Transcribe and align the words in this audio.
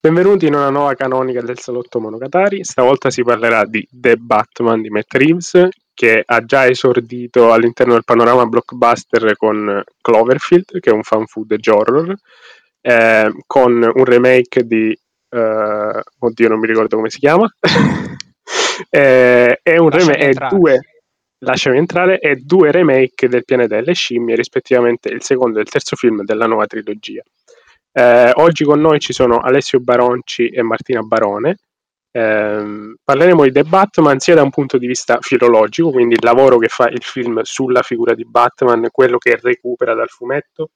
Benvenuti 0.00 0.46
in 0.46 0.54
una 0.54 0.70
nuova 0.70 0.94
canonica 0.94 1.42
del 1.42 1.58
Salotto 1.58 2.00
Monogatari. 2.00 2.64
Stavolta 2.64 3.10
si 3.10 3.22
parlerà 3.22 3.66
di 3.66 3.86
The 3.90 4.16
Batman 4.16 4.80
di 4.80 4.88
Matt 4.88 5.12
Reeves, 5.12 5.68
che 5.92 6.22
ha 6.24 6.42
già 6.42 6.66
esordito 6.66 7.52
all'interno 7.52 7.92
del 7.92 8.04
panorama 8.04 8.46
blockbuster 8.46 9.36
con 9.36 9.84
Cloverfield, 10.00 10.80
che 10.80 10.88
è 10.88 10.94
un 10.94 11.02
fan 11.02 11.26
food 11.26 11.54
horror, 11.68 12.14
eh, 12.80 13.30
con 13.46 13.72
un 13.94 14.04
remake 14.06 14.64
di... 14.64 14.98
Uh, 15.28 16.00
oddio, 16.20 16.48
non 16.48 16.60
mi 16.60 16.66
ricordo 16.66 16.96
come 16.96 17.10
si 17.10 17.18
chiama. 17.18 17.46
eh, 18.88 19.60
è 19.62 19.76
un 19.76 19.90
remake... 19.90 20.28
È 20.30 20.48
due, 20.48 20.80
lasciami 21.38 21.78
entrare, 21.78 22.18
e 22.18 22.36
due 22.36 22.70
remake 22.70 23.28
del 23.28 23.44
pianeta 23.44 23.76
delle 23.76 23.94
scimmie, 23.94 24.34
rispettivamente 24.34 25.08
il 25.08 25.22
secondo 25.22 25.58
e 25.58 25.62
il 25.62 25.68
terzo 25.68 25.96
film 25.96 26.22
della 26.24 26.46
nuova 26.46 26.66
trilogia. 26.66 27.22
Eh, 27.92 28.30
oggi 28.34 28.64
con 28.64 28.80
noi 28.80 28.98
ci 29.00 29.12
sono 29.12 29.38
Alessio 29.38 29.80
Baronci 29.80 30.48
e 30.48 30.62
Martina 30.62 31.00
Barone. 31.02 31.56
Eh, 32.10 32.94
parleremo 33.02 33.44
di 33.44 33.52
The 33.52 33.64
Batman 33.64 34.18
sia 34.18 34.34
da 34.34 34.42
un 34.42 34.50
punto 34.50 34.78
di 34.78 34.86
vista 34.86 35.18
filologico, 35.20 35.90
quindi 35.90 36.14
il 36.14 36.20
lavoro 36.22 36.58
che 36.58 36.68
fa 36.68 36.88
il 36.88 37.02
film 37.02 37.40
sulla 37.42 37.82
figura 37.82 38.14
di 38.14 38.24
Batman, 38.24 38.88
quello 38.90 39.18
che 39.18 39.38
recupera 39.40 39.94
dal 39.94 40.08
fumetto 40.08 40.70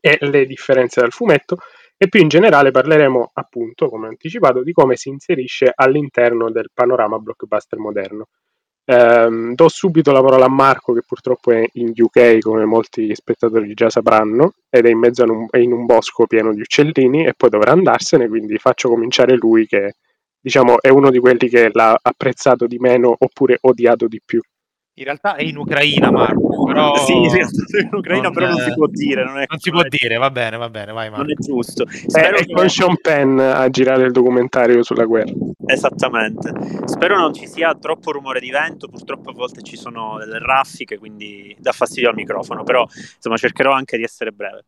e 0.00 0.18
le 0.20 0.46
differenze 0.46 1.00
dal 1.00 1.12
fumetto, 1.12 1.58
e 1.96 2.08
più 2.08 2.20
in 2.20 2.28
generale 2.28 2.70
parleremo 2.70 3.30
appunto, 3.34 3.88
come 3.88 4.08
anticipato, 4.08 4.62
di 4.62 4.72
come 4.72 4.96
si 4.96 5.08
inserisce 5.08 5.72
all'interno 5.74 6.50
del 6.50 6.70
panorama 6.72 7.18
blockbuster 7.18 7.78
moderno. 7.78 8.28
Um, 8.86 9.54
do 9.54 9.66
subito 9.68 10.12
la 10.12 10.20
parola 10.20 10.44
a 10.44 10.50
Marco 10.50 10.92
che 10.92 11.00
purtroppo 11.06 11.52
è 11.52 11.64
in 11.74 11.94
UK 11.96 12.40
come 12.40 12.66
molti 12.66 13.14
spettatori 13.14 13.72
già 13.72 13.88
sapranno 13.88 14.56
ed 14.68 14.84
è 14.84 14.90
in 14.90 14.98
mezzo 14.98 15.22
a 15.22 15.32
un, 15.32 15.46
in 15.52 15.72
un 15.72 15.86
bosco 15.86 16.26
pieno 16.26 16.52
di 16.52 16.60
uccellini 16.60 17.24
e 17.24 17.32
poi 17.34 17.48
dovrà 17.48 17.72
andarsene 17.72 18.28
quindi 18.28 18.58
faccio 18.58 18.90
cominciare 18.90 19.36
lui 19.36 19.66
che 19.66 19.94
diciamo 20.38 20.82
è 20.82 20.90
uno 20.90 21.10
di 21.10 21.18
quelli 21.18 21.48
che 21.48 21.70
l'ha 21.72 21.98
apprezzato 21.98 22.66
di 22.66 22.76
meno 22.78 23.16
oppure 23.18 23.56
odiato 23.62 24.06
di 24.06 24.20
più. 24.22 24.42
In 24.96 25.04
realtà 25.04 25.34
è 25.34 25.42
in 25.42 25.56
Ucraina, 25.56 26.10
Marco. 26.12 26.64
Però... 26.64 26.94
Sì, 27.04 27.12
è 27.12 27.80
in 27.80 27.88
Ucraina, 27.90 28.24
non, 28.24 28.32
però 28.32 28.48
non 28.48 28.58
si 28.58 28.72
può 28.74 28.86
dire. 28.86 29.24
Non, 29.24 29.38
è 29.38 29.44
non 29.48 29.58
si 29.58 29.70
può 29.70 29.82
dire, 29.82 30.16
va 30.16 30.30
bene, 30.30 30.56
va 30.56 30.70
bene, 30.70 30.92
vai 30.92 31.10
Marco. 31.10 31.24
Non 31.24 31.32
è 31.32 31.34
giusto. 31.34 31.84
Spero 31.88 32.36
è 32.36 32.44
che... 32.44 32.52
con 32.52 32.68
Sean 32.68 32.96
Penn 33.00 33.38
a 33.40 33.68
girare 33.70 34.04
il 34.04 34.12
documentario 34.12 34.82
sulla 34.84 35.04
guerra. 35.04 35.32
Esattamente. 35.66 36.52
Spero 36.84 37.18
non 37.18 37.34
ci 37.34 37.48
sia 37.48 37.74
troppo 37.74 38.12
rumore 38.12 38.38
di 38.38 38.50
vento, 38.50 38.86
purtroppo 38.86 39.30
a 39.30 39.32
volte 39.32 39.62
ci 39.62 39.76
sono 39.76 40.16
delle 40.18 40.38
raffiche, 40.38 40.98
quindi 40.98 41.56
dà 41.58 41.72
fastidio 41.72 42.10
al 42.10 42.14
microfono, 42.14 42.62
però 42.62 42.86
insomma 43.16 43.36
cercherò 43.36 43.72
anche 43.72 43.96
di 43.96 44.04
essere 44.04 44.30
breve. 44.30 44.64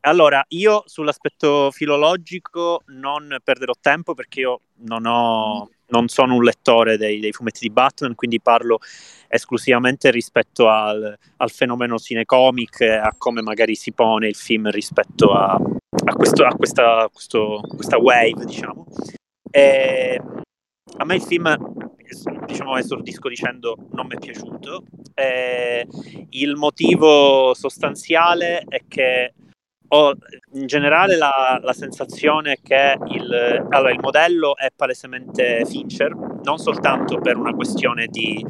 Allora, 0.00 0.42
io 0.48 0.84
sull'aspetto 0.86 1.70
filologico 1.70 2.82
non 2.86 3.36
perderò 3.42 3.74
tempo 3.78 4.14
perché 4.14 4.40
io 4.40 4.60
non, 4.84 5.04
ho, 5.04 5.68
non 5.88 6.08
sono 6.08 6.34
un 6.34 6.42
lettore 6.42 6.96
dei, 6.96 7.20
dei, 7.20 7.32
fumetti 7.32 7.60
di 7.60 7.70
Batman, 7.70 8.14
quindi 8.14 8.40
parlo 8.40 8.78
esclusivamente 9.28 10.10
rispetto 10.10 10.68
al, 10.68 11.16
al 11.36 11.50
fenomeno 11.50 11.98
cinecomic 11.98 12.80
a 12.80 13.14
come 13.16 13.42
magari 13.42 13.74
si 13.74 13.92
pone 13.92 14.28
il 14.28 14.36
film 14.36 14.70
rispetto 14.70 15.32
a, 15.32 15.52
a, 15.52 16.14
questo, 16.14 16.44
a 16.44 16.54
questa, 16.54 17.08
questo, 17.12 17.60
questa 17.74 17.98
wave, 17.98 18.44
diciamo. 18.44 18.86
E 19.50 20.20
a 20.96 21.04
me 21.04 21.14
il 21.14 21.22
film, 21.22 21.56
diciamo, 22.46 22.76
esordisco 22.76 23.28
dicendo 23.28 23.76
non 23.92 24.06
mi 24.06 24.16
è 24.16 24.18
piaciuto. 24.18 24.84
E 25.14 25.86
il 26.30 26.54
motivo 26.56 27.54
sostanziale 27.54 28.64
è 28.68 28.82
che 28.86 29.32
ho 29.88 30.14
in 30.52 30.66
generale 30.66 31.16
la, 31.16 31.58
la 31.62 31.72
sensazione 31.72 32.58
che 32.62 32.96
il, 33.08 33.66
allora, 33.70 33.90
il, 33.90 34.00
modello 34.00 34.56
è 34.56 34.68
palesemente 34.74 35.64
Fincher, 35.66 36.14
non 36.42 36.58
soltanto 36.58 37.18
per 37.18 37.36
una 37.36 37.54
questione 37.54 38.06
di 38.06 38.44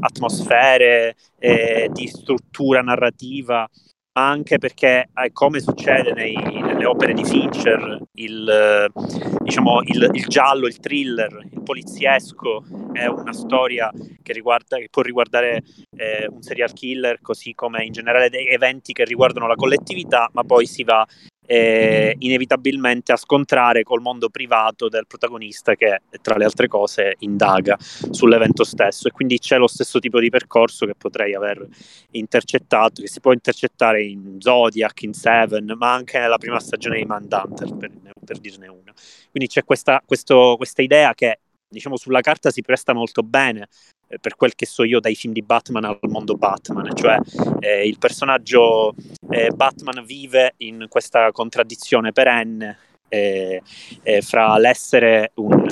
atmosfere, 0.00 1.16
eh, 1.38 1.88
di 1.92 2.06
struttura 2.08 2.82
narrativa, 2.82 3.68
anche 4.14 4.58
perché, 4.58 5.08
eh, 5.14 5.32
come 5.32 5.60
succede 5.60 6.12
nei, 6.12 6.34
nelle 6.34 6.84
opere 6.84 7.14
di 7.14 7.24
Fincher, 7.24 7.98
il, 8.14 8.92
diciamo, 9.38 9.80
il, 9.84 10.10
il, 10.12 10.26
giallo, 10.26 10.66
il 10.66 10.78
thriller, 10.78 11.46
il 11.50 11.62
poliziesco 11.62 12.64
è 12.92 13.06
una 13.06 13.32
storia 13.32 13.90
che, 14.22 14.32
riguarda, 14.32 14.76
che 14.76 14.88
può 14.90 15.02
riguardare 15.02 15.62
eh, 15.96 16.26
un 16.28 16.42
serial 16.42 16.72
killer, 16.72 17.20
così 17.22 17.54
come 17.54 17.84
in 17.84 17.92
generale 17.92 18.28
eventi 18.30 18.92
che 18.92 19.04
riguardano 19.04 19.46
la 19.46 19.56
collettività, 19.56 20.28
ma 20.32 20.42
poi 20.44 20.66
si 20.66 20.84
va 20.84 21.06
eh, 21.46 22.14
inevitabilmente 22.18 23.12
a 23.12 23.16
scontrare 23.16 23.82
col 23.82 24.00
mondo 24.00 24.28
privato 24.28 24.88
del 24.88 25.06
protagonista 25.06 25.74
che 25.74 26.02
tra 26.20 26.36
le 26.36 26.44
altre 26.44 26.68
cose 26.68 27.16
indaga 27.20 27.76
sull'evento 27.78 28.64
stesso 28.64 29.08
e 29.08 29.10
quindi 29.10 29.38
c'è 29.38 29.58
lo 29.58 29.66
stesso 29.66 29.98
tipo 29.98 30.20
di 30.20 30.30
percorso 30.30 30.86
che 30.86 30.94
potrei 30.96 31.34
aver 31.34 31.66
intercettato, 32.12 33.02
che 33.02 33.08
si 33.08 33.20
può 33.20 33.32
intercettare 33.32 34.02
in 34.02 34.36
Zodiac, 34.38 35.02
in 35.02 35.12
Seven, 35.12 35.74
ma 35.76 35.92
anche 35.92 36.18
nella 36.18 36.38
prima 36.38 36.60
stagione 36.60 36.98
di 36.98 37.04
Manhunter 37.04 37.74
per, 37.76 37.90
per 38.24 38.38
dirne 38.38 38.68
una. 38.68 38.92
Quindi 39.30 39.48
c'è 39.48 39.64
questa, 39.64 40.02
questo, 40.04 40.54
questa 40.56 40.82
idea 40.82 41.14
che 41.14 41.40
diciamo 41.72 41.96
sulla 41.96 42.20
carta 42.20 42.50
si 42.50 42.62
presta 42.62 42.92
molto 42.92 43.22
bene 43.22 43.68
eh, 44.06 44.18
per 44.18 44.36
quel 44.36 44.54
che 44.54 44.66
so 44.66 44.84
io 44.84 45.00
dai 45.00 45.14
film 45.14 45.32
di 45.32 45.42
Batman 45.42 45.84
al 45.84 45.98
mondo 46.02 46.36
Batman, 46.36 46.94
cioè 46.94 47.18
eh, 47.60 47.86
il 47.86 47.98
personaggio 47.98 48.94
eh, 49.30 49.50
Batman 49.50 50.04
vive 50.04 50.54
in 50.58 50.86
questa 50.88 51.32
contraddizione 51.32 52.12
perenne 52.12 52.78
eh, 53.08 53.62
eh 54.02 54.22
fra 54.22 54.56
l'essere 54.58 55.32
un 55.34 55.66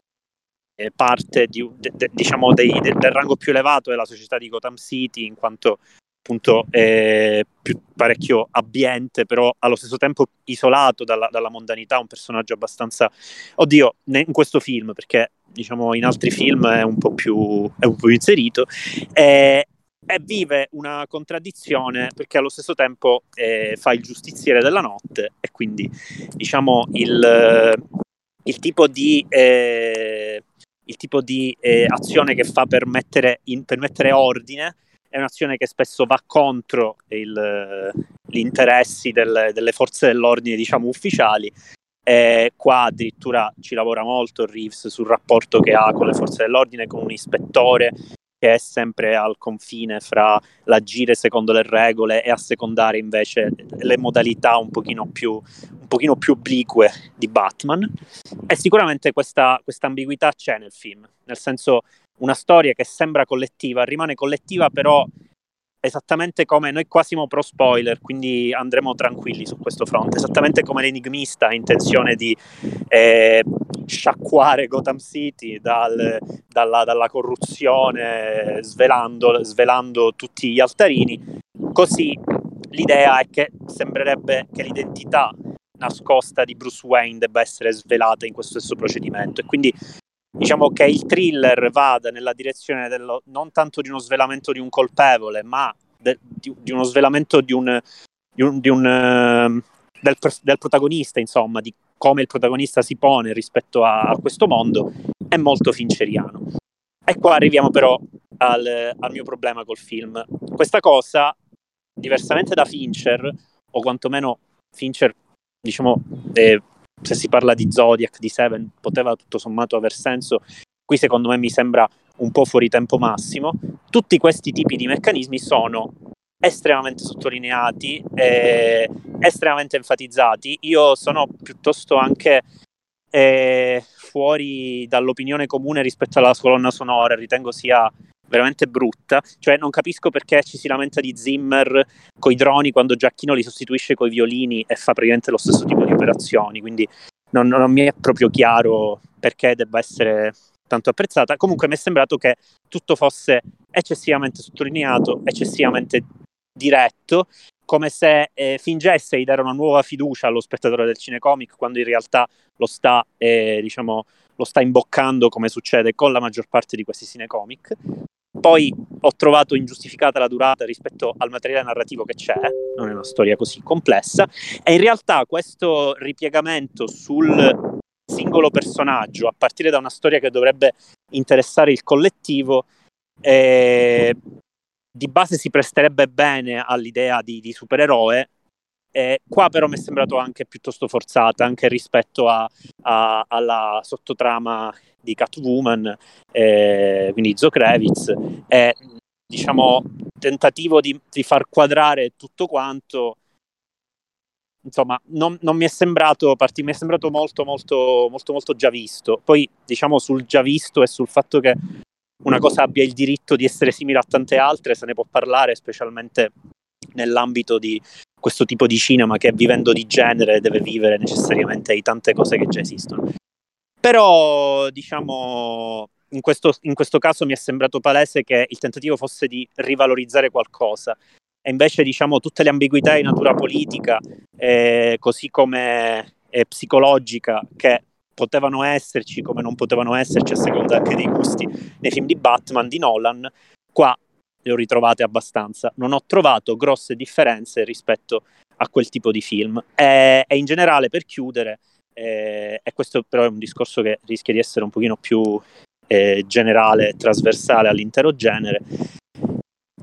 eh, 0.81 0.91
parte 0.91 1.47
di, 1.47 1.69
de, 1.77 1.91
de, 1.94 2.11
diciamo 2.12 2.55
dei, 2.55 2.71
de, 2.81 2.94
del 2.94 3.12
rango 3.12 3.37
più 3.37 3.53
elevato 3.53 3.91
della 3.91 4.06
società 4.06 4.38
di 4.38 4.49
Gotham 4.49 4.77
City 4.77 5.27
in 5.27 5.34
quanto 5.34 5.78
appunto 6.20 6.66
eh, 6.70 7.44
più 7.62 7.81
parecchio 7.94 8.47
abbiente, 8.50 9.25
però 9.25 9.54
allo 9.58 9.75
stesso 9.75 9.97
tempo 9.97 10.26
isolato 10.44 11.04
dalla, 11.04 11.28
dalla, 11.31 11.50
mondanità, 11.50 11.98
un 11.98 12.06
personaggio 12.06 12.54
abbastanza, 12.54 13.10
oddio, 13.56 13.97
in 14.04 14.32
questo 14.32 14.60
film, 14.60 14.92
perché 14.92 15.32
diciamo 15.50 15.94
in 15.94 16.04
altri 16.04 16.31
film 16.31 16.69
è 16.69 16.82
un 16.82 16.98
po' 16.98 17.12
più, 17.12 17.69
è 17.78 17.86
un 17.86 17.97
po 17.97 18.06
più 18.06 18.14
inserito, 18.14 18.66
eh, 19.12 19.66
e 20.06 20.19
vive 20.22 20.69
una 20.72 21.04
contraddizione 21.08 22.08
perché 22.14 22.38
allo 22.38 22.48
stesso 22.48 22.75
tempo 22.75 23.25
eh, 23.34 23.76
fa 23.78 23.92
il 23.92 24.02
giustiziere 24.02 24.60
della 24.60 24.81
notte 24.81 25.32
e 25.41 25.50
quindi 25.50 25.91
diciamo 26.34 26.87
il, 26.92 27.82
il 28.44 28.58
tipo 28.58 28.87
di... 28.87 29.25
Eh, 29.28 30.44
il 30.91 30.97
tipo 30.97 31.20
di 31.20 31.56
eh, 31.60 31.87
azione 31.88 32.34
che 32.34 32.42
fa 32.42 32.66
per 32.66 32.84
mettere, 32.84 33.42
in, 33.44 33.64
per 33.64 33.78
mettere 33.78 34.10
ordine 34.10 34.75
è 35.10 35.19
un'azione 35.19 35.56
che 35.56 35.66
spesso 35.66 36.06
va 36.06 36.21
contro 36.25 36.97
il, 37.09 37.93
gli 38.26 38.38
interessi 38.38 39.10
del, 39.10 39.50
delle 39.53 39.72
forze 39.72 40.06
dell'ordine, 40.06 40.56
diciamo, 40.56 40.87
ufficiali. 40.87 41.53
E 42.03 42.53
qua 42.56 42.84
addirittura 42.84 43.53
ci 43.60 43.75
lavora 43.75 44.03
molto 44.03 44.47
Reeves 44.47 44.87
sul 44.87 45.06
rapporto 45.06 45.60
che 45.60 45.75
ha 45.75 45.93
con 45.93 46.06
le 46.06 46.15
forze 46.15 46.44
dell'ordine, 46.44 46.87
con 46.87 47.03
un 47.03 47.10
ispettore 47.10 47.93
che 48.41 48.54
è 48.54 48.59
sempre 48.59 49.16
al 49.16 49.37
confine 49.37 50.00
fra 50.00 50.41
l'agire 50.65 51.15
secondo 51.15 51.53
le 51.53 51.62
regole 51.62 52.25
e 52.25 52.31
assecondare 52.31 52.97
invece 52.97 53.53
le 53.69 53.99
modalità 53.99 54.56
un 54.56 54.70
pochino 54.70 55.06
più, 55.09 55.32
un 55.32 55.87
pochino 55.87 56.16
più 56.16 56.32
oblique 56.32 56.91
di 57.16 57.28
Batman. 57.28 57.87
E 58.47 58.56
sicuramente 58.56 59.12
questa, 59.12 59.60
ambiguità 59.81 60.32
c'è 60.34 60.56
nel 60.56 60.72
film, 60.72 61.06
nel 61.25 61.37
senso 61.37 61.82
una 62.20 62.34
storia 62.34 62.72
che 62.72 62.84
sembra 62.84 63.25
collettiva, 63.25 63.84
rimane 63.84 64.14
collettiva 64.14 64.70
però 64.70 65.05
esattamente 65.82 66.44
come 66.44 66.70
noi 66.70 66.87
qua 66.87 67.02
siamo 67.02 67.26
pro 67.26 67.40
spoiler, 67.40 68.00
quindi 68.00 68.52
andremo 68.52 68.94
tranquilli 68.94 69.46
su 69.46 69.56
questo 69.56 69.87
fronte, 69.87 70.19
esattamente 70.19 70.62
come 70.62 70.82
l'enigmista 70.82 71.49
ha 71.49 71.55
intenzione 71.55 72.14
di 72.14 72.37
eh, 72.88 73.43
sciacquare 73.87 74.67
Gotham 74.67 74.99
City 74.99 75.58
dal, 75.58 76.19
dalla, 76.46 76.84
dalla, 76.84 77.08
corruzione, 77.08 78.58
svelando, 78.61 79.43
svelando 79.43 80.12
tutti 80.14 80.52
gli 80.52 80.61
altarini, 80.61 81.38
così 81.73 82.19
l'idea 82.70 83.19
è 83.19 83.28
che 83.31 83.50
sembrerebbe 83.66 84.49
che 84.52 84.62
l'identità 84.62 85.32
nascosta 85.78 86.44
di 86.44 86.55
Bruce 86.55 86.87
Wayne 86.87 87.19
debba 87.19 87.40
essere 87.40 87.73
svelata 87.73 88.26
in 88.26 88.34
questo 88.34 88.58
stesso 88.58 88.76
procedimento. 88.76 89.40
E 89.40 89.44
quindi 89.44 89.73
diciamo 90.31 90.71
che 90.71 90.85
il 90.85 91.05
thriller 91.06 91.71
vada 91.71 92.11
nella 92.11 92.32
direzione 92.32 92.88
dello, 92.88 93.23
non 93.27 93.50
tanto 93.50 93.81
di 93.81 93.88
uno 93.88 93.99
svelamento 93.99 94.53
di 94.53 94.59
un 94.59 94.69
colpevole, 94.69 95.43
ma 95.43 95.75
de, 95.99 96.19
di, 96.21 96.55
di, 96.59 96.73
uno 96.73 96.85
svelamento 96.85 97.41
di 97.41 97.53
un, 97.53 97.81
di 98.32 98.43
un, 98.43 98.61
di 98.61 98.69
un 98.69 98.85
uh, 98.85 99.62
del, 100.00 100.17
del, 100.43 100.59
protagonista, 100.59 101.21
insomma, 101.21 101.61
di 101.61 101.75
come 101.97 102.23
il 102.23 102.27
protagonista 102.27 102.81
si 102.81 102.97
pone 102.97 103.32
rispetto 103.32 103.85
a, 103.85 104.03
a 104.03 104.17
questo 104.17 104.47
mondo, 104.47 104.93
è 105.29 105.37
molto 105.37 105.73
fincheriano. 105.73 106.53
E 107.05 107.19
qua 107.19 107.35
arriviamo 107.35 107.71
però 107.71 107.99
al, 108.38 108.94
al 108.99 109.11
mio 109.12 109.25
problema 109.25 109.65
col 109.65 109.76
film. 109.76 110.25
Questa 110.55 110.81
cosa, 110.81 111.37
diversamente 111.93 112.55
da 112.55 112.65
Fincher, 112.65 113.31
o 113.73 113.81
quantomeno 113.81 114.38
Fincher, 114.75 115.15
diciamo, 115.61 116.03
eh, 116.33 116.62
se 117.02 117.14
si 117.14 117.29
parla 117.29 117.55
di 117.55 117.70
Zodiac, 117.70 118.19
di 118.19 118.29
Seven, 118.29 118.70
poteva 118.81 119.14
tutto 119.17 119.38
sommato 119.38 119.76
aver 119.76 119.93
senso. 119.93 120.41
Qui 120.85 120.97
secondo 120.97 121.29
me 121.29 121.37
mi 121.37 121.50
sembra 121.50 121.88
un 122.19 122.31
po' 122.31 122.44
fuori 122.44 122.69
tempo 122.69 122.99
massimo. 122.99 123.52
Tutti 123.91 124.19
questi 124.19 124.52
tipi 124.52 124.76
di 124.76 124.87
meccanismi 124.87 125.38
sono 125.38 125.93
estremamente 126.43 127.02
sottolineati, 127.02 128.02
eh, 128.14 128.88
estremamente 129.19 129.76
enfatizzati. 129.76 130.58
Io 130.62 130.94
sono 130.94 131.26
piuttosto 131.43 131.97
anche 131.97 132.43
eh, 133.11 133.85
fuori 133.85 134.87
dall'opinione 134.88 135.47
comune 135.47 135.82
rispetto 135.82 136.19
alla 136.19 136.35
colonna 136.38 136.70
sonora, 136.70 137.14
ritengo 137.14 137.52
sia 137.52 137.91
veramente 138.31 138.67
brutta, 138.67 139.21
cioè 139.38 139.59
non 139.59 139.69
capisco 139.69 140.09
perché 140.09 140.43
ci 140.43 140.56
si 140.56 140.69
lamenta 140.69 141.00
di 141.00 141.15
Zimmer 141.15 141.85
con 142.19 142.32
i 142.32 142.37
droni 142.37 142.71
quando 142.71 142.94
Giacchino 142.94 143.35
li 143.35 143.43
sostituisce 143.43 143.94
con 143.94 144.06
i 144.06 144.11
violini 144.11 144.65
e 144.67 144.77
fa 144.77 144.93
praticamente 144.93 145.31
lo 145.31 145.37
stesso 145.37 145.65
tipo 145.65 145.85
di 145.85 145.93
operazioni, 145.93 146.61
quindi 146.61 146.88
non, 147.32 147.49
non 147.49 147.71
mi 147.71 147.82
è 147.82 147.93
proprio 147.93 148.31
chiaro 148.31 149.00
perché 149.19 149.55
debba 149.55 149.79
essere 149.79 150.32
tanto 150.67 150.91
apprezzata. 150.91 151.37
Comunque 151.37 151.67
mi 151.67 151.75
è 151.75 151.77
sembrato 151.77 152.17
che 152.17 152.37
tutto 152.69 152.94
fosse 152.94 153.43
eccessivamente 153.71 154.41
sottolineato, 154.41 155.21
eccessivamente 155.25 156.05
diretto, 156.53 157.26
come 157.65 157.88
se 157.88 158.31
eh, 158.35 158.59
fingesse 158.61 159.17
di 159.17 159.25
dare 159.25 159.43
una 159.43 159.53
nuova 159.53 159.83
fiducia 159.83 160.26
allo 160.26 160.41
spettatore 160.41 160.87
del 160.87 160.97
cinecomic 160.97 161.55
quando 161.56 161.79
in 161.79 161.85
realtà 161.85 162.29
lo 162.56 162.67
sta, 162.67 163.05
eh, 163.17 163.61
diciamo, 163.62 164.05
lo 164.37 164.44
sta 164.44 164.61
imboccando 164.61 165.29
come 165.29 165.49
succede 165.49 165.94
con 165.94 166.12
la 166.12 166.21
maggior 166.21 166.47
parte 166.49 166.76
di 166.76 166.85
questi 166.85 167.05
cinecomic. 167.05 167.76
Poi 168.38 168.73
ho 169.00 169.12
trovato 169.17 169.56
ingiustificata 169.56 170.19
la 170.19 170.29
durata 170.29 170.65
rispetto 170.65 171.15
al 171.19 171.31
materiale 171.31 171.65
narrativo 171.65 172.05
che 172.05 172.15
c'è, 172.15 172.38
non 172.77 172.88
è 172.88 172.93
una 172.93 173.03
storia 173.03 173.37
così 173.37 173.61
complessa, 173.61 174.29
e 174.62 174.75
in 174.75 174.81
realtà 174.81 175.25
questo 175.27 175.94
ripiegamento 175.94 176.87
sul 176.87 177.79
singolo 178.05 178.50
personaggio, 178.50 179.27
a 179.27 179.35
partire 179.37 179.71
da 179.71 179.79
una 179.79 179.91
storia 179.91 180.19
che 180.19 180.31
dovrebbe 180.31 180.75
interessare 181.12 181.73
il 181.73 181.82
collettivo, 181.82 182.67
eh, 183.21 184.15
di 184.93 185.09
base 185.09 185.37
si 185.37 185.50
presterebbe 185.50 186.09
bene 186.09 186.62
all'idea 186.65 187.23
di, 187.23 187.41
di 187.41 187.53
supereroe. 187.53 188.29
Eh, 188.92 189.20
qua 189.28 189.48
però 189.48 189.69
mi 189.69 189.75
è 189.75 189.78
sembrato 189.78 190.16
anche 190.16 190.46
piuttosto 190.46 190.88
forzata, 190.88 191.44
anche 191.44 191.69
rispetto 191.69 192.28
a, 192.28 192.48
a, 192.82 193.25
alla 193.28 193.81
sottotrama 193.82 194.75
di 195.00 195.14
Catwoman, 195.14 195.96
eh, 196.32 197.10
quindi 197.12 197.37
Zokrevitz, 197.37 198.12
e 198.48 198.75
diciamo 199.26 199.82
tentativo 200.19 200.81
di, 200.81 200.98
di, 201.08 201.22
far 201.22 201.48
quadrare 201.48 202.12
tutto 202.16 202.46
quanto. 202.46 203.16
Insomma, 204.62 205.00
non, 205.06 205.38
non 205.40 205.56
mi 205.56 205.64
è 205.64 205.69
sembrato, 205.69 206.37
parti, 206.37 206.62
mi 206.62 206.72
è 206.72 206.75
sembrato 206.75 207.10
molto, 207.10 207.44
molto, 207.44 208.08
molto, 208.10 208.32
molto 208.32 208.54
già 208.54 208.69
visto. 208.69 209.20
Poi, 209.25 209.48
diciamo, 209.64 209.98
sul 209.98 210.26
già 210.26 210.42
visto 210.42 210.82
e 210.82 210.87
sul 210.87 211.08
fatto 211.08 211.40
che 211.40 211.54
una 212.25 212.38
cosa 212.38 212.62
abbia 212.62 212.84
il 212.84 212.92
diritto 212.92 213.37
di 213.37 213.46
essere 213.46 213.70
simile 213.70 213.98
a 213.98 214.04
tante 214.06 214.37
altre, 214.37 214.75
se 214.75 214.84
ne 214.84 214.92
può 214.92 215.06
parlare, 215.08 215.54
specialmente 215.54 216.32
nell'ambito 216.94 217.58
di 217.58 217.81
questo 218.20 218.44
tipo 218.44 218.66
di 218.66 218.76
cinema 218.76 219.16
che 219.16 219.32
vivendo 219.32 219.72
di 219.72 219.87
genere 219.87 220.40
deve 220.40 220.60
vivere 220.60 220.98
necessariamente 220.98 221.75
di 221.75 221.82
tante 221.82 222.12
cose 222.12 222.37
che 222.37 222.46
già 222.46 222.60
esistono. 222.60 223.12
Però, 223.81 224.69
diciamo, 224.70 225.88
in 226.10 226.20
questo, 226.20 226.52
in 226.62 226.75
questo 226.75 226.98
caso 226.98 227.25
mi 227.25 227.32
è 227.32 227.37
sembrato 227.37 227.81
palese 227.81 228.22
che 228.22 228.46
il 228.48 228.58
tentativo 228.58 228.96
fosse 228.96 229.26
di 229.26 229.48
rivalorizzare 229.54 230.31
qualcosa 230.31 230.96
e 231.42 231.50
invece, 231.50 231.82
diciamo, 231.82 232.20
tutte 232.20 232.42
le 232.42 232.50
ambiguità 232.50 232.94
di 232.96 233.02
natura 233.02 233.32
politica, 233.32 233.98
eh, 234.37 234.96
così 234.98 235.31
come 235.31 236.16
eh, 236.28 236.44
psicologica, 236.44 237.40
che 237.56 237.82
potevano 238.12 238.62
esserci 238.62 239.22
come 239.22 239.40
non 239.40 239.54
potevano 239.54 239.94
esserci 239.94 240.34
a 240.34 240.37
seconda 240.37 240.76
anche 240.76 240.94
dei 240.94 241.08
gusti 241.08 241.48
nei 241.78 241.90
film 241.90 242.04
di 242.04 242.16
Batman 242.16 242.69
di 242.69 242.78
Nolan, 242.78 243.26
qua 243.72 243.96
le 244.42 244.52
ho 244.52 244.56
ritrovate 244.56 245.02
abbastanza. 245.02 245.72
Non 245.76 245.92
ho 245.92 246.02
trovato 246.06 246.56
grosse 246.56 246.94
differenze 246.94 247.64
rispetto 247.64 248.22
a 248.56 248.69
quel 248.69 248.88
tipo 248.88 249.10
di 249.10 249.20
film. 249.20 249.62
E, 249.75 250.25
e 250.26 250.37
in 250.37 250.44
generale, 250.44 250.88
per 250.88 251.04
chiudere, 251.04 251.60
eh, 251.92 252.60
e 252.62 252.72
questo 252.72 253.02
però 253.08 253.25
è 253.25 253.28
un 253.28 253.38
discorso 253.38 253.82
che 253.82 254.00
rischia 254.06 254.32
di 254.32 254.38
essere 254.38 254.64
un 254.64 254.70
pochino 254.70 254.96
più 254.96 255.40
eh, 255.87 256.25
generale, 256.26 256.94
trasversale 256.96 257.69
all'intero 257.69 258.14
genere, 258.14 258.60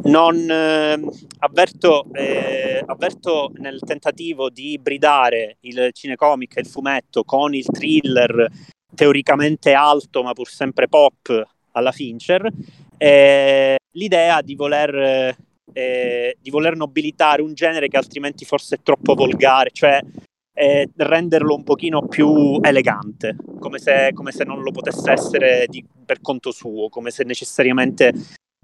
non 0.03 0.49
eh, 0.49 0.99
avverto, 1.39 2.05
eh, 2.13 2.81
avverto, 2.85 3.51
nel 3.57 3.79
tentativo 3.85 4.49
di 4.49 4.73
ibridare 4.73 5.57
il 5.61 5.89
cinecomic 5.91 6.57
e 6.57 6.61
il 6.61 6.67
fumetto 6.67 7.23
con 7.23 7.53
il 7.53 7.65
thriller 7.65 8.49
teoricamente 8.95 9.73
alto 9.73 10.23
ma 10.23 10.33
pur 10.33 10.47
sempre 10.47 10.87
pop 10.87 11.47
alla 11.73 11.91
Fincher 11.91 12.49
eh, 12.97 13.76
l'idea 13.91 14.41
di 14.41 14.55
voler, 14.55 15.35
eh, 15.73 16.37
di 16.39 16.49
voler 16.49 16.75
nobilitare 16.75 17.41
un 17.41 17.53
genere 17.53 17.87
che 17.87 17.97
altrimenti 17.97 18.45
forse 18.45 18.75
è 18.75 18.79
troppo 18.83 19.13
volgare 19.13 19.69
cioè 19.71 19.99
eh, 20.53 20.89
renderlo 20.95 21.55
un 21.55 21.63
pochino 21.63 22.07
più 22.07 22.59
elegante 22.61 23.35
come 23.59 23.77
se, 23.79 24.11
come 24.13 24.31
se 24.31 24.43
non 24.43 24.61
lo 24.61 24.71
potesse 24.71 25.11
essere 25.11 25.65
di, 25.67 25.85
per 26.05 26.19
conto 26.21 26.51
suo 26.51 26.89
come 26.89 27.11
se 27.11 27.23
necessariamente 27.23 28.11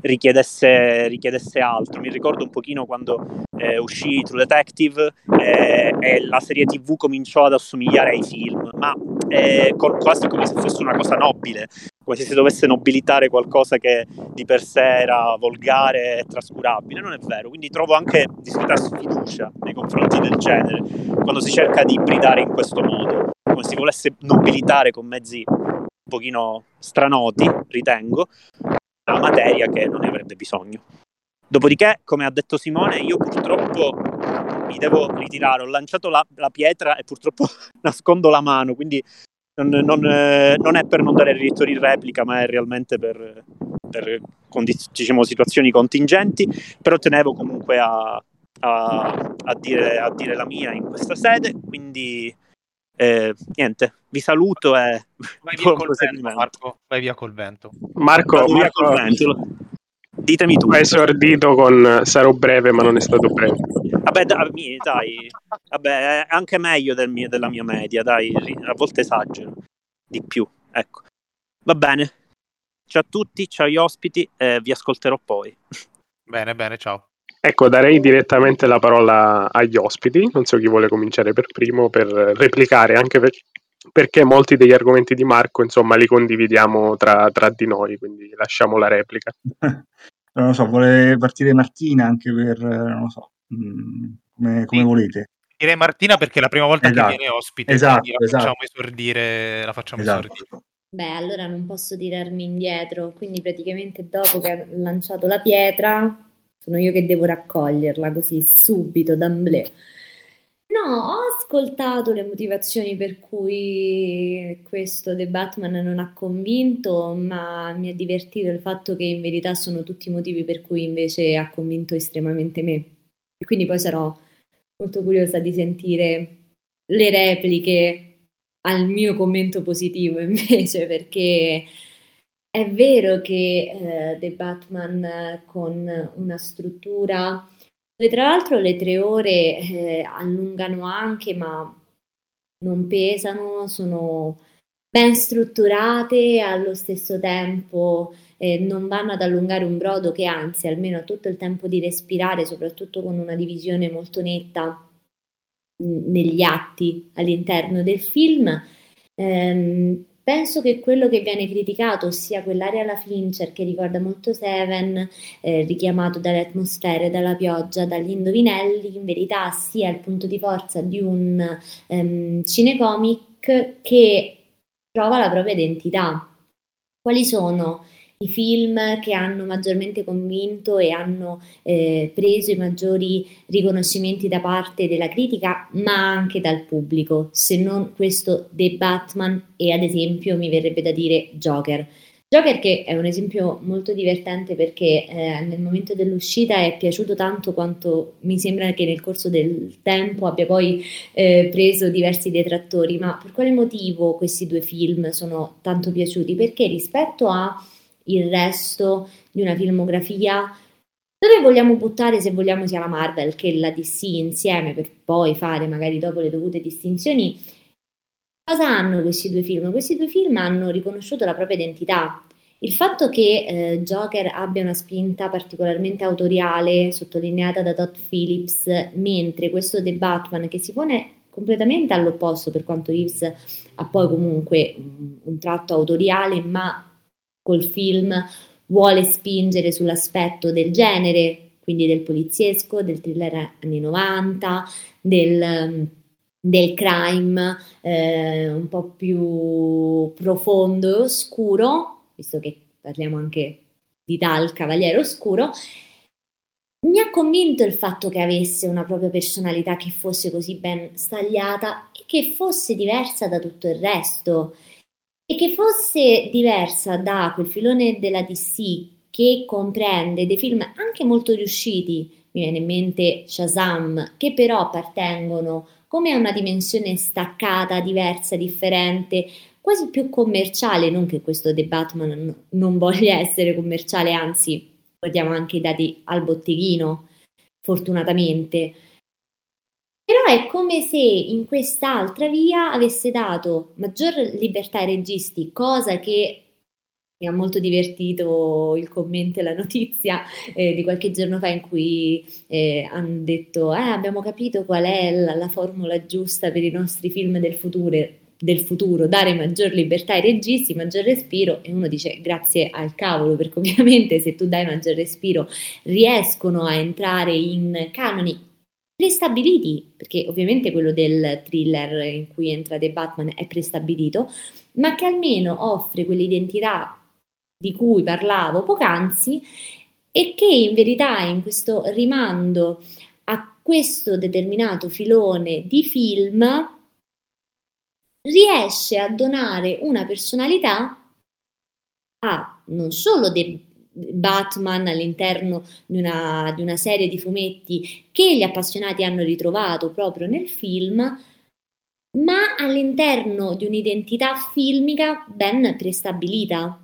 richiedesse, 0.04 1.08
richiedesse 1.08 1.60
altro. 1.60 2.00
Mi 2.02 2.10
ricordo 2.10 2.44
un 2.44 2.50
pochino 2.50 2.86
quando 2.86 3.44
eh, 3.58 3.78
uscì 3.78 4.22
True 4.22 4.46
Detective 4.46 5.14
eh, 5.40 5.96
e 6.00 6.26
la 6.26 6.40
serie 6.40 6.66
TV 6.66 6.96
cominciò 6.96 7.46
ad 7.46 7.54
assomigliare 7.54 8.12
ai 8.12 8.24
film, 8.24 8.70
ma 8.74 8.94
eh, 9.28 9.74
quasi 9.76 10.28
come 10.28 10.46
se 10.46 10.54
fosse 10.56 10.82
una 10.82 10.96
cosa 10.96 11.16
nobile, 11.16 11.68
come 12.04 12.16
se 12.18 12.24
si 12.24 12.34
dovesse 12.34 12.68
nobilitare 12.68 13.30
qualcosa 13.30 13.78
che 13.78 14.06
di 14.34 14.46
per 14.46 14.62
sé 14.62 14.82
era 14.82 15.36
volgare 15.38 16.20
e 16.20 16.24
trascurabile. 16.26 17.02
Non 17.02 17.14
è 17.14 17.18
vero, 17.20 17.50
quindi 17.50 17.70
trovo 17.70 17.94
anche 17.94 18.26
discreta 18.40 18.76
sfiducia 18.76 19.52
nei 19.62 19.74
confronti 19.74 20.20
del 20.20 20.36
genere 20.38 20.82
quando 21.24 21.40
si 21.40 21.52
cerca 21.52 21.84
di 21.84 21.94
ibridare 21.94 22.42
in 22.42 22.50
questo 22.50 22.82
modo, 22.82 23.32
come 23.42 23.64
si 23.64 23.76
volesse 23.76 24.16
nobilitare 24.20 24.92
con 24.92 25.06
mezzi 25.06 25.44
un 25.48 25.88
pochino 26.10 26.64
stranoti, 26.80 27.50
ritengo, 27.68 28.28
una 29.06 29.20
materia 29.20 29.68
che 29.68 29.86
non 29.88 30.02
ne 30.02 30.08
avrebbe 30.08 30.36
bisogno. 30.36 30.82
Dopodiché, 31.48 32.00
come 32.04 32.26
ha 32.26 32.32
detto 32.32 32.58
Simone, 32.58 32.98
io 32.98 33.18
purtroppo 33.18 33.94
mi 34.66 34.78
devo 34.78 35.14
ritirare. 35.16 35.62
Ho 35.62 35.68
lanciato 35.68 36.10
la, 36.10 36.26
la 36.36 36.50
pietra 36.50 36.96
e 36.96 37.04
purtroppo 37.04 37.46
nascondo 37.82 38.30
la 38.30 38.42
mano, 38.42 38.76
quindi 38.76 39.04
non, 39.56 39.70
non, 39.70 40.06
eh, 40.06 40.56
non, 40.58 40.76
è 40.76 40.86
per 40.86 41.04
non 41.04 41.14
dare 41.14 41.34
diritto 41.34 41.64
di 41.64 41.78
replica, 41.78 42.24
ma 42.24 42.42
è 42.42 42.48
realmente 42.48 42.98
per, 42.98 43.44
per 43.90 44.20
condiz- 44.50 44.92
diciamo, 44.92 45.24
situazioni 45.24 45.72
contingenti. 45.72 46.48
Però 46.82 46.98
tenevo 46.98 47.34
comunque 47.34 47.78
a, 47.78 48.22
a, 48.60 49.36
a, 49.44 49.56
dire, 49.60 50.00
a 50.00 50.12
dire 50.14 50.36
la 50.36 50.46
mia 50.46 50.72
in 50.72 50.84
questa 50.84 51.16
sede, 51.16 51.54
quindi 51.68 52.36
eh, 52.96 53.34
niente, 53.56 53.94
vi 54.10 54.20
saluto 54.20 54.76
e 54.76 55.06
vai 55.42 55.56
via 55.56 55.74
col 55.74 55.96
vento, 55.98 56.34
Marco. 56.34 56.78
Vai 56.88 57.00
via 57.02 57.14
col 57.14 57.34
vento. 57.34 57.72
Marco, 57.94 58.38
Marco 58.38 58.54
via 58.54 58.70
col 58.72 58.94
vento. 58.96 59.48
Ditemi 60.24 60.56
tu. 60.56 60.70
Hai 60.72 60.82
esordito 60.82 61.54
con 61.54 62.00
sarò 62.04 62.32
breve, 62.32 62.72
ma 62.72 62.82
non 62.82 62.96
è 62.96 63.02
stato 63.02 63.28
breve. 63.28 63.58
Vabbè, 64.04 64.24
dai, 64.24 64.78
dai. 64.82 65.30
Vabbè, 65.70 66.22
è 66.22 66.26
anche 66.30 66.58
meglio 66.58 66.94
del 66.94 67.10
mio, 67.10 67.28
della 67.28 67.50
mia 67.50 67.66
media, 67.66 68.04
dai, 68.04 68.34
a 68.66 68.74
volte 68.74 69.02
esagero 69.02 69.54
di 70.08 70.24
più, 70.24 70.48
ecco. 70.72 71.02
Va 71.66 71.76
bene. 71.76 72.12
Ciao 72.88 73.02
a 73.02 73.06
tutti, 73.10 73.50
ciao 73.50 73.66
agli 73.66 73.76
ospiti, 73.76 74.30
eh, 74.38 74.62
vi 74.62 74.72
ascolterò 74.72 75.20
poi. 75.24 75.56
Bene, 76.26 76.56
bene, 76.56 76.78
ciao. 76.78 77.10
Ecco, 77.40 77.68
darei 77.68 78.00
direttamente 78.00 78.66
la 78.66 78.80
parola 78.80 79.52
agli 79.52 79.76
ospiti, 79.76 80.30
non 80.32 80.46
so 80.46 80.58
chi 80.58 80.70
vuole 80.70 80.88
cominciare 80.88 81.34
per 81.34 81.48
primo 81.52 81.90
per 81.90 82.08
replicare, 82.08 82.96
anche 82.96 83.20
per, 83.20 83.32
perché 83.92 84.24
molti 84.24 84.56
degli 84.56 84.72
argomenti 84.72 85.14
di 85.14 85.26
Marco, 85.26 85.62
insomma, 85.62 85.96
li 85.96 86.08
condividiamo 86.08 86.96
tra, 86.96 87.30
tra 87.32 87.50
di 87.50 87.68
noi, 87.68 87.98
quindi 87.98 88.32
lasciamo 88.36 88.78
la 88.78 88.88
replica. 88.88 89.32
non 90.34 90.48
lo 90.48 90.54
so, 90.54 90.66
vuole 90.66 91.16
partire 91.18 91.54
Martina 91.54 92.06
anche 92.06 92.34
per, 92.34 92.60
non 92.60 93.02
lo 93.02 93.10
so, 93.10 93.32
mm, 93.54 94.14
come, 94.36 94.66
come 94.66 94.82
sì. 94.82 94.88
volete. 94.88 95.30
Direi 95.58 95.76
Martina 95.76 96.18
perché 96.18 96.40
è 96.40 96.42
la 96.42 96.50
prima 96.50 96.66
volta 96.66 96.90
esatto. 96.90 97.12
che 97.12 97.18
viene 97.18 97.32
ospite, 97.32 97.72
esatto, 97.72 98.12
la 98.12 98.26
esatto. 98.26 98.44
facciamo 98.44 98.62
esordire, 98.62 99.66
la 99.66 99.74
facciamo 99.74 100.02
esatto. 100.02 100.28
esordire. 100.34 100.64
Beh, 100.90 101.12
allora 101.12 101.48
non 101.48 101.66
posso 101.66 101.98
tirarmi 101.98 102.44
indietro, 102.44 103.14
quindi 103.14 103.42
praticamente 103.42 104.08
dopo 104.10 104.40
che 104.40 104.52
ha 104.52 104.66
lanciato 104.70 105.26
la 105.26 105.42
pietra 105.42 106.30
sono 106.60 106.78
io 106.78 106.92
che 106.94 107.06
devo 107.06 107.26
raccoglierla 107.26 108.14
così 108.14 108.42
subito, 108.42 109.16
d'amblè. 109.16 109.64
No, 110.74 110.80
ho 110.82 111.20
ascoltato 111.38 112.14
le 112.14 112.24
motivazioni 112.26 112.96
per 112.96 113.20
cui 113.20 114.60
questo 114.64 115.16
The 115.16 115.28
Batman 115.28 115.74
non 115.74 116.00
ha 116.00 116.12
convinto, 116.14 117.14
ma 117.14 117.72
mi 117.74 117.90
ha 117.90 117.94
divertito 117.94 118.50
il 118.50 118.60
fatto 118.60 118.96
che 118.96 119.04
in 119.04 119.22
verità 119.22 119.54
sono 119.54 119.84
tutti 119.84 120.10
i 120.10 120.12
motivi 120.12 120.44
per 120.44 120.62
cui 120.62 120.84
invece 120.84 121.36
ha 121.38 121.50
convinto 121.52 121.94
estremamente 121.94 122.64
me. 122.64 122.74
E 123.38 123.46
quindi 123.46 123.68
poi 123.68 123.78
sarò 123.78 124.18
molto 124.78 125.04
curiosa 125.04 125.38
di 125.38 125.54
sentire 125.54 126.38
le 126.88 127.10
repliche 127.12 128.30
al 128.62 128.88
mio 128.88 129.16
commento 129.16 129.62
positivo 129.62 130.20
invece, 130.22 130.88
perché 130.88 131.66
è 132.50 132.70
vero 132.72 133.22
che 133.22 134.14
eh, 134.14 134.18
The 134.20 134.32
Batman 134.32 135.44
con 135.46 136.12
una 136.16 136.38
struttura 136.38 137.48
e 138.06 138.10
tra 138.10 138.24
l'altro 138.24 138.60
le 138.60 138.76
tre 138.76 138.98
ore 139.00 139.60
eh, 139.60 140.02
allungano 140.06 140.84
anche, 140.84 141.34
ma 141.34 141.74
non 142.66 142.88
pesano, 142.88 143.68
sono 143.68 144.40
ben 144.90 145.16
strutturate, 145.16 146.40
allo 146.42 146.76
stesso 146.76 147.20
tempo 147.20 148.14
eh, 148.38 148.60
non 148.60 148.88
vanno 148.90 149.14
ad 149.14 149.22
allungare 149.22 149.64
un 149.64 149.78
brodo 149.78 150.12
che 150.12 150.26
anzi 150.26 150.68
almeno 150.68 150.98
ha 150.98 151.04
tutto 151.04 151.30
il 151.30 151.38
tempo 151.38 151.68
di 151.68 151.80
respirare, 151.80 152.46
soprattutto 152.46 153.02
con 153.02 153.18
una 153.18 153.36
divisione 153.36 153.90
molto 153.90 154.22
netta 154.22 154.86
negli 155.78 156.42
atti 156.42 157.10
all'interno 157.14 157.84
del 157.84 158.00
film. 158.00 158.62
Ehm, 159.16 160.06
Penso 160.24 160.62
che 160.62 160.80
quello 160.80 161.10
che 161.10 161.20
viene 161.20 161.50
criticato, 161.50 162.08
ossia 162.08 162.44
quell'area 162.44 162.84
alla 162.84 162.96
Fincher 162.96 163.52
che 163.52 163.66
ricorda 163.66 164.00
molto 164.00 164.34
Seven, 164.34 165.10
eh, 165.42 165.64
richiamato 165.66 166.18
dalle 166.20 166.40
atmosfere, 166.40 167.10
dalla 167.10 167.36
pioggia, 167.36 167.86
dagli 167.86 168.12
indovinelli, 168.12 168.96
in 168.96 169.04
verità 169.04 169.52
sia 169.52 169.90
il 169.90 170.00
punto 170.00 170.26
di 170.26 170.40
forza 170.40 170.82
di 170.82 171.02
un 171.02 171.60
um, 171.88 172.42
cinecomic 172.42 173.82
che 173.82 174.38
trova 174.92 175.20
la 175.20 175.30
propria 175.30 175.56
identità. 175.56 176.26
Quali 177.02 177.26
sono 177.26 177.84
i 178.20 178.28
film 178.28 179.00
che 179.02 179.14
hanno 179.14 179.46
maggiormente 179.46 180.04
convinto 180.04 180.78
e 180.78 180.92
hanno 180.92 181.42
eh, 181.62 182.12
preso 182.14 182.52
i 182.52 182.56
maggiori 182.56 183.28
riconoscimenti 183.48 184.28
da 184.28 184.40
parte 184.40 184.88
della 184.88 185.10
critica, 185.10 185.68
ma 185.74 185.96
anche 185.96 186.40
dal 186.40 186.62
pubblico, 186.62 187.30
se 187.32 187.58
non 187.58 187.94
questo 187.96 188.50
The 188.52 188.72
Batman 188.78 189.54
e 189.58 189.72
ad 189.72 189.84
esempio 189.84 190.38
mi 190.38 190.50
verrebbe 190.50 190.82
da 190.82 190.92
dire 190.92 191.30
Joker. 191.34 191.88
Joker 192.34 192.58
che 192.58 192.84
è 192.84 192.98
un 192.98 193.06
esempio 193.06 193.60
molto 193.62 193.94
divertente 193.94 194.56
perché 194.56 195.06
eh, 195.06 195.42
nel 195.42 195.60
momento 195.60 195.94
dell'uscita 195.94 196.56
è 196.56 196.78
piaciuto 196.80 197.14
tanto 197.14 197.54
quanto 197.54 198.16
mi 198.22 198.40
sembra 198.40 198.74
che 198.74 198.86
nel 198.86 199.02
corso 199.02 199.30
del 199.30 199.78
tempo 199.84 200.26
abbia 200.26 200.48
poi 200.48 200.84
eh, 201.12 201.50
preso 201.52 201.90
diversi 201.90 202.32
detrattori, 202.32 202.98
ma 202.98 203.20
per 203.22 203.32
quale 203.34 203.52
motivo 203.52 204.16
questi 204.16 204.48
due 204.48 204.62
film 204.62 205.10
sono 205.10 205.58
tanto 205.62 205.92
piaciuti? 205.92 206.34
Perché 206.34 206.66
rispetto 206.66 207.28
a 207.28 207.56
il 208.06 208.30
resto 208.30 209.10
di 209.32 209.42
una 209.42 209.56
filmografia. 209.56 210.56
Dove 211.18 211.42
vogliamo 211.42 211.76
buttare 211.76 212.20
se 212.20 212.32
vogliamo 212.32 212.68
sia 212.68 212.80
la 212.80 212.88
Marvel 212.88 213.36
che 213.36 213.56
la 213.56 213.72
DC 213.72 214.04
insieme 214.04 214.74
per 214.74 214.90
poi 215.06 215.36
fare 215.36 215.68
magari 215.68 215.98
dopo 215.98 216.20
le 216.20 216.30
dovute 216.30 216.60
distinzioni? 216.60 217.40
Cosa 218.44 218.68
hanno 218.68 219.02
questi 219.02 219.30
due 219.30 219.42
film? 219.42 219.72
questi 219.72 219.96
due 219.96 220.08
film 220.08 220.36
hanno 220.36 220.70
riconosciuto 220.70 221.24
la 221.24 221.34
propria 221.34 221.56
identità. 221.58 222.22
Il 222.60 222.74
fatto 222.74 223.10
che 223.10 223.46
eh, 223.46 223.82
Joker 223.84 224.32
abbia 224.34 224.64
una 224.64 224.74
spinta 224.74 225.30
particolarmente 225.30 226.04
autoriale, 226.04 226.92
sottolineata 226.92 227.62
da 227.62 227.74
Todd 227.74 227.96
Phillips, 228.10 228.92
mentre 228.94 229.50
questo 229.50 229.82
The 229.84 229.94
Batman, 229.94 230.48
che 230.48 230.60
si 230.60 230.72
pone 230.72 231.12
completamente 231.30 231.94
all'opposto, 231.94 232.52
per 232.52 232.64
quanto 232.64 232.92
Reeves 232.92 233.34
ha 233.76 233.86
poi 233.86 234.08
comunque 234.08 234.76
un, 234.78 235.18
un 235.24 235.38
tratto 235.40 235.74
autoriale, 235.74 236.42
ma 236.42 236.93
col 237.44 237.64
film 237.64 238.12
vuole 238.68 239.04
spingere 239.04 239.72
sull'aspetto 239.72 240.52
del 240.52 240.72
genere, 240.72 241.52
quindi 241.60 241.86
del 241.86 242.00
poliziesco, 242.00 242.82
del 242.82 243.02
thriller 243.02 243.52
anni 243.62 243.80
90, 243.80 244.66
del, 245.00 245.88
del 246.40 246.74
crime 246.74 247.58
eh, 247.82 248.50
un 248.50 248.68
po' 248.68 248.84
più 248.96 250.12
profondo 250.16 250.88
e 250.88 251.02
oscuro, 251.02 252.06
visto 252.16 252.40
che 252.40 252.58
parliamo 252.82 253.18
anche 253.18 253.60
di 254.06 254.18
tal 254.18 254.52
cavaliere 254.54 254.98
oscuro, 254.98 255.52
mi 256.86 257.00
ha 257.00 257.10
convinto 257.10 257.64
il 257.64 257.74
fatto 257.74 258.10
che 258.10 258.20
avesse 258.20 258.68
una 258.68 258.84
propria 258.84 259.10
personalità 259.10 259.78
che 259.78 259.90
fosse 259.90 260.30
così 260.32 260.56
ben 260.56 260.98
stagliata 260.98 261.90
e 261.94 262.04
che 262.06 262.34
fosse 262.36 262.76
diversa 262.76 263.30
da 263.30 263.40
tutto 263.40 263.70
il 263.70 263.76
resto 263.76 264.56
e 265.26 265.36
che 265.36 265.54
fosse 265.54 266.30
diversa 266.32 266.98
da 266.98 267.32
quel 267.34 267.48
filone 267.48 268.00
della 268.00 268.24
DC 268.24 268.92
che 269.10 269.44
comprende 269.46 270.26
dei 270.26 270.38
film 270.38 270.62
anche 270.76 271.04
molto 271.04 271.34
riusciti, 271.34 272.10
mi 272.32 272.42
viene 272.42 272.58
in 272.58 272.66
mente 272.66 273.24
Shazam, 273.28 274.14
che 274.18 274.34
però 274.34 274.60
appartengono 274.60 275.68
come 275.88 276.12
a 276.12 276.18
una 276.18 276.32
dimensione 276.32 276.98
staccata, 276.98 277.80
diversa, 277.80 278.36
differente, 278.36 279.28
quasi 279.62 279.90
più 279.90 280.10
commerciale, 280.10 280.90
non 280.90 281.06
che 281.06 281.22
questo 281.22 281.54
The 281.54 281.66
Batman 281.66 282.36
non 282.50 282.78
voglia 282.80 283.20
essere 283.22 283.54
commerciale, 283.54 284.12
anzi, 284.12 284.68
guardiamo 284.98 285.30
anche 285.32 285.58
i 285.58 285.62
dati 285.62 286.02
al 286.06 286.24
botteghino, 286.24 287.08
fortunatamente. 287.62 288.74
Però 290.06 290.24
è 290.26 290.48
come 290.48 290.82
se 290.82 290.98
in 290.98 291.46
quest'altra 291.46 292.28
via 292.28 292.72
avesse 292.72 293.10
dato 293.10 293.74
maggior 293.76 294.14
libertà 294.38 294.80
ai 294.80 294.98
registi, 294.98 295.52
cosa 295.54 296.00
che 296.00 296.44
mi 297.24 297.28
ha 297.28 297.32
molto 297.32 297.60
divertito 297.60 298.76
il 298.76 298.90
commento 298.90 299.40
e 299.40 299.44
la 299.44 299.54
notizia 299.54 300.24
eh, 300.54 300.74
di 300.74 300.84
qualche 300.84 301.12
giorno 301.12 301.40
fa 301.40 301.48
in 301.48 301.62
cui 301.62 302.26
eh, 302.48 302.88
hanno 302.92 303.24
detto 303.24 303.74
eh, 303.74 303.80
abbiamo 303.80 304.22
capito 304.22 304.66
qual 304.66 304.84
è 304.84 305.12
la, 305.12 305.36
la, 305.36 305.48
formula 305.48 306.06
giusta 306.06 306.52
per 306.52 306.64
i 306.64 306.72
nostri 306.72 307.10
film 307.10 307.40
del 307.40 307.56
futuro, 307.56 307.98
del 308.38 308.60
futuro, 308.60 309.08
dare 309.08 309.34
maggior 309.34 309.72
libertà 309.72 310.14
ai 310.16 310.22
registi, 310.22 310.74
maggior 310.74 311.06
respiro. 311.06 311.64
E 311.64 311.72
uno 311.72 311.88
dice 311.88 312.20
grazie 312.22 312.70
al 312.70 312.94
cavolo 312.94 313.38
perché 313.38 313.60
ovviamente 313.60 314.20
se 314.20 314.36
tu 314.36 314.48
dai 314.48 314.66
maggior 314.66 314.96
respiro 314.96 315.48
riescono 315.84 316.66
a 316.66 316.74
entrare 316.74 317.34
in 317.34 317.90
canoni 317.92 318.52
prestabiliti, 318.96 319.94
perché 319.98 320.26
ovviamente 320.28 320.72
quello 320.72 320.92
del 320.92 321.42
thriller 321.46 322.06
in 322.06 322.28
cui 322.28 322.52
entra 322.52 322.78
The 322.78 322.92
Batman 322.92 323.32
è 323.36 323.48
prestabilito, 323.48 324.32
ma 324.74 324.96
che 324.96 325.06
almeno 325.06 325.72
offre 325.72 326.06
quell'identità 326.06 327.00
di 327.58 327.74
cui 327.74 328.04
parlavo 328.04 328.64
poc'anzi 328.64 329.42
e 330.12 330.34
che 330.36 330.46
in 330.46 330.76
verità 330.76 331.22
in 331.22 331.42
questo 331.42 331.84
rimando 331.92 332.84
a 333.26 333.58
questo 333.62 334.18
determinato 334.18 334.90
filone 334.90 335.66
di 335.66 335.84
film 335.84 336.44
riesce 338.22 339.00
a 339.00 339.10
donare 339.10 339.80
una 339.82 340.06
personalità 340.06 340.98
a 342.20 342.62
non 342.66 342.92
solo 342.92 343.32
The 343.32 343.60
Batman 343.94 344.88
all'interno 344.88 345.64
di 345.86 346.00
una, 346.00 346.52
di 346.56 346.62
una 346.62 346.76
serie 346.76 347.08
di 347.08 347.20
fumetti 347.20 348.08
che 348.12 348.36
gli 348.36 348.44
appassionati 348.44 349.04
hanno 349.04 349.24
ritrovato 349.24 349.92
proprio 349.92 350.28
nel 350.28 350.48
film, 350.50 350.98
ma 352.18 352.56
all'interno 352.58 353.56
di 353.56 353.66
un'identità 353.66 354.36
filmica 354.54 355.26
ben 355.28 355.76
prestabilita. 355.78 356.78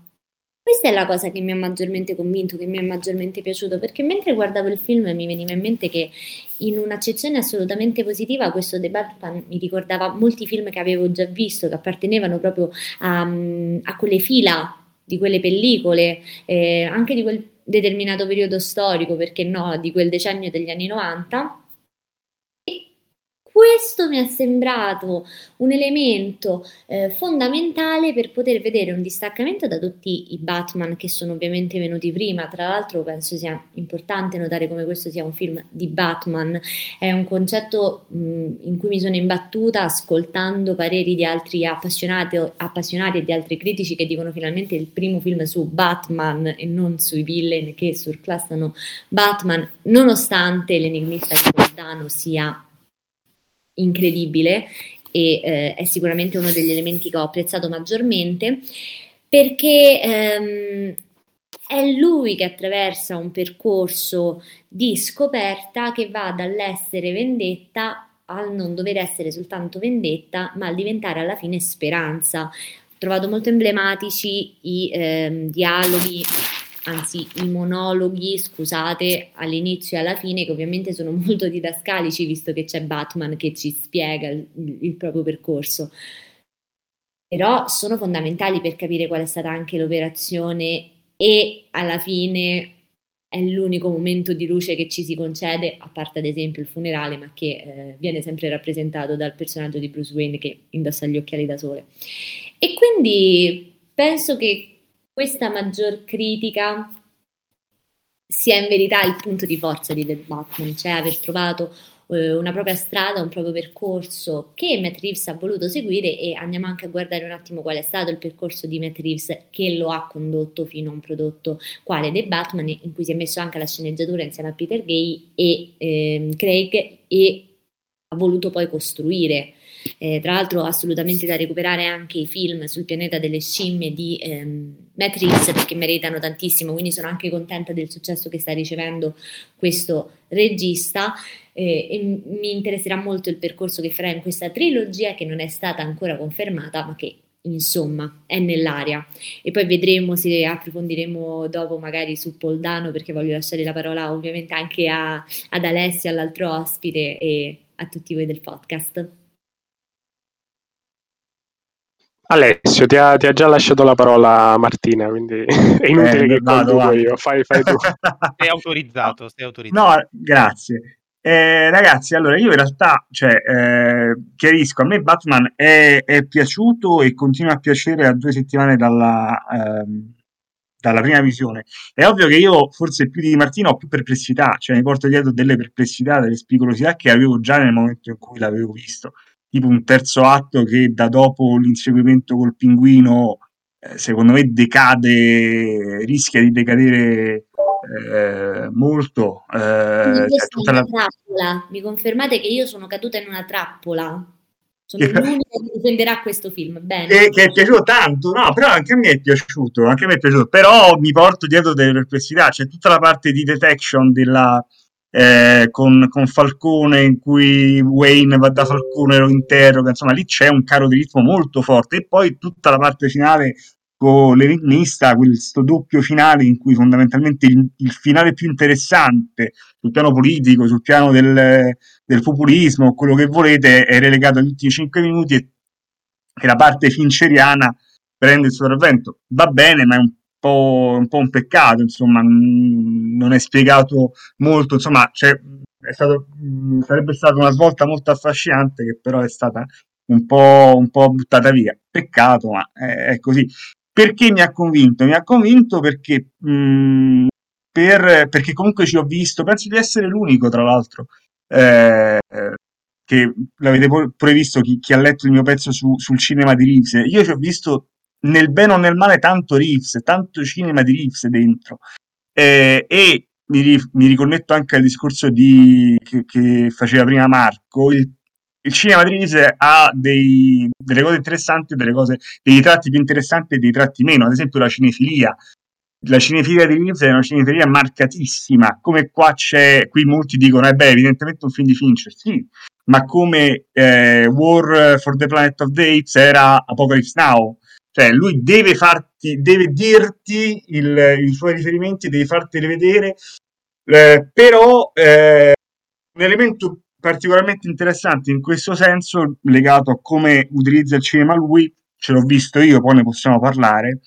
Questa 0.61 0.89
è 0.89 0.91
la 0.91 1.07
cosa 1.07 1.31
che 1.31 1.41
mi 1.41 1.51
ha 1.51 1.55
maggiormente 1.55 2.15
convinto, 2.15 2.55
che 2.55 2.67
mi 2.67 2.77
è 2.77 2.81
maggiormente 2.81 3.41
piaciuto, 3.41 3.79
perché 3.79 4.03
mentre 4.03 4.35
guardavo 4.35 4.67
il 4.67 4.77
film 4.77 5.09
mi 5.15 5.25
veniva 5.25 5.51
in 5.51 5.61
mente 5.61 5.89
che 5.89 6.11
in 6.57 6.77
un'accezione 6.77 7.39
assolutamente 7.39 8.03
positiva 8.03 8.51
questo 8.51 8.79
The 8.79 8.91
Batman 8.91 9.45
mi 9.47 9.57
ricordava 9.57 10.13
molti 10.13 10.45
film 10.45 10.69
che 10.69 10.77
avevo 10.77 11.11
già 11.11 11.25
visto, 11.25 11.67
che 11.67 11.73
appartenevano 11.73 12.37
proprio 12.37 12.69
a, 12.99 13.21
a 13.21 13.95
quelle 13.95 14.19
fila 14.19 14.78
di 15.09 15.17
quelle 15.17 15.39
pellicole, 15.39 16.19
eh, 16.45 16.83
anche 16.83 17.15
di 17.15 17.23
quel 17.23 17.43
determinato 17.63 18.27
periodo 18.27 18.59
storico, 18.59 19.15
perché 19.15 19.43
no, 19.43 19.75
di 19.77 19.91
quel 19.91 20.09
decennio 20.09 20.51
degli 20.51 20.69
anni 20.69 20.85
90, 20.85 21.63
questo 23.59 24.07
mi 24.07 24.17
è 24.17 24.25
sembrato 24.25 25.27
un 25.57 25.73
elemento 25.73 26.65
eh, 26.85 27.09
fondamentale 27.09 28.13
per 28.13 28.31
poter 28.31 28.61
vedere 28.61 28.93
un 28.93 29.01
distaccamento 29.01 29.67
da 29.67 29.79
tutti 29.79 30.33
i 30.33 30.37
Batman 30.37 30.95
che 30.95 31.09
sono 31.09 31.33
ovviamente 31.33 31.77
venuti 31.77 32.09
prima. 32.13 32.47
Tra 32.47 32.69
l'altro 32.69 33.03
penso 33.03 33.35
sia 33.35 33.61
importante 33.73 34.37
notare 34.37 34.69
come 34.69 34.85
questo 34.85 35.09
sia 35.09 35.25
un 35.25 35.33
film 35.33 35.61
di 35.69 35.87
Batman. 35.87 36.57
È 36.97 37.11
un 37.11 37.25
concetto 37.25 38.05
mh, 38.07 38.45
in 38.61 38.77
cui 38.77 38.87
mi 38.87 38.99
sono 39.01 39.15
imbattuta 39.15 39.83
ascoltando 39.83 40.73
pareri 40.75 41.13
di 41.13 41.25
altri 41.25 41.65
appassionati, 41.65 42.37
appassionati 42.37 43.17
e 43.17 43.25
di 43.25 43.33
altri 43.33 43.57
critici 43.57 43.97
che 43.97 44.05
dicono 44.05 44.31
finalmente 44.31 44.75
il 44.75 44.87
primo 44.87 45.19
film 45.19 45.43
su 45.43 45.65
Batman 45.65 46.55
e 46.57 46.65
non 46.65 46.97
sui 46.97 47.23
villain 47.23 47.75
che 47.75 47.93
surclassano 47.93 48.73
Batman, 49.09 49.69
nonostante 49.81 50.79
l'enigmista 50.79 51.35
di 51.35 51.49
Giordano 51.53 52.07
sia 52.07 52.63
incredibile 53.81 54.67
e 55.11 55.41
eh, 55.43 55.73
è 55.73 55.83
sicuramente 55.85 56.37
uno 56.37 56.51
degli 56.51 56.71
elementi 56.71 57.09
che 57.09 57.17
ho 57.17 57.23
apprezzato 57.23 57.67
maggiormente 57.67 58.59
perché 59.27 60.01
ehm, 60.01 60.95
è 61.67 61.91
lui 61.91 62.35
che 62.35 62.45
attraversa 62.45 63.15
un 63.17 63.29
percorso 63.31 64.43
di 64.67 64.97
scoperta 64.97 65.91
che 65.91 66.09
va 66.09 66.33
dall'essere 66.35 67.11
vendetta 67.11 68.09
al 68.25 68.53
non 68.53 68.75
dover 68.75 68.97
essere 68.97 69.31
soltanto 69.31 69.79
vendetta, 69.79 70.51
ma 70.55 70.67
al 70.67 70.75
diventare 70.75 71.19
alla 71.19 71.35
fine 71.35 71.59
speranza. 71.59 72.43
Ho 72.43 72.95
trovato 72.97 73.29
molto 73.29 73.49
emblematici 73.49 74.55
i 74.61 74.89
ehm, 74.91 75.49
dialoghi 75.49 76.23
anzi 76.85 77.27
i 77.35 77.49
monologhi, 77.49 78.37
scusate, 78.37 79.29
all'inizio 79.33 79.97
e 79.97 80.01
alla 80.01 80.15
fine, 80.15 80.45
che 80.45 80.51
ovviamente 80.51 80.93
sono 80.93 81.11
molto 81.15 81.47
didascalici, 81.47 82.25
visto 82.25 82.53
che 82.53 82.63
c'è 82.63 82.81
Batman 82.81 83.35
che 83.35 83.53
ci 83.53 83.71
spiega 83.71 84.29
il, 84.29 84.47
il 84.81 84.95
proprio 84.95 85.23
percorso. 85.23 85.91
Però 87.27 87.67
sono 87.67 87.97
fondamentali 87.97 88.59
per 88.59 88.75
capire 88.75 89.07
qual 89.07 89.21
è 89.21 89.25
stata 89.25 89.49
anche 89.49 89.77
l'operazione 89.77 90.89
e 91.15 91.65
alla 91.71 91.99
fine 91.99 92.73
è 93.29 93.39
l'unico 93.39 93.89
momento 93.89 94.33
di 94.33 94.47
luce 94.47 94.75
che 94.75 94.89
ci 94.89 95.03
si 95.03 95.13
concede, 95.13 95.75
a 95.77 95.87
parte 95.87 96.17
ad 96.17 96.25
esempio 96.25 96.63
il 96.63 96.67
funerale, 96.67 97.15
ma 97.17 97.31
che 97.35 97.63
eh, 97.63 97.95
viene 97.99 98.23
sempre 98.23 98.49
rappresentato 98.49 99.15
dal 99.15 99.35
personaggio 99.35 99.77
di 99.77 99.89
Bruce 99.89 100.13
Wayne 100.15 100.39
che 100.39 100.61
indossa 100.71 101.05
gli 101.05 101.17
occhiali 101.17 101.45
da 101.45 101.55
sole. 101.55 101.85
E 102.57 102.73
quindi 102.73 103.71
penso 103.93 104.35
che 104.35 104.78
questa 105.19 105.49
maggior 105.49 106.05
critica 106.05 106.89
sia 108.25 108.55
in 108.57 108.69
verità 108.69 109.01
il 109.01 109.17
punto 109.21 109.45
di 109.45 109.57
forza 109.57 109.93
di 109.93 110.05
The 110.05 110.15
Batman, 110.15 110.77
cioè 110.77 110.91
aver 110.91 111.17
trovato 111.17 111.75
eh, 112.07 112.35
una 112.35 112.53
propria 112.53 112.75
strada, 112.75 113.21
un 113.21 113.27
proprio 113.27 113.51
percorso 113.51 114.53
che 114.55 114.79
Matt 114.79 115.01
Reeves 115.01 115.27
ha 115.27 115.33
voluto 115.33 115.67
seguire 115.67 116.17
e 116.17 116.35
andiamo 116.35 116.67
anche 116.67 116.85
a 116.85 116.87
guardare 116.87 117.25
un 117.25 117.31
attimo 117.31 117.61
qual 117.61 117.75
è 117.75 117.81
stato 117.81 118.11
il 118.11 118.17
percorso 118.17 118.65
di 118.65 118.79
Matt 118.79 118.97
Reeves 118.99 119.47
che 119.49 119.75
lo 119.75 119.89
ha 119.89 120.07
condotto 120.09 120.63
fino 120.63 120.89
a 120.89 120.93
un 120.93 121.01
prodotto 121.01 121.59
quale 121.83 122.13
The 122.13 122.25
Batman 122.25 122.69
in 122.69 122.93
cui 122.93 123.03
si 123.03 123.11
è 123.11 123.15
messo 123.15 123.41
anche 123.41 123.57
la 123.57 123.67
sceneggiatura 123.67 124.23
insieme 124.23 124.47
a 124.47 124.53
Peter 124.53 124.85
Gay 124.85 125.31
e 125.35 125.73
eh, 125.77 126.33
Craig 126.37 126.99
e 127.09 127.49
ha 128.07 128.15
voluto 128.15 128.51
poi 128.51 128.69
costruire. 128.69 129.55
Eh, 129.97 130.19
tra 130.21 130.33
l'altro 130.33 130.63
assolutamente 130.63 131.25
da 131.25 131.35
recuperare 131.35 131.85
anche 131.85 132.19
i 132.19 132.27
film 132.27 132.65
sul 132.65 132.85
pianeta 132.85 133.17
delle 133.17 133.39
scimmie 133.39 133.93
di 133.93 134.17
ehm, 134.17 134.88
Reeves 135.07 135.51
perché 135.53 135.75
meritano 135.75 136.19
tantissimo, 136.19 136.73
quindi 136.73 136.91
sono 136.91 137.07
anche 137.07 137.29
contenta 137.29 137.73
del 137.73 137.89
successo 137.89 138.29
che 138.29 138.39
sta 138.39 138.51
ricevendo 138.51 139.15
questo 139.55 140.11
regista 140.27 141.13
eh, 141.53 141.87
e 141.89 142.21
mi 142.25 142.51
interesserà 142.51 142.95
molto 142.95 143.29
il 143.29 143.37
percorso 143.37 143.81
che 143.81 143.91
farà 143.91 144.09
in 144.09 144.21
questa 144.21 144.49
trilogia 144.49 145.15
che 145.15 145.25
non 145.25 145.39
è 145.39 145.47
stata 145.47 145.81
ancora 145.81 146.17
confermata 146.17 146.85
ma 146.85 146.95
che 146.95 147.15
insomma 147.43 148.23
è 148.25 148.37
nell'aria 148.37 149.05
e 149.41 149.51
poi 149.51 149.65
vedremo 149.65 150.15
se 150.15 150.45
approfondiremo 150.45 151.47
dopo 151.47 151.77
magari 151.77 152.17
su 152.17 152.37
Poldano 152.37 152.91
perché 152.91 153.13
voglio 153.13 153.31
lasciare 153.31 153.63
la 153.63 153.73
parola 153.73 154.11
ovviamente 154.11 154.53
anche 154.53 154.87
a, 154.87 155.23
ad 155.49 155.63
Alessia, 155.63 156.11
all'altro 156.11 156.51
ospite 156.53 157.17
e 157.17 157.57
a 157.75 157.87
tutti 157.87 158.13
voi 158.13 158.25
del 158.25 158.41
podcast. 158.41 159.18
Alessio, 162.31 162.85
ti 162.85 162.95
ha, 162.95 163.17
ti 163.17 163.25
ha, 163.25 163.33
già 163.33 163.47
lasciato 163.47 163.83
la 163.83 163.95
parola 163.95 164.55
Martina, 164.59 165.09
quindi 165.09 165.45
è 165.81 165.87
inutile 165.87 166.25
eh, 166.25 166.27
che 166.27 166.39
vado, 166.39 166.75
vado 166.75 166.95
io, 166.95 167.17
fai, 167.17 167.43
fai 167.43 167.63
tu. 167.63 167.73
sei 168.37 168.49
autorizzato, 168.49 169.29
sei 169.33 169.45
autorizzato. 169.45 169.95
No, 169.95 170.07
grazie. 170.11 170.99
Eh, 171.21 171.71
ragazzi, 171.71 172.13
allora 172.13 172.37
io 172.37 172.49
in 172.49 172.55
realtà, 172.55 173.03
cioè, 173.09 173.31
eh, 173.31 174.15
chiarisco, 174.35 174.83
a 174.83 174.85
me 174.85 175.01
Batman 175.01 175.53
è, 175.55 176.03
è, 176.05 176.23
piaciuto 176.27 177.01
e 177.01 177.15
continua 177.15 177.53
a 177.53 177.59
piacere 177.59 178.05
a 178.05 178.13
due 178.13 178.31
settimane 178.31 178.75
dalla, 178.75 179.45
ehm, 179.51 180.13
dalla 180.79 181.01
prima 181.01 181.21
visione. 181.21 181.63
È 181.95 182.05
ovvio 182.05 182.27
che 182.27 182.37
io, 182.37 182.69
forse 182.69 183.09
più 183.09 183.23
di 183.23 183.35
Martina, 183.35 183.69
ho 183.69 183.75
più 183.75 183.87
perplessità, 183.87 184.55
cioè 184.59 184.75
mi 184.75 184.83
porto 184.83 185.07
dietro 185.07 185.33
delle 185.33 185.55
perplessità, 185.55 186.19
delle 186.19 186.35
spigolosità 186.35 186.95
che 186.95 187.09
avevo 187.09 187.39
già 187.39 187.57
nel 187.57 187.73
momento 187.73 188.11
in 188.11 188.19
cui 188.19 188.37
l'avevo 188.37 188.71
visto 188.71 189.13
tipo 189.49 189.67
un 189.67 189.83
terzo 189.83 190.21
atto 190.21 190.63
che 190.63 190.93
da 190.93 191.07
dopo 191.09 191.57
l'inseguimento 191.57 192.35
col 192.35 192.55
pinguino 192.55 193.39
eh, 193.79 193.97
secondo 193.97 194.33
me 194.33 194.43
decade 194.51 196.05
rischia 196.05 196.41
di 196.41 196.51
decadere 196.51 197.45
eh, 198.11 198.69
molto 198.71 199.45
eh, 199.53 199.57
cioè, 199.57 200.73
la... 200.73 200.83
trappola. 200.83 201.67
mi 201.69 201.81
confermate 201.81 202.39
che 202.39 202.47
io 202.47 202.65
sono 202.65 202.87
caduta 202.87 203.17
in 203.17 203.27
una 203.27 203.45
trappola 203.45 204.23
sono 204.85 205.05
l'unica 205.05 205.49
che 205.49 205.71
difenderà 205.73 206.21
questo 206.21 206.49
film 206.49 206.79
bene 206.81 207.07
che, 207.07 207.29
che, 207.29 207.43
è 207.45 207.51
piaciuto 207.51 207.83
tanto 207.83 208.31
no 208.31 208.51
però 208.53 208.67
anche 208.67 208.93
a 208.93 208.97
me 208.97 209.09
è 209.11 209.21
piaciuto 209.21 209.85
anche 209.85 210.03
a 210.03 210.07
me 210.07 210.15
è 210.15 210.19
piaciuto 210.19 210.47
però 210.47 210.97
mi 210.97 211.11
porto 211.11 211.47
dietro 211.47 211.73
delle 211.73 211.93
perplessità 211.93 212.49
c'è 212.49 212.67
tutta 212.67 212.89
la 212.89 212.99
parte 212.99 213.31
di 213.31 213.43
detection 213.43 214.11
della 214.11 214.63
eh, 215.11 215.67
con, 215.71 216.07
con, 216.09 216.27
Falcone 216.27 217.03
in 217.03 217.19
cui 217.19 217.81
Wayne 217.81 218.37
va 218.37 218.49
da 218.49 218.65
Falcone 218.65 219.15
e 219.15 219.19
lo 219.19 219.29
interroga, 219.29 219.89
insomma 219.89 220.13
lì 220.13 220.25
c'è 220.25 220.49
un 220.49 220.63
caro 220.63 220.87
di 220.87 220.97
ritmo 220.97 221.21
molto 221.21 221.61
forte 221.61 221.97
e 221.97 222.07
poi 222.07 222.37
tutta 222.37 222.69
la 222.69 222.77
parte 222.77 223.09
finale 223.09 223.55
con 223.99 224.37
l'enigmista, 224.37 225.15
questo 225.15 225.61
doppio 225.61 226.01
finale 226.01 226.45
in 226.45 226.57
cui 226.57 226.73
fondamentalmente 226.73 227.47
il, 227.47 227.69
il, 227.77 227.91
finale 227.91 228.31
più 228.31 228.47
interessante 228.47 229.51
sul 229.77 229.91
piano 229.91 230.13
politico, 230.13 230.67
sul 230.67 230.81
piano 230.81 231.11
del, 231.11 231.75
del 232.05 232.21
populismo, 232.21 232.93
quello 232.93 233.13
che 233.15 233.25
volete, 233.25 233.83
è 233.83 233.99
relegato 233.99 234.39
agli 234.39 234.47
ultimi 234.47 234.71
5 234.71 235.01
minuti 235.01 235.33
e 235.33 235.49
che 236.33 236.47
la 236.47 236.55
parte 236.55 236.89
finceriana 236.89 237.75
prende 238.17 238.47
il 238.47 238.53
sopravvento. 238.53 239.19
Va 239.33 239.47
bene, 239.47 239.85
ma 239.85 239.95
è 239.95 239.99
un 239.99 240.13
po', 240.39 240.95
un 240.97 241.07
po' 241.07 241.17
un 241.17 241.29
peccato, 241.29 241.81
insomma, 241.81 242.21
non 242.21 243.33
è 243.33 243.39
spiegato 243.39 244.13
molto, 244.37 244.75
insomma, 244.75 245.09
cioè, 245.11 245.39
stato, 245.91 246.27
sarebbe 246.85 247.13
stata 247.13 247.35
una 247.35 247.51
svolta 247.51 247.85
molto 247.85 248.11
affascinante 248.11 248.83
che 248.83 248.99
però 249.01 249.21
è 249.21 249.29
stata 249.29 249.65
un 250.07 250.25
po', 250.25 250.73
un 250.77 250.89
po 250.89 251.09
buttata 251.11 251.51
via. 251.51 251.77
Peccato, 251.89 252.51
ma 252.51 252.69
è, 252.73 253.13
è, 253.13 253.19
così. 253.19 253.47
Perché 253.91 254.31
mi 254.31 254.41
ha 254.41 254.51
convinto? 254.51 255.05
Mi 255.05 255.13
ha 255.13 255.23
convinto 255.23 255.79
perché, 255.79 256.29
mh, 256.37 257.27
per, 257.71 258.29
perché 258.29 258.53
comunque 258.53 258.85
ci 258.85 258.97
ho 258.97 259.03
visto, 259.03 259.43
penso 259.43 259.67
di 259.69 259.77
essere 259.77 260.07
l'unico, 260.07 260.49
tra 260.49 260.63
l'altro, 260.63 261.07
eh, 261.47 262.19
che 263.05 263.33
l'avete 263.57 263.87
pure 263.87 264.33
visto 264.33 264.61
chi, 264.61 264.79
chi, 264.79 264.93
ha 264.93 264.97
letto 264.97 265.25
il 265.25 265.31
mio 265.31 265.41
pezzo 265.41 265.71
su, 265.71 265.97
sul 265.97 266.17
cinema 266.19 266.53
di 266.55 266.65
Reeves. 266.65 266.93
Io 267.11 267.23
ci 267.23 267.31
ho 267.31 267.37
visto 267.37 267.87
nel 268.21 268.51
bene 268.51 268.73
o 268.73 268.77
nel 268.77 268.95
male 268.95 269.19
tanto 269.19 269.55
Reeves, 269.55 269.99
tanto 270.03 270.43
cinema 270.43 270.81
di 270.81 270.95
Reeves 270.95 271.27
dentro. 271.27 271.79
Eh, 272.33 272.85
e 272.87 273.27
mi, 273.47 273.77
mi, 273.93 274.07
riconnetto 274.07 274.53
anche 274.53 274.75
al 274.75 274.81
discorso 274.81 275.29
di, 275.29 275.97
che, 276.03 276.25
che, 276.25 276.69
faceva 276.69 277.03
prima 277.05 277.27
Marco. 277.27 277.91
Il, 277.91 278.11
il 278.61 278.73
cinema 278.73 279.03
di 279.03 279.11
Reeves 279.11 279.53
ha 279.57 279.91
dei, 279.93 280.69
delle 280.77 281.01
cose 281.01 281.15
interessanti, 281.15 281.75
delle 281.75 281.93
cose, 281.93 282.17
dei 282.43 282.61
tratti 282.61 282.89
più 282.89 282.99
interessanti 282.99 283.55
e 283.55 283.57
dei 283.57 283.71
tratti 283.71 284.03
meno. 284.03 284.25
Ad 284.25 284.31
esempio, 284.31 284.59
la 284.59 284.69
cinefilia. 284.69 285.35
La 286.07 286.19
cinefilia 286.19 286.65
di 286.65 286.75
Reeves 286.75 287.01
è 287.01 287.09
una 287.09 287.21
cinefilia 287.21 287.67
marcatissima. 287.67 288.79
Come 288.81 289.09
qua 289.09 289.33
c'è, 289.33 289.87
qui 289.89 290.05
molti 290.05 290.37
dicono, 290.37 290.67
eh 290.67 290.73
beh, 290.73 290.89
evidentemente 290.89 291.45
un 291.45 291.51
film 291.51 291.67
di 291.67 291.75
Fincher. 291.75 292.13
Sì, 292.15 292.47
ma 292.85 293.03
come 293.03 293.65
eh, 293.73 294.25
War 294.27 294.97
for 294.99 295.17
the 295.17 295.27
Planet 295.27 295.59
of 295.59 295.71
the 295.71 295.97
Apes 295.97 296.15
era 296.15 296.63
Apocalypse 296.65 297.11
Now 297.15 297.57
cioè, 297.99 298.11
lui 298.11 298.41
deve 298.41 298.75
farti, 298.75 299.41
deve 299.41 299.67
dirti 299.67 300.63
il, 300.67 301.17
i 301.21 301.33
suoi 301.33 301.53
riferimenti, 301.53 302.07
deve 302.07 302.25
farteli 302.25 302.65
vedere, 302.65 303.15
eh, 303.83 304.29
però 304.31 304.91
eh, 304.93 305.53
un 306.13 306.21
elemento 306.21 306.83
particolarmente 306.97 307.67
interessante 307.67 308.31
in 308.31 308.41
questo 308.41 308.73
senso, 308.73 309.37
legato 309.41 309.91
a 309.91 309.99
come 310.01 310.47
utilizza 310.51 310.95
il 310.95 311.01
cinema 311.01 311.35
lui, 311.35 311.73
ce 311.97 312.13
l'ho 312.13 312.21
visto 312.21 312.61
io, 312.61 312.79
poi 312.79 312.95
ne 312.95 313.03
possiamo 313.03 313.37
parlare, 313.37 313.99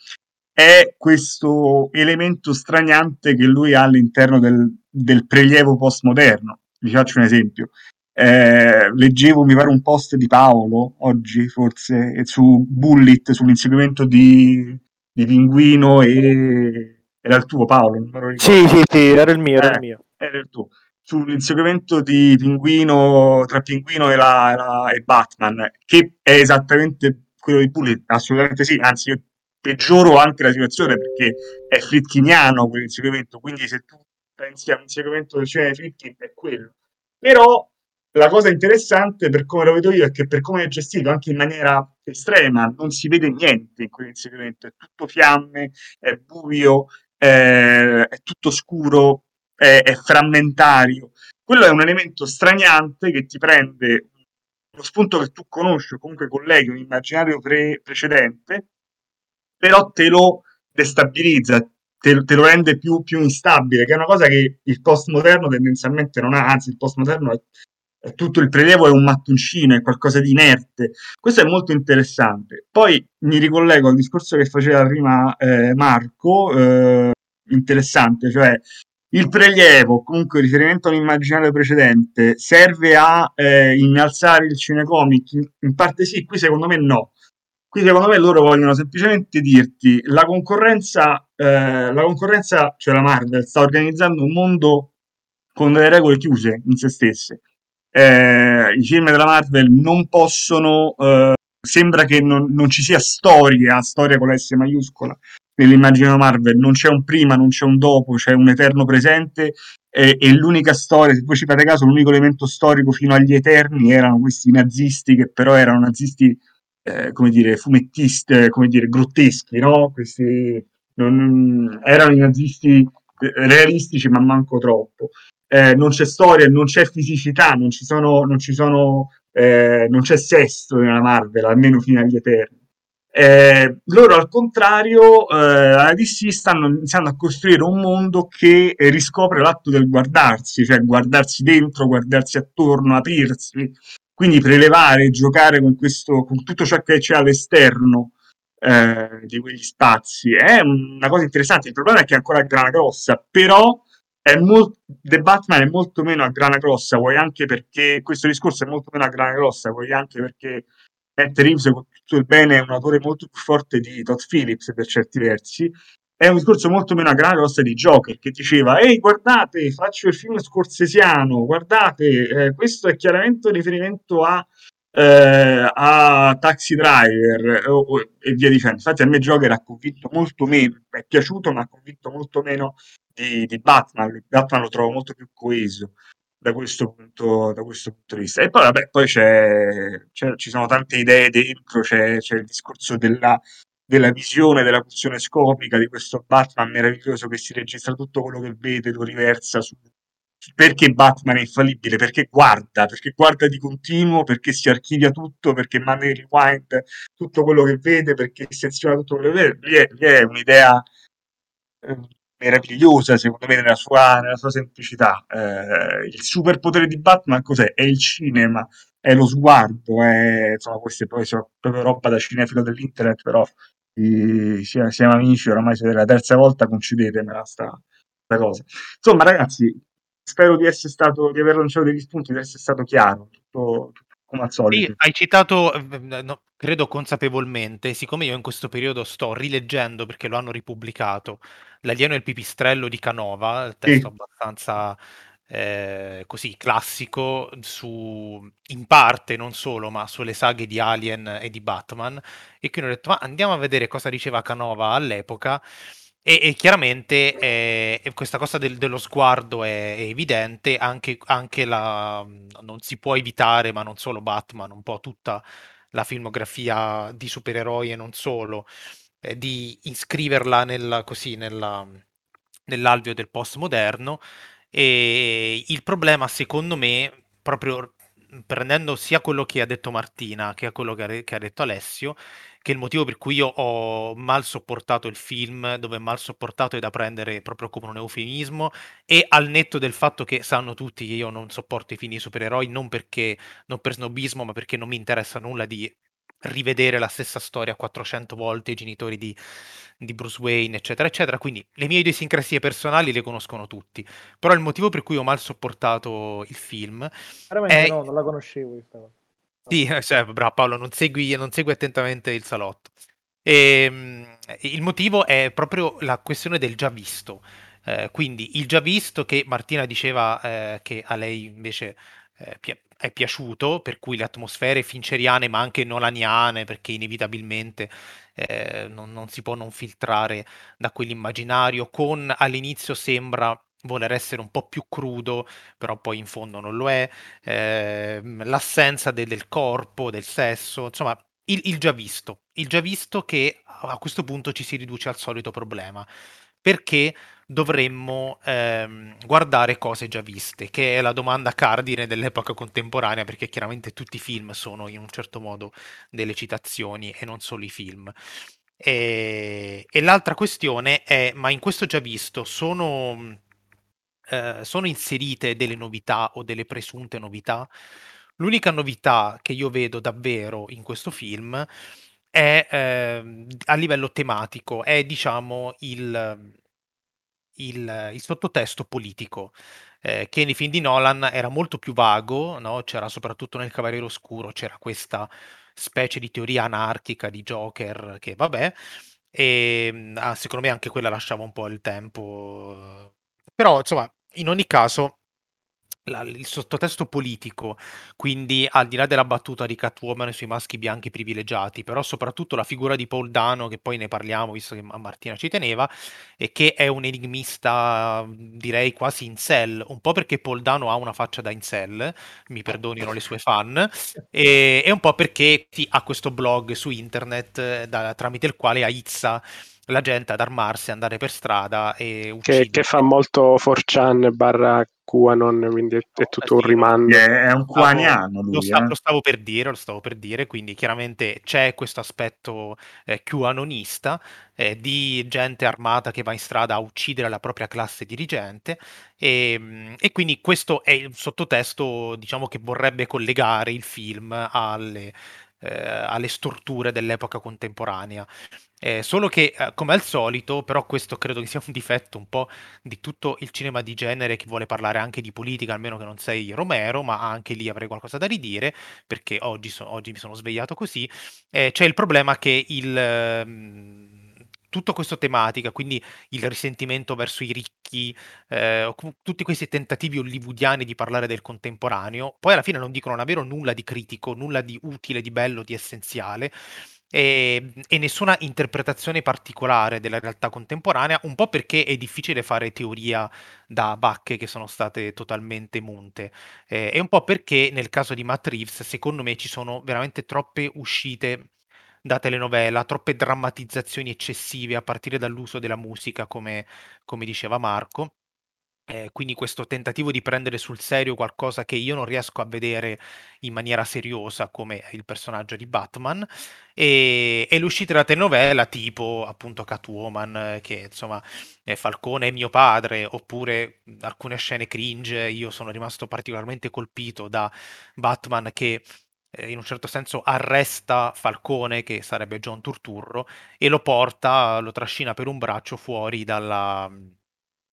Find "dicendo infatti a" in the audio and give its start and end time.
178.51-179.07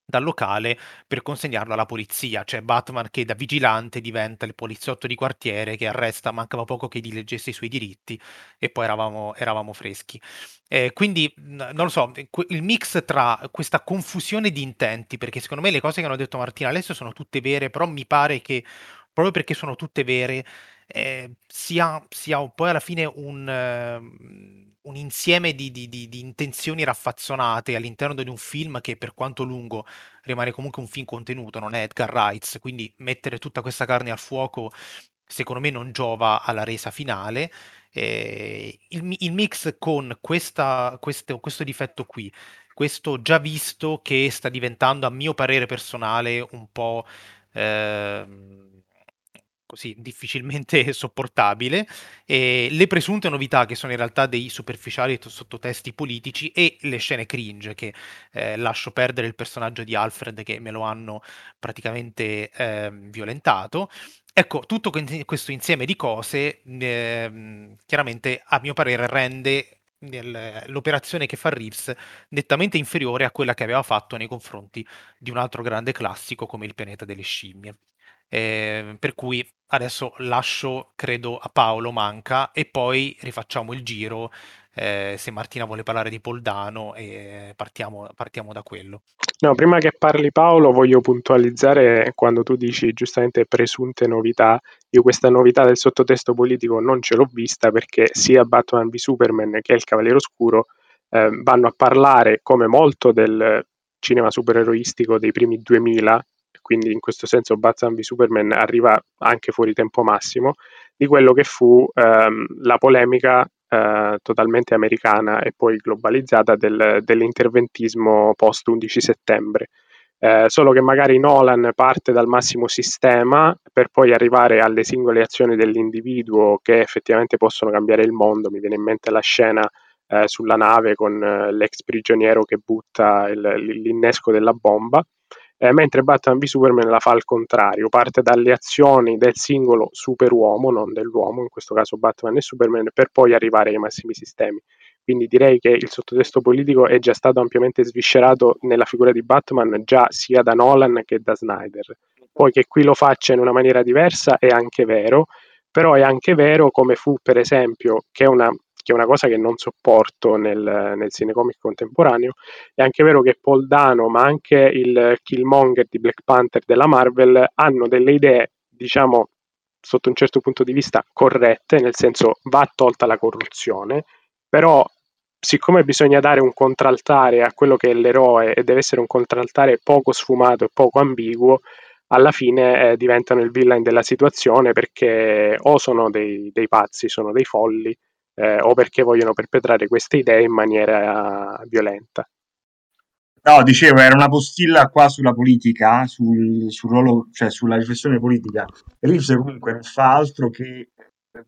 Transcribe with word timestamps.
dal 0.09 0.23
locale 0.23 0.77
per 1.07 1.21
consegnarlo 1.21 1.73
alla 1.73 1.85
polizia. 1.85 2.43
Cioè 2.43 2.61
Batman 2.61 3.09
che 3.11 3.25
da 3.25 3.35
vigilante 3.35 4.01
diventa 4.01 4.45
il 4.45 4.55
poliziotto 4.55 5.05
di 5.05 5.13
quartiere 5.13 5.77
che 5.77 5.87
arresta, 5.87 6.31
mancava 6.31 6.63
poco 6.65 6.87
che 6.87 6.99
gli 6.99 7.13
leggesse 7.13 7.51
i 7.51 7.53
suoi 7.53 7.69
diritti 7.69 8.19
e 8.57 8.69
poi 8.69 8.85
eravamo, 8.85 9.35
eravamo 9.35 9.71
freschi. 9.73 10.19
Eh, 10.67 10.91
quindi, 10.93 11.31
non 11.37 11.73
lo 11.75 11.89
so, 11.89 12.11
il 12.49 12.63
mix 12.63 13.03
tra 13.05 13.39
questa 13.51 13.81
confusione 13.81 14.51
di 14.51 14.61
intenti, 14.61 15.17
perché 15.17 15.39
secondo 15.39 15.63
me 15.63 15.71
le 15.71 15.79
cose 15.81 15.99
che 16.01 16.07
hanno 16.07 16.15
detto 16.15 16.37
Martina 16.37 16.69
adesso 16.69 16.93
sono 16.93 17.13
tutte 17.13 17.41
vere, 17.41 17.69
però 17.69 17.85
mi 17.87 18.05
pare 18.05 18.41
che 18.41 18.63
proprio 19.11 19.31
perché 19.31 19.53
sono 19.53 19.75
tutte 19.75 20.03
vere 20.03 20.45
eh, 20.87 21.31
sia, 21.47 22.03
sia 22.09 22.47
poi 22.49 22.69
alla 22.69 22.79
fine 22.79 23.05
un, 23.05 23.47
uh, 23.47 24.68
un 24.89 24.95
insieme 24.95 25.53
di, 25.53 25.71
di, 25.71 25.87
di, 25.87 26.09
di, 26.09 26.19
intenzioni 26.19 26.83
raffazzonate 26.83 27.75
all'interno 27.75 28.21
di 28.23 28.29
un 28.29 28.37
film 28.37 28.81
che 28.81 28.97
per 28.97 29.13
quanto 29.13 29.43
lungo 29.43 29.85
rimane 30.23 30.51
comunque 30.51 30.81
un 30.81 30.87
film 30.87 31.05
contenuto, 31.05 31.59
non 31.59 31.75
è 31.75 31.83
Edgar 31.83 32.11
Wright, 32.11 32.59
quindi 32.59 32.91
mettere 32.97 33.37
tutta 33.37 33.61
questa 33.61 33.85
carne 33.85 34.11
al 34.11 34.19
fuoco 34.19 34.71
secondo 35.25 35.61
me 35.61 35.69
non 35.69 35.91
giova 35.91 36.41
alla 36.41 36.63
resa 36.63 36.89
finale. 36.91 37.51
Eh, 37.91 38.77
il, 38.89 39.15
il, 39.19 39.31
mix 39.31 39.75
con 39.77 40.17
questa, 40.21 40.97
questo, 40.99 41.39
questo 41.39 41.63
difetto 41.63 42.05
qui, 42.05 42.31
questo 42.73 43.21
già 43.21 43.37
visto 43.37 44.01
che 44.03 44.29
sta 44.31 44.49
diventando 44.49 45.05
a 45.07 45.11
mio 45.11 45.33
parere 45.33 45.65
personale 45.67 46.45
un 46.51 46.67
po'... 46.71 47.05
Eh, 47.53 48.67
così 49.69 49.93
difficilmente 49.99 50.91
sopportabile, 50.93 51.87
e 52.25 52.69
le 52.71 52.87
presunte 52.87 53.29
novità 53.29 53.67
che 53.67 53.75
sono 53.75 53.91
in 53.91 53.99
realtà 53.99 54.25
dei 54.25 54.49
superficiali 54.49 55.19
sottotesti 55.21 55.93
politici 55.93 56.49
e 56.49 56.77
le 56.81 56.97
scene 56.97 57.27
cringe 57.27 57.75
che 57.75 57.93
eh, 58.31 58.57
lascio 58.57 58.89
perdere 58.91 59.27
il 59.27 59.35
personaggio 59.35 59.83
di 59.83 59.93
Alfred 59.93 60.41
che 60.41 60.59
me 60.59 60.71
lo 60.71 60.81
hanno 60.81 61.21
praticamente 61.59 62.49
eh, 62.49 62.89
violentato. 62.91 63.91
Ecco, 64.33 64.61
tutto 64.65 64.89
questo 65.25 65.51
insieme 65.51 65.85
di 65.85 65.95
cose 65.95 66.61
eh, 66.63 67.75
chiaramente 67.85 68.41
a 68.43 68.59
mio 68.61 68.73
parere 68.73 69.05
rende 69.05 69.79
l'operazione 70.67 71.25
che 71.25 71.35
fa 71.35 71.49
Reeves 71.49 71.93
nettamente 72.29 72.77
inferiore 72.77 73.25
a 73.25 73.31
quella 73.31 73.53
che 73.53 73.63
aveva 73.63 73.83
fatto 73.83 74.15
nei 74.15 74.27
confronti 74.27 74.85
di 75.17 75.29
un 75.29 75.37
altro 75.37 75.61
grande 75.61 75.91
classico 75.91 76.45
come 76.45 76.65
Il 76.65 76.75
pianeta 76.75 77.05
delle 77.05 77.21
scimmie. 77.21 77.75
Eh, 78.29 78.95
per 78.99 79.15
cui 79.15 79.45
adesso 79.67 80.13
lascio, 80.17 80.91
credo, 80.95 81.37
a 81.37 81.49
Paolo 81.51 81.91
Manca 81.91 82.51
e 82.51 82.65
poi 82.65 83.17
rifacciamo 83.19 83.73
il 83.73 83.83
giro 83.83 84.31
eh, 84.79 85.15
se 85.17 85.31
Martina 85.31 85.65
vuole 85.65 85.83
parlare 85.83 86.09
di 86.09 86.21
Poldano 86.21 86.95
e 86.95 87.53
partiamo, 87.55 88.07
partiamo, 88.15 88.53
da 88.53 88.63
quello. 88.63 89.01
No, 89.41 89.55
prima 89.55 89.77
che 89.79 89.91
parli 89.97 90.31
Paolo 90.31 90.71
voglio 90.71 91.01
puntualizzare 91.01 92.11
quando 92.15 92.43
tu 92.43 92.55
dici 92.55 92.93
giustamente 92.93 93.45
presunte 93.45 94.07
novità, 94.07 94.59
io 94.89 95.01
questa 95.01 95.29
novità 95.29 95.65
del 95.65 95.77
sottotesto 95.77 96.33
politico 96.33 96.79
non 96.79 97.01
ce 97.01 97.15
l'ho 97.15 97.27
vista 97.31 97.71
perché 97.71 98.07
sia 98.11 98.43
Batman 98.43 98.89
v 98.89 98.95
Superman 98.95 99.59
che 99.61 99.73
il 99.73 99.83
Cavaliere 99.83 100.17
Oscuro 100.17 100.67
eh, 101.09 101.29
vanno 101.43 101.67
a 101.67 101.73
parlare 101.75 102.39
come 102.41 102.67
molto 102.67 103.11
del 103.11 103.65
cinema 103.99 104.31
supereroistico 104.31 105.19
dei 105.19 105.31
primi 105.31 105.57
2000, 105.57 106.25
quindi 106.69 106.91
in 106.91 106.99
questo 106.99 107.25
senso 107.25 107.57
Batman 107.57 107.95
v 107.95 108.01
Superman 108.01 108.51
arriva 108.51 108.95
anche 109.21 109.51
fuori 109.51 109.73
tempo 109.73 110.03
massimo, 110.03 110.53
di 110.95 111.07
quello 111.07 111.33
che 111.33 111.43
fu 111.43 111.89
ehm, 111.91 112.45
la 112.61 112.77
polemica 112.77 113.43
eh, 113.67 114.17
totalmente 114.21 114.75
americana 114.75 115.41
e 115.41 115.51
poi 115.57 115.77
globalizzata 115.77 116.55
del, 116.55 116.99
dell'interventismo 117.01 118.33
post 118.35 118.67
11 118.67 119.01
settembre. 119.01 119.69
Eh, 120.19 120.45
solo 120.49 120.71
che 120.71 120.81
magari 120.81 121.17
Nolan 121.17 121.71
parte 121.73 122.11
dal 122.11 122.27
massimo 122.27 122.67
sistema 122.67 123.57
per 123.73 123.87
poi 123.87 124.13
arrivare 124.13 124.59
alle 124.59 124.83
singole 124.83 125.23
azioni 125.23 125.55
dell'individuo 125.55 126.59
che 126.61 126.81
effettivamente 126.81 127.37
possono 127.37 127.71
cambiare 127.71 128.03
il 128.03 128.11
mondo. 128.11 128.51
Mi 128.51 128.59
viene 128.59 128.75
in 128.75 128.83
mente 128.83 129.09
la 129.09 129.21
scena 129.21 129.67
eh, 130.05 130.27
sulla 130.27 130.55
nave 130.55 130.93
con 130.93 131.19
eh, 131.23 131.51
l'ex 131.51 131.81
prigioniero 131.83 132.43
che 132.43 132.57
butta 132.63 133.27
il, 133.27 133.41
l'innesco 133.81 134.31
della 134.31 134.53
bomba 134.53 135.03
eh, 135.61 135.73
mentre 135.73 136.03
Batman 136.03 136.37
v 136.37 136.45
Superman 136.45 136.89
la 136.89 136.99
fa 136.99 137.11
al 137.11 137.25
contrario, 137.25 137.89
parte 137.89 138.21
dalle 138.21 138.53
azioni 138.53 139.17
del 139.17 139.35
singolo 139.35 139.89
superuomo, 139.91 140.71
non 140.71 140.93
dell'uomo, 140.93 141.41
in 141.41 141.49
questo 141.49 141.75
caso 141.75 141.97
Batman 141.97 142.37
e 142.37 142.41
Superman, 142.41 142.87
per 142.93 143.09
poi 143.11 143.33
arrivare 143.33 143.71
ai 143.71 143.77
massimi 143.77 144.13
sistemi. 144.13 144.57
Quindi 145.03 145.27
direi 145.27 145.59
che 145.59 145.69
il 145.69 145.89
sottotesto 145.89 146.39
politico 146.39 146.87
è 146.87 146.97
già 146.99 147.13
stato 147.13 147.41
ampiamente 147.41 147.83
sviscerato 147.83 148.55
nella 148.61 148.85
figura 148.85 149.11
di 149.11 149.21
Batman 149.21 149.81
già 149.83 150.05
sia 150.09 150.41
da 150.43 150.53
Nolan 150.53 151.01
che 151.03 151.19
da 151.19 151.35
Snyder. 151.35 151.97
Poi 152.31 152.51
che 152.51 152.63
qui 152.65 152.83
lo 152.83 152.93
faccia 152.93 153.33
in 153.33 153.39
una 153.39 153.51
maniera 153.51 153.83
diversa 153.83 154.37
è 154.37 154.47
anche 154.47 154.85
vero, 154.85 155.25
però 155.69 155.93
è 155.93 156.01
anche 156.01 156.35
vero 156.35 156.71
come 156.71 156.95
fu 156.95 157.17
per 157.21 157.37
esempio 157.37 158.03
che 158.11 158.25
una 158.25 158.49
che 158.81 158.91
è 158.91 158.95
una 158.95 159.05
cosa 159.05 159.27
che 159.27 159.37
non 159.37 159.57
sopporto 159.57 160.35
nel, 160.35 160.93
nel 160.95 161.11
cinecomic 161.11 161.57
contemporaneo. 161.59 162.33
È 162.73 162.81
anche 162.81 163.03
vero 163.03 163.21
che 163.21 163.37
Paul 163.39 163.67
Dano, 163.67 164.07
ma 164.09 164.21
anche 164.21 164.55
il 164.57 165.17
Killmonger 165.21 165.85
di 165.89 165.99
Black 165.99 166.21
Panther 166.23 166.63
della 166.65 166.87
Marvel 166.87 167.45
hanno 167.55 167.87
delle 167.87 168.13
idee, 168.13 168.51
diciamo, 168.69 169.29
sotto 169.81 170.09
un 170.09 170.15
certo 170.15 170.39
punto 170.39 170.63
di 170.63 170.73
vista 170.73 171.03
corrette, 171.11 171.79
nel 171.79 171.95
senso 171.95 172.33
va 172.43 172.69
tolta 172.73 173.05
la 173.05 173.17
corruzione, 173.17 174.03
però 174.47 174.85
siccome 175.39 175.83
bisogna 175.83 176.19
dare 176.19 176.41
un 176.41 176.53
contraltare 176.53 177.41
a 177.43 177.53
quello 177.53 177.77
che 177.77 177.91
è 177.91 177.93
l'eroe 177.93 178.53
e 178.53 178.63
deve 178.63 178.79
essere 178.79 178.99
un 178.99 179.07
contraltare 179.07 179.79
poco 179.81 180.11
sfumato 180.11 180.65
e 180.65 180.69
poco 180.73 180.99
ambiguo, 180.99 181.59
alla 182.07 182.31
fine 182.31 182.91
eh, 182.91 182.97
diventano 182.97 183.41
il 183.41 183.51
villain 183.51 183.83
della 183.83 184.01
situazione 184.01 184.73
perché 184.73 185.55
o 185.59 185.77
sono 185.77 186.09
dei, 186.09 186.49
dei 186.51 186.67
pazzi, 186.67 187.07
sono 187.07 187.31
dei 187.31 187.45
folli, 187.45 187.95
eh, 188.39 188.61
o 188.61 188.73
perché 188.73 189.03
vogliono 189.03 189.33
perpetrare 189.33 189.87
queste 189.87 190.17
idee 190.17 190.43
in 190.43 190.53
maniera 190.53 191.61
violenta. 191.67 192.27
No, 193.41 193.63
dicevo, 193.63 193.99
era 193.99 194.15
una 194.15 194.29
postilla 194.29 194.87
qua 194.87 195.09
sulla 195.09 195.33
politica, 195.33 196.05
sul, 196.07 196.71
sul 196.71 196.89
ruolo, 196.89 197.27
cioè 197.31 197.49
sulla 197.49 197.77
riflessione 197.77 198.19
politica. 198.19 198.65
Reeves 198.99 199.35
comunque 199.35 199.73
non 199.73 199.83
fa 199.83 200.15
altro 200.15 200.49
che 200.49 200.63
eh, 200.63 201.45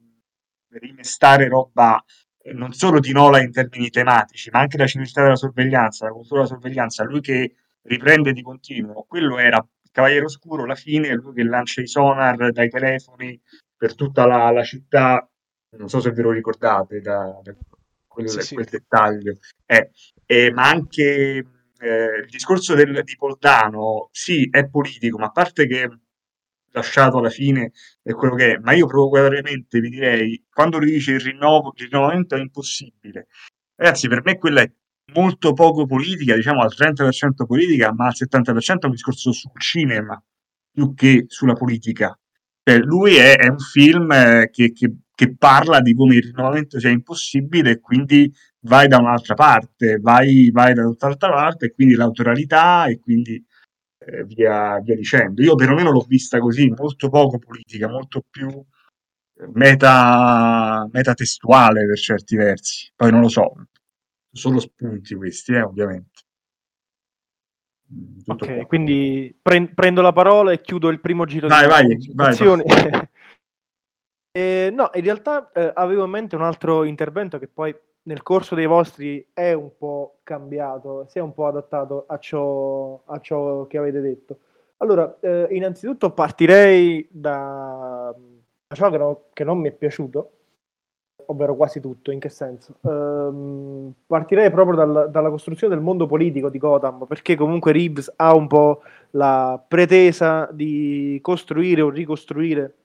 rimestare 0.79 1.47
roba 1.47 2.03
eh, 2.41 2.53
non 2.53 2.73
solo 2.73 2.99
di 2.99 3.11
Nola 3.13 3.41
in 3.41 3.51
termini 3.51 3.89
tematici, 3.89 4.49
ma 4.51 4.59
anche 4.59 4.77
la 4.77 4.87
civiltà 4.87 5.21
della 5.21 5.35
sorveglianza, 5.35 6.05
la 6.05 6.11
cultura 6.11 6.41
della 6.41 6.53
sorveglianza, 6.53 7.03
lui 7.05 7.21
che 7.21 7.55
riprende 7.83 8.33
di 8.33 8.41
continuo. 8.41 9.05
Quello 9.07 9.37
era 9.37 9.57
il 9.57 9.89
Cavaliere 9.91 10.25
Oscuro, 10.25 10.65
la 10.65 10.75
fine, 10.75 11.13
lui 11.13 11.33
che 11.33 11.43
lancia 11.43 11.81
i 11.81 11.87
sonar 11.87 12.51
dai 12.51 12.69
telefoni 12.69 13.39
per 13.77 13.95
tutta 13.95 14.25
la, 14.25 14.49
la 14.51 14.63
città 14.63 15.25
non 15.77 15.89
so 15.89 15.99
se 15.99 16.11
ve 16.11 16.21
lo 16.21 16.31
ricordate 16.31 16.99
da, 17.01 17.39
da 17.41 17.55
quello, 18.07 18.29
sì, 18.29 18.41
sì. 18.41 18.53
quel 18.55 18.67
dettaglio, 18.69 19.37
eh, 19.65 19.91
eh, 20.25 20.51
ma 20.51 20.69
anche 20.69 21.45
eh, 21.79 22.17
il 22.23 22.29
discorso 22.29 22.75
del, 22.75 23.03
di 23.03 23.15
Poldano, 23.17 24.09
sì, 24.11 24.49
è 24.49 24.67
politico, 24.67 25.17
ma 25.17 25.27
a 25.27 25.31
parte 25.31 25.67
che 25.67 25.89
lasciato 26.73 27.17
alla 27.17 27.29
fine 27.29 27.71
è 28.01 28.11
quello 28.13 28.35
che 28.35 28.53
è, 28.53 28.57
ma 28.57 28.73
io 28.73 28.85
provocatoriamente 28.85 29.79
vi 29.79 29.89
direi, 29.89 30.45
quando 30.51 30.77
lui 30.77 30.91
dice 30.91 31.13
il 31.13 31.19
rinnovo, 31.21 31.73
il 31.75 31.85
rinnovamento 31.85 32.35
è 32.35 32.39
impossibile, 32.39 33.27
ragazzi, 33.75 34.07
per 34.07 34.21
me 34.23 34.37
quella 34.37 34.61
è 34.61 34.71
molto 35.13 35.53
poco 35.53 35.85
politica, 35.85 36.35
diciamo 36.35 36.61
al 36.61 36.73
30% 36.75 37.45
politica, 37.45 37.93
ma 37.93 38.07
al 38.07 38.13
70% 38.15 38.79
è 38.79 38.85
un 38.85 38.91
discorso 38.91 39.31
sul 39.31 39.51
cinema 39.57 40.21
più 40.71 40.93
che 40.93 41.25
sulla 41.27 41.53
politica. 41.53 42.17
Cioè, 42.63 42.77
lui 42.79 43.15
è, 43.15 43.37
è 43.37 43.49
un 43.49 43.59
film 43.59 44.11
eh, 44.11 44.49
che, 44.51 44.71
che 44.71 44.93
che 45.13 45.35
parla 45.35 45.81
di 45.81 45.93
come 45.93 46.15
il 46.15 46.23
rinnovamento 46.23 46.79
sia 46.79 46.89
impossibile 46.89 47.71
e 47.71 47.79
quindi 47.79 48.33
vai 48.61 48.87
da 48.87 48.97
un'altra 48.97 49.35
parte, 49.35 49.97
vai, 49.99 50.49
vai 50.51 50.73
da 50.73 50.83
tutt'altra 50.83 51.29
parte 51.29 51.67
e 51.67 51.73
quindi 51.73 51.95
l'autoralità 51.95 52.85
e 52.85 52.99
quindi 52.99 53.43
eh, 53.99 54.23
via, 54.25 54.79
via 54.79 54.95
dicendo. 54.95 55.41
Io 55.43 55.55
perlomeno 55.55 55.91
l'ho 55.91 56.05
vista 56.07 56.39
così, 56.39 56.69
molto 56.69 57.09
poco 57.09 57.37
politica, 57.37 57.87
molto 57.87 58.23
più 58.29 58.47
eh, 58.47 59.47
meta, 59.53 60.87
metatestuale 60.91 61.85
per 61.85 61.97
certi 61.97 62.35
versi. 62.35 62.91
Poi 62.95 63.11
non 63.11 63.21
lo 63.21 63.29
so, 63.29 63.53
solo 64.31 64.59
spunti 64.59 65.15
questi, 65.15 65.53
eh, 65.53 65.61
ovviamente. 65.61 66.21
Mm, 67.93 68.19
tutto 68.23 68.45
ok, 68.45 68.55
qua. 68.55 68.65
quindi 68.65 69.37
pre- 69.41 69.73
prendo 69.73 70.01
la 70.01 70.13
parola 70.13 70.51
e 70.51 70.61
chiudo 70.61 70.89
il 70.89 71.01
primo 71.01 71.25
giro 71.25 71.47
vai, 71.47 71.63
di 71.85 72.11
vai, 72.13 72.35
vai, 72.35 72.35
vai. 72.35 73.09
Eh, 74.33 74.69
no, 74.73 74.89
in 74.93 75.03
realtà 75.03 75.51
eh, 75.51 75.71
avevo 75.73 76.05
in 76.05 76.09
mente 76.09 76.35
un 76.35 76.41
altro 76.41 76.85
intervento 76.85 77.37
che 77.37 77.47
poi 77.49 77.75
nel 78.03 78.23
corso 78.23 78.55
dei 78.55 78.65
vostri 78.65 79.27
è 79.33 79.51
un 79.51 79.71
po' 79.77 80.19
cambiato, 80.23 81.05
si 81.09 81.17
è 81.17 81.21
un 81.21 81.33
po' 81.33 81.47
adattato 81.47 82.05
a 82.07 82.17
ciò, 82.17 83.01
a 83.05 83.19
ciò 83.19 83.67
che 83.67 83.77
avete 83.77 83.99
detto. 83.99 84.37
Allora, 84.77 85.17
eh, 85.19 85.47
innanzitutto 85.51 86.11
partirei 86.11 87.07
da, 87.11 88.13
da 88.67 88.75
ciò 88.75 88.89
che, 88.89 88.97
no, 88.97 89.23
che, 89.33 89.43
non 89.43 89.59
mi 89.59 89.67
è 89.67 89.71
piaciuto, 89.73 90.31
ovvero 91.25 91.55
quasi 91.55 91.79
tutto, 91.79 92.11
in 92.11 92.19
che 92.19 92.29
senso? 92.29 92.77
Ehm, 92.81 93.93
partirei 94.07 94.49
proprio 94.49 94.77
dal, 94.77 95.11
dalla 95.11 95.29
costruzione 95.29 95.75
del 95.75 95.83
mondo 95.83 96.07
politico 96.07 96.49
di 96.49 96.57
Gotham, 96.57 97.05
perché 97.05 97.35
comunque 97.35 97.73
Reeves 97.73 98.11
ha 98.15 98.33
un 98.33 98.47
po' 98.47 98.81
la 99.11 99.63
pretesa 99.67 100.49
di 100.51 101.19
costruire 101.21 101.81
o 101.81 101.89
ricostruire 101.89 102.75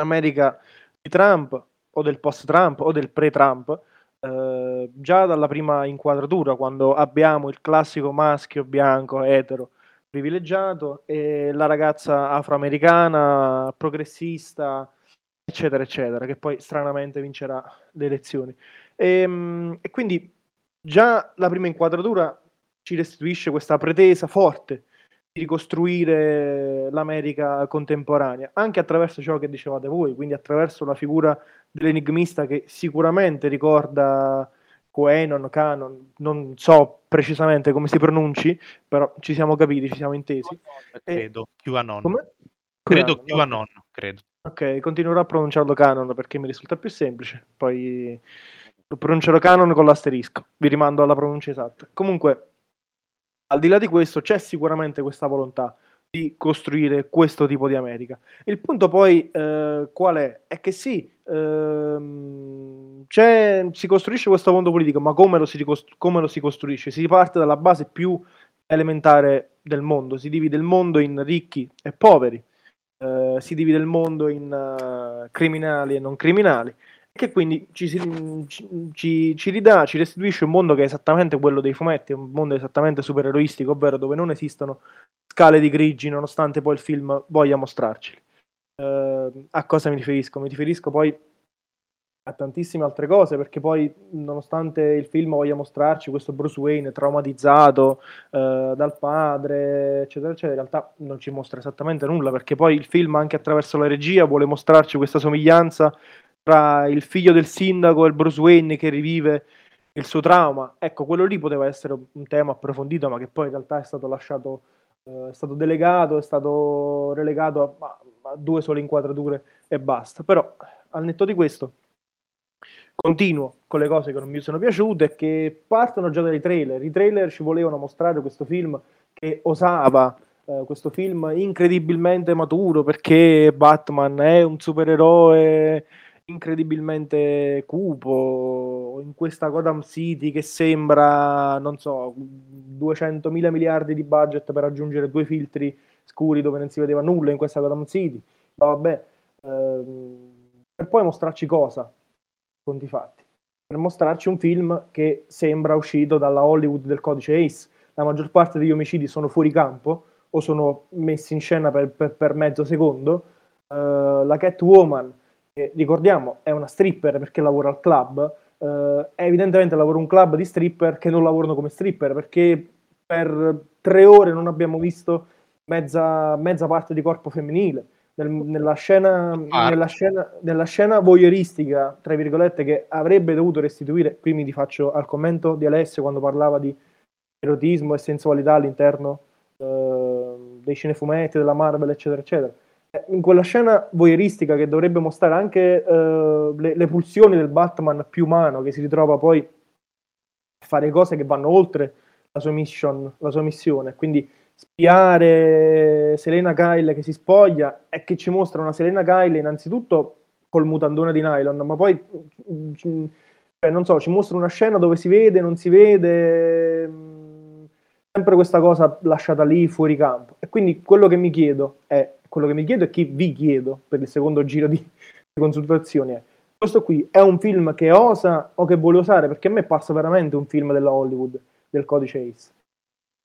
America 0.00 0.58
di 1.00 1.08
Trump 1.08 1.64
o 1.90 2.02
del 2.02 2.20
post-Trump 2.20 2.80
o 2.80 2.92
del 2.92 3.10
pre-Trump, 3.10 3.80
eh, 4.20 4.90
già 4.92 5.26
dalla 5.26 5.48
prima 5.48 5.86
inquadratura, 5.86 6.54
quando 6.54 6.94
abbiamo 6.94 7.48
il 7.48 7.60
classico 7.60 8.12
maschio 8.12 8.64
bianco 8.64 9.22
etero 9.22 9.70
privilegiato 10.08 11.02
e 11.06 11.52
la 11.52 11.66
ragazza 11.66 12.30
afroamericana 12.30 13.72
progressista, 13.76 14.90
eccetera, 15.44 15.82
eccetera, 15.82 16.26
che 16.26 16.36
poi 16.36 16.60
stranamente 16.60 17.20
vincerà 17.20 17.62
le 17.92 18.06
elezioni. 18.06 18.54
E, 18.94 19.06
ehm, 19.20 19.78
e 19.80 19.90
quindi 19.90 20.32
già 20.80 21.32
la 21.36 21.48
prima 21.48 21.66
inquadratura 21.66 22.38
ci 22.82 22.94
restituisce 22.94 23.50
questa 23.50 23.78
pretesa 23.78 24.26
forte 24.26 24.84
ricostruire 25.38 26.90
l'America 26.90 27.66
contemporanea, 27.66 28.50
anche 28.54 28.80
attraverso 28.80 29.20
ciò 29.22 29.38
che 29.38 29.48
dicevate 29.48 29.88
voi, 29.88 30.14
quindi 30.14 30.34
attraverso 30.34 30.84
la 30.84 30.94
figura 30.94 31.38
dell'enigmista 31.70 32.46
che 32.46 32.64
sicuramente 32.66 33.48
ricorda 33.48 34.50
Quenon, 34.90 35.48
Canon, 35.50 36.12
non 36.18 36.54
so 36.56 37.02
precisamente 37.06 37.72
come 37.72 37.86
si 37.86 37.98
pronunci, 37.98 38.58
però 38.88 39.14
ci 39.20 39.34
siamo 39.34 39.54
capiti, 39.56 39.88
ci 39.88 39.96
siamo 39.96 40.14
intesi. 40.14 40.58
Credo, 41.04 41.48
QAnon. 41.62 42.00
Come? 42.00 42.30
Credo 42.82 43.22
QAnon, 43.22 43.66
credo. 43.90 44.22
Ok, 44.48 44.80
continuerò 44.80 45.20
a 45.20 45.24
pronunciarlo 45.24 45.74
Canon 45.74 46.14
perché 46.14 46.38
mi 46.38 46.46
risulta 46.46 46.76
più 46.76 46.88
semplice, 46.88 47.44
poi 47.56 48.18
lo 48.88 48.96
pronuncerò 48.96 49.38
Canon 49.38 49.72
con 49.72 49.84
l'asterisco, 49.84 50.46
vi 50.56 50.68
rimando 50.68 51.02
alla 51.02 51.14
pronuncia 51.14 51.50
esatta. 51.50 51.88
Comunque, 51.92 52.45
al 53.48 53.58
di 53.58 53.68
là 53.68 53.78
di 53.78 53.86
questo 53.86 54.20
c'è 54.20 54.38
sicuramente 54.38 55.02
questa 55.02 55.26
volontà 55.26 55.76
di 56.08 56.34
costruire 56.36 57.08
questo 57.08 57.46
tipo 57.46 57.68
di 57.68 57.74
America. 57.74 58.18
Il 58.44 58.58
punto 58.58 58.88
poi 58.88 59.30
eh, 59.30 59.88
qual 59.92 60.16
è? 60.16 60.40
È 60.46 60.60
che 60.60 60.72
sì, 60.72 61.10
ehm, 61.24 63.04
si 63.72 63.86
costruisce 63.86 64.28
questo 64.28 64.52
mondo 64.52 64.70
politico, 64.70 65.00
ma 65.00 65.12
come 65.12 65.38
lo, 65.38 65.48
ricostru- 65.52 65.94
come 65.98 66.20
lo, 66.20 66.26
si 66.26 66.40
costruisce? 66.40 66.90
Si 66.90 67.06
parte 67.06 67.38
dalla 67.38 67.56
base 67.56 67.86
più 67.86 68.20
elementare 68.66 69.58
del 69.62 69.82
mondo, 69.82 70.16
si 70.16 70.28
divide 70.28 70.56
il 70.56 70.62
mondo 70.62 70.98
in 70.98 71.22
ricchi 71.22 71.68
e 71.82 71.92
poveri, 71.92 72.42
eh, 72.98 73.36
si 73.38 73.54
divide 73.54 73.78
il 73.78 73.86
mondo 73.86 74.28
in 74.28 74.50
uh, 74.50 75.28
criminali 75.30 75.96
e 75.96 76.00
non 76.00 76.16
criminali 76.16 76.74
che 77.16 77.32
quindi 77.32 77.66
ci, 77.72 77.88
ci, 78.92 79.36
ci, 79.36 79.50
ridà, 79.50 79.84
ci 79.84 79.98
restituisce 79.98 80.44
un 80.44 80.50
mondo 80.50 80.74
che 80.74 80.82
è 80.82 80.84
esattamente 80.84 81.38
quello 81.38 81.60
dei 81.60 81.74
fumetti, 81.74 82.12
un 82.12 82.30
mondo 82.30 82.54
esattamente 82.54 83.02
supereroistico, 83.02 83.72
ovvero 83.72 83.96
dove 83.96 84.14
non 84.14 84.30
esistono 84.30 84.80
scale 85.26 85.58
di 85.58 85.68
grigi, 85.68 86.08
nonostante 86.08 86.62
poi 86.62 86.74
il 86.74 86.80
film 86.80 87.24
voglia 87.26 87.56
mostrarci. 87.56 88.16
Uh, 88.80 89.46
a 89.50 89.64
cosa 89.64 89.90
mi 89.90 89.96
riferisco? 89.96 90.38
Mi 90.38 90.48
riferisco 90.48 90.90
poi 90.90 91.18
a 92.28 92.32
tantissime 92.32 92.84
altre 92.84 93.06
cose, 93.06 93.36
perché 93.36 93.60
poi, 93.60 93.92
nonostante 94.10 94.82
il 94.82 95.06
film 95.06 95.30
voglia 95.30 95.54
mostrarci 95.54 96.10
questo 96.10 96.32
Bruce 96.32 96.58
Wayne 96.58 96.90
traumatizzato 96.90 98.00
eh, 98.30 98.72
dal 98.76 98.96
padre, 98.98 100.02
eccetera, 100.02 100.32
eccetera, 100.32 100.60
in 100.60 100.68
realtà 100.68 100.92
non 100.98 101.20
ci 101.20 101.30
mostra 101.30 101.60
esattamente 101.60 102.04
nulla, 102.04 102.32
perché 102.32 102.56
poi 102.56 102.74
il 102.74 102.84
film, 102.84 103.14
anche 103.14 103.36
attraverso 103.36 103.78
la 103.78 103.86
regia, 103.86 104.24
vuole 104.24 104.44
mostrarci 104.44 104.96
questa 104.96 105.20
somiglianza 105.20 105.96
tra 106.46 106.86
il 106.86 107.02
figlio 107.02 107.32
del 107.32 107.46
sindaco 107.46 108.04
e 108.04 108.06
il 108.06 108.14
Bruce 108.14 108.40
Wayne 108.40 108.76
che 108.76 108.88
rivive 108.88 109.46
il 109.94 110.04
suo 110.04 110.20
trauma. 110.20 110.76
Ecco, 110.78 111.04
quello 111.04 111.24
lì 111.24 111.40
poteva 111.40 111.66
essere 111.66 111.92
un 111.92 112.24
tema 112.28 112.52
approfondito, 112.52 113.08
ma 113.08 113.18
che 113.18 113.26
poi 113.26 113.46
in 113.46 113.50
realtà 113.50 113.80
è 113.80 113.84
stato 113.84 114.06
lasciato, 114.06 114.60
eh, 115.02 115.30
è 115.30 115.34
stato 115.34 115.54
delegato, 115.54 116.18
è 116.18 116.22
stato 116.22 117.14
relegato 117.14 117.76
a, 117.80 117.98
a 118.30 118.36
due 118.36 118.60
sole 118.60 118.78
inquadrature 118.78 119.42
e 119.66 119.80
basta. 119.80 120.22
Però, 120.22 120.54
al 120.90 121.04
netto 121.04 121.24
di 121.24 121.34
questo 121.34 121.72
continuo 122.94 123.54
con 123.66 123.80
le 123.80 123.88
cose 123.88 124.12
che 124.12 124.20
non 124.20 124.30
mi 124.30 124.40
sono 124.40 124.60
piaciute 124.60 125.16
che 125.16 125.64
partono 125.66 126.10
già 126.10 126.22
dai 126.22 126.40
trailer. 126.40 126.80
I 126.80 126.92
trailer 126.92 127.28
ci 127.32 127.42
volevano 127.42 127.76
mostrare 127.76 128.20
questo 128.20 128.44
film 128.44 128.80
che 129.12 129.40
osava, 129.42 130.16
eh, 130.44 130.62
questo 130.64 130.90
film 130.90 131.32
incredibilmente 131.34 132.34
maturo 132.34 132.84
perché 132.84 133.52
Batman 133.52 134.20
è 134.20 134.42
un 134.42 134.60
supereroe 134.60 135.84
incredibilmente 136.26 137.64
cupo 137.66 139.00
in 139.02 139.14
questa 139.14 139.48
Gotham 139.48 139.82
City 139.82 140.30
che 140.32 140.42
sembra, 140.42 141.58
non 141.58 141.78
so, 141.78 142.12
200 142.16 143.30
mila 143.30 143.50
miliardi 143.50 143.94
di 143.94 144.02
budget 144.02 144.52
per 144.52 144.64
aggiungere 144.64 145.10
due 145.10 145.24
filtri 145.24 145.76
scuri 146.04 146.42
dove 146.42 146.58
non 146.58 146.68
si 146.70 146.80
vedeva 146.80 147.00
nulla 147.00 147.30
in 147.30 147.36
questa 147.36 147.60
Gotham 147.60 147.84
City. 147.86 148.20
Vabbè, 148.54 149.04
ehm, 149.42 150.32
per 150.74 150.88
poi 150.88 151.02
mostrarci 151.02 151.46
cosa? 151.46 151.92
conti 152.66 152.88
fatti, 152.88 153.22
per 153.64 153.76
mostrarci 153.76 154.28
un 154.28 154.38
film 154.38 154.86
che 154.90 155.24
sembra 155.28 155.76
uscito 155.76 156.18
dalla 156.18 156.44
Hollywood 156.44 156.84
del 156.84 157.00
codice 157.00 157.44
Ace. 157.44 157.68
La 157.94 158.02
maggior 158.02 158.30
parte 158.30 158.58
degli 158.58 158.72
omicidi 158.72 159.06
sono 159.06 159.28
fuori 159.28 159.52
campo 159.52 160.04
o 160.30 160.40
sono 160.40 160.86
messi 160.90 161.32
in 161.32 161.40
scena 161.40 161.70
per, 161.70 161.90
per, 161.90 162.14
per 162.14 162.34
mezzo 162.34 162.64
secondo. 162.64 163.24
Uh, 163.68 164.24
la 164.24 164.36
Catwoman, 164.36 165.12
che 165.56 165.72
ricordiamo 165.74 166.40
è 166.42 166.50
una 166.50 166.66
stripper 166.66 167.18
perché 167.18 167.40
lavora 167.40 167.70
al 167.70 167.80
club, 167.80 168.34
uh, 168.58 169.06
evidentemente 169.14 169.74
lavora 169.74 169.96
un 169.96 170.06
club 170.06 170.36
di 170.36 170.44
stripper 170.44 170.98
che 170.98 171.08
non 171.08 171.24
lavorano 171.24 171.54
come 171.54 171.70
stripper 171.70 172.12
perché 172.12 172.72
per 173.06 173.58
tre 173.80 174.04
ore 174.04 174.32
non 174.32 174.48
abbiamo 174.48 174.78
visto 174.78 175.28
mezza, 175.64 176.36
mezza 176.36 176.66
parte 176.66 176.92
di 176.92 177.00
corpo 177.00 177.30
femminile 177.30 177.86
nel, 178.16 178.28
nella, 178.28 178.74
scena, 178.74 179.32
ah. 179.48 179.70
nella, 179.70 179.86
scena, 179.86 180.30
nella 180.40 180.64
scena 180.64 180.98
voyeuristica, 181.00 181.96
tra 182.02 182.14
virgolette, 182.16 182.62
che 182.62 182.84
avrebbe 182.88 183.34
dovuto 183.34 183.60
restituire, 183.60 184.18
qui 184.18 184.34
mi 184.34 184.42
rifaccio 184.42 184.92
al 184.92 185.06
commento 185.06 185.54
di 185.54 185.64
Alessio 185.64 186.02
quando 186.02 186.20
parlava 186.20 186.58
di 186.58 186.74
erotismo 187.38 187.94
e 187.94 187.98
sensualità 187.98 188.54
all'interno 188.54 189.20
eh, 189.56 190.34
dei 190.62 190.74
cinefumetti, 190.74 191.38
della 191.38 191.54
Marvel, 191.54 191.90
eccetera, 191.90 192.20
eccetera. 192.20 192.52
Eh, 192.96 193.04
in 193.08 193.20
quella 193.20 193.42
scena 193.42 193.86
voyeuristica 193.92 194.56
che 194.56 194.68
dovrebbe 194.68 194.98
mostrare 194.98 195.34
anche 195.34 195.84
eh, 195.84 196.54
le, 196.56 196.74
le 196.74 196.86
pulsioni 196.86 197.36
del 197.36 197.48
Batman 197.48 198.06
più 198.08 198.24
umano, 198.24 198.62
che 198.62 198.72
si 198.72 198.80
ritrova 198.80 199.18
poi 199.18 199.38
a 199.38 200.66
fare 200.66 200.90
cose 200.90 201.16
che 201.16 201.24
vanno 201.24 201.48
oltre 201.48 201.94
la 202.32 202.40
sua 202.40 202.52
mission, 202.52 203.12
la 203.18 203.30
sua 203.30 203.42
missione, 203.42 203.94
quindi 203.94 204.28
spiare 204.54 206.16
Selena 206.16 206.54
Kyle 206.54 206.94
che 206.94 207.02
si 207.02 207.12
spoglia 207.12 207.84
e 207.90 208.04
che 208.04 208.16
ci 208.16 208.30
mostra 208.30 208.62
una 208.62 208.72
Selena 208.72 209.02
Kyle 209.02 209.36
innanzitutto 209.36 210.16
col 210.48 210.64
mutandone 210.64 211.12
di 211.12 211.20
nylon, 211.20 211.56
ma 211.58 211.76
poi 211.76 212.02
cioè, 212.76 213.70
non 213.70 213.84
so, 213.84 214.00
ci 214.00 214.10
mostra 214.10 214.36
una 214.36 214.48
scena 214.48 214.78
dove 214.78 214.96
si 214.96 215.08
vede, 215.08 215.40
non 215.40 215.56
si 215.56 215.68
vede, 215.68 216.90
sempre 218.12 218.34
questa 218.34 218.60
cosa 218.60 218.98
lasciata 219.02 219.44
lì 219.44 219.68
fuori 219.68 219.96
campo. 219.96 220.36
E 220.38 220.48
quindi 220.48 220.82
quello 220.82 221.08
che 221.08 221.16
mi 221.16 221.30
chiedo 221.30 221.80
è, 221.86 222.15
quello 222.36 222.48
che 222.48 222.54
mi 222.54 222.64
chiedo 222.64 222.84
e 222.84 222.90
che 222.90 223.04
vi 223.04 223.32
chiedo 223.32 223.80
per 223.88 223.98
il 223.98 224.08
secondo 224.08 224.44
giro 224.44 224.66
di, 224.66 224.76
di 224.76 225.40
consultazioni 225.40 226.12
è, 226.12 226.22
questo 226.54 226.82
qui 226.82 227.08
è 227.10 227.20
un 227.20 227.38
film 227.38 227.74
che 227.74 227.90
osa 227.90 228.50
o 228.54 228.66
che 228.66 228.76
vuole 228.76 228.98
osare? 228.98 229.26
Perché 229.26 229.48
a 229.48 229.50
me 229.50 229.62
passa 229.62 229.94
veramente 229.94 230.36
un 230.36 230.44
film 230.44 230.74
della 230.74 230.92
Hollywood, 230.92 231.40
del 231.70 231.86
codice 231.86 232.18
Ace. 232.18 232.50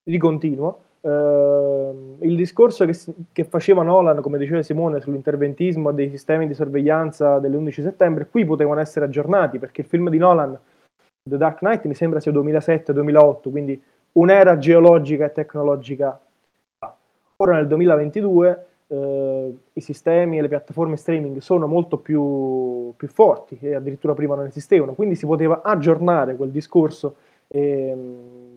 Ricontinuo 0.04 0.84
Uh, 1.02 2.18
il 2.20 2.36
discorso 2.36 2.86
che, 2.86 2.96
che, 3.32 3.44
faceva 3.44 3.82
Nolan, 3.82 4.22
come 4.22 4.38
diceva 4.38 4.62
Simone, 4.62 5.02
sull'interventismo 5.02 5.92
dei 5.92 6.12
sistemi 6.12 6.46
di 6.46 6.54
sorveglianza 6.54 7.40
dell'11 7.40 7.82
settembre, 7.82 8.28
qui 8.28 8.46
potevano 8.46 8.80
essere 8.80 9.06
aggiornati 9.06 9.58
perché 9.58 9.82
il 9.82 9.88
film 9.88 10.12
di 10.12 10.20
Nolan, 10.20 10.56
The 11.28 11.38
Dark 11.38 11.58
Knight, 11.58 11.86
mi 11.86 11.96
sembra 11.96 12.20
sia 12.20 12.32
2007-2008, 12.32 13.50
quindi 13.50 13.82
un'era 14.12 14.60
geologica 14.60 15.26
e 15.26 15.32
tecnologica. 15.32 16.20
Ora 17.38 17.56
nel 17.56 17.66
2022 17.66 18.66
uh, 18.92 19.58
i 19.74 19.82
sistemi 19.82 20.38
e 20.38 20.42
le 20.42 20.48
piattaforme 20.48 20.98
streaming 20.98 21.38
sono 21.40 21.68
molto 21.68 21.98
più, 21.98 22.94
più 22.98 23.08
forti 23.08 23.58
e 23.62 23.76
addirittura 23.76 24.14
prima 24.14 24.36
non 24.36 24.46
esistevano, 24.46 24.94
quindi 24.94 25.16
si 25.16 25.26
poteva 25.26 25.62
aggiornare 25.64 26.36
quel 26.36 26.50
discorso. 26.50 27.16
E, 27.48 27.96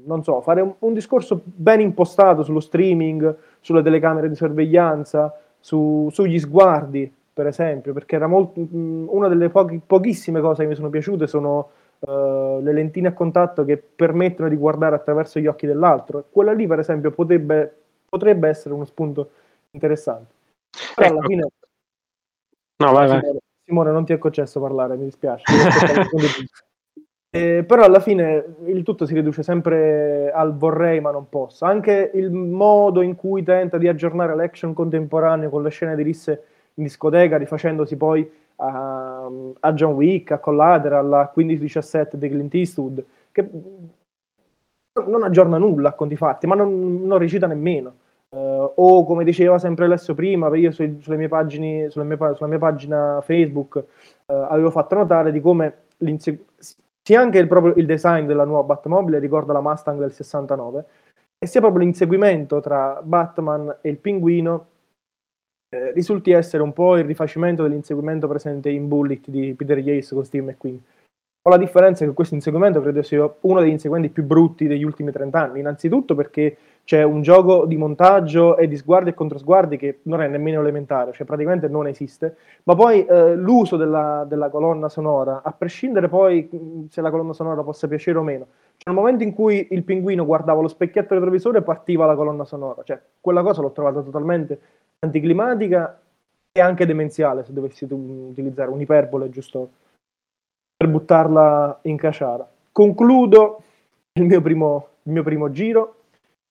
non 0.07 0.23
so, 0.23 0.41
fare 0.41 0.61
un, 0.61 0.75
un, 0.81 0.93
discorso 0.93 1.41
ben 1.45 1.81
impostato 1.81 2.43
sullo 2.43 2.61
streaming, 2.61 3.35
sulle 3.61 3.83
telecamere 3.83 4.29
di 4.29 4.35
sorveglianza, 4.35 5.35
su, 5.59 6.09
sugli 6.13 6.39
sguardi, 6.39 7.11
per 7.33 7.47
esempio, 7.47 7.93
perché 7.93 8.17
era 8.17 8.27
molto, 8.27 8.61
mh, 8.61 9.07
una 9.09 9.29
delle 9.29 9.49
pochi, 9.49 9.81
pochissime 9.85 10.41
cose 10.41 10.63
che 10.63 10.69
mi 10.69 10.75
sono 10.75 10.91
piaciute 10.91 11.27
sono 11.27 11.71
uh, 12.01 12.61
le 12.61 12.73
lentine 12.73 13.09
a 13.09 13.13
contatto 13.13 13.65
che 13.65 13.79
permettono 13.79 14.49
di 14.49 14.57
guardare 14.57 14.95
attraverso 14.95 15.41
gli 15.41 15.47
occhi 15.47 15.67
dell'altro. 15.67 16.27
Quella 16.31 16.53
lì, 16.53 16.67
per 16.67 16.81
esempio, 16.81 17.11
potrebbe, 17.11 17.75
potrebbe 18.09 18.49
essere 18.49 18.75
uno 18.75 18.85
spunto 18.85 19.31
interessante. 19.75 20.33
Però 20.95 21.07
ecco. 21.09 21.19
alla 21.19 21.27
fine... 21.27 21.49
No, 22.77 22.93
vai, 22.93 23.09
vai. 23.09 23.39
Simone, 23.65 23.93
non 23.93 24.05
ti 24.05 24.13
è 24.13 24.19
concesso 24.19 24.61
parlare, 24.61 24.97
mi 24.97 25.05
dispiace. 25.05 25.45
Eh, 27.35 27.65
però 27.65 27.83
alla 27.83 27.99
fine 27.99 28.55
il 28.67 28.85
tutto 28.85 29.07
si 29.07 29.13
riduce 29.13 29.43
sempre 29.43 30.31
al 30.31 30.57
vorrei 30.57 31.01
ma 31.01 31.11
non 31.11 31.29
posso. 31.29 31.65
Anche 31.65 32.13
il 32.15 32.31
modo 32.31 33.03
in 33.03 33.17
cui 33.17 33.43
tenta 33.43 33.77
di 33.77 33.89
aggiornare 33.89 34.37
l'action 34.37 34.73
contemporaneo 34.73 35.51
con 35.51 35.65
le 35.65 35.71
scene 35.71 35.97
di 35.97 36.05
risse 36.05 36.45
in 36.75 36.85
discoteca, 36.85 37.37
rifacendosi 37.37 37.97
poi 37.97 38.31
a, 38.57 39.29
a 39.59 39.73
John 39.73 39.95
Wick, 39.95 40.31
a 40.31 40.39
Collateral, 40.39 41.13
a 41.13 41.33
15-17 41.37 42.15
di 42.15 42.29
Clint 42.29 42.55
Eastwood, 42.55 43.05
che 43.33 43.51
non 45.05 45.25
aggiorna 45.25 45.59
nulla 45.59 45.89
a 45.89 45.95
conti 45.95 46.15
fatti, 46.15 46.47
ma 46.47 46.55
non, 46.55 47.05
non 47.05 47.19
recita 47.19 47.49
nemmeno. 47.49 47.95
Uh, 48.35 48.73
o 48.75 49.05
come 49.05 49.23
diceva 49.23 49.61
sempre 49.61 49.85
Alessio 49.85 50.13
prima, 50.13 50.53
io 50.57 50.73
sui, 50.73 50.99
sulle, 51.01 51.17
mie 51.17 51.29
pagine, 51.29 51.89
sulle 51.91 52.05
mie, 52.05 52.17
sulla 52.35 52.49
mia 52.49 52.59
pagina 52.59 53.21
Facebook 53.21 53.77
uh, 53.77 54.33
avevo 54.33 54.71
fatto 54.71 54.97
notare 54.97 55.31
di 55.31 55.41
come 55.41 55.83
sia 56.57 57.21
anche 57.21 57.39
il, 57.39 57.47
proprio, 57.47 57.75
il 57.77 57.87
design 57.87 58.27
della 58.27 58.45
nuova 58.45 58.65
Batmobile 58.65 59.21
ricorda 59.21 59.53
la 59.53 59.61
Mustang 59.61 60.01
del 60.01 60.13
69 60.13 60.85
e 61.39 61.47
sia 61.47 61.61
proprio 61.61 61.85
l'inseguimento 61.85 62.59
tra 62.61 63.01
Batman 63.05 63.77
e 63.81 63.91
il 63.91 63.99
pinguino 63.99 64.67
eh, 65.69 65.93
risulti 65.93 66.33
essere 66.33 66.65
un 66.65 66.73
po' 66.73 66.97
il 66.97 67.05
rifacimento 67.05 67.63
dell'inseguimento 67.63 68.27
presente 68.27 68.69
in 68.69 68.89
Bullet 68.89 69.29
di 69.29 69.55
Peter 69.55 69.79
Yates 69.79 70.11
con 70.11 70.25
Steve 70.25 70.51
McQueen. 70.51 70.83
Ho 71.47 71.51
la 71.51 71.59
differenza 71.59 72.05
che 72.05 72.13
questo 72.15 72.35
inseguimento 72.35 72.81
credo 72.81 73.03
sia 73.03 73.33
uno 73.43 73.61
degli 73.61 73.71
inseguimenti 73.71 74.13
più 74.13 74.25
brutti 74.25 74.67
degli 74.67 74.83
ultimi 74.83 75.13
30 75.13 75.41
anni, 75.41 75.61
innanzitutto 75.61 76.15
perché 76.15 76.57
c'è 76.85 77.03
un 77.03 77.23
gioco 77.23 77.65
di 77.65 77.77
montaggio 77.79 78.59
e 78.59 78.69
di 78.69 78.77
sguardi 78.77 79.09
e 79.11 79.15
controsguardi 79.15 79.79
che 79.79 80.01
non 80.03 80.21
è 80.21 80.29
nemmeno 80.29 80.61
elementare, 80.61 81.13
cioè 81.13 81.27
praticamente 81.27 81.67
non 81.67 81.87
esiste, 81.87 82.37
ma 82.65 82.75
poi 82.75 83.07
eh, 83.07 83.35
l'uso 83.35 83.77
della, 83.77 84.27
della, 84.29 84.51
colonna 84.51 84.91
sonora, 84.91 85.41
a 85.43 85.53
prescindere 85.53 86.09
poi 86.09 86.49
se 86.91 87.01
la 87.01 87.11
colonna 87.11 87.33
sonora 87.33 87.63
possa 87.63 87.89
piacere 87.89 88.19
o 88.19 88.23
meno, 88.23 88.47
cioè 88.77 88.93
nel 88.93 88.95
momento 88.95 89.23
in 89.23 89.33
cui 89.33 89.69
il 89.71 89.83
pinguino 89.83 90.27
guardava 90.27 90.61
lo 90.61 90.69
specchietto 90.69 91.15
retrovisore 91.15 91.63
partiva 91.63 92.05
la 92.05 92.15
colonna 92.15 92.45
sonora, 92.45 92.83
cioè 92.83 93.01
quella 93.19 93.43
cosa 93.43 93.63
l'ho 93.63 93.73
trovata 93.73 94.03
totalmente 94.03 94.61
anticlimatica 94.99 95.99
e 96.53 96.61
anche 96.61 96.85
demenziale 96.85 97.45
se 97.45 97.53
dovessi 97.55 97.87
utilizzare 97.91 98.71
un'iperbole 98.71 99.31
giusto 99.31 99.71
per 100.77 100.89
buttarla 100.89 101.79
in 101.83 101.97
caciara. 101.97 102.47
Concludo 102.71 103.63
il 104.13 104.25
mio 104.25 104.41
primo, 104.43 104.89
il 105.05 105.13
mio 105.13 105.23
primo 105.23 105.51
giro 105.51 105.94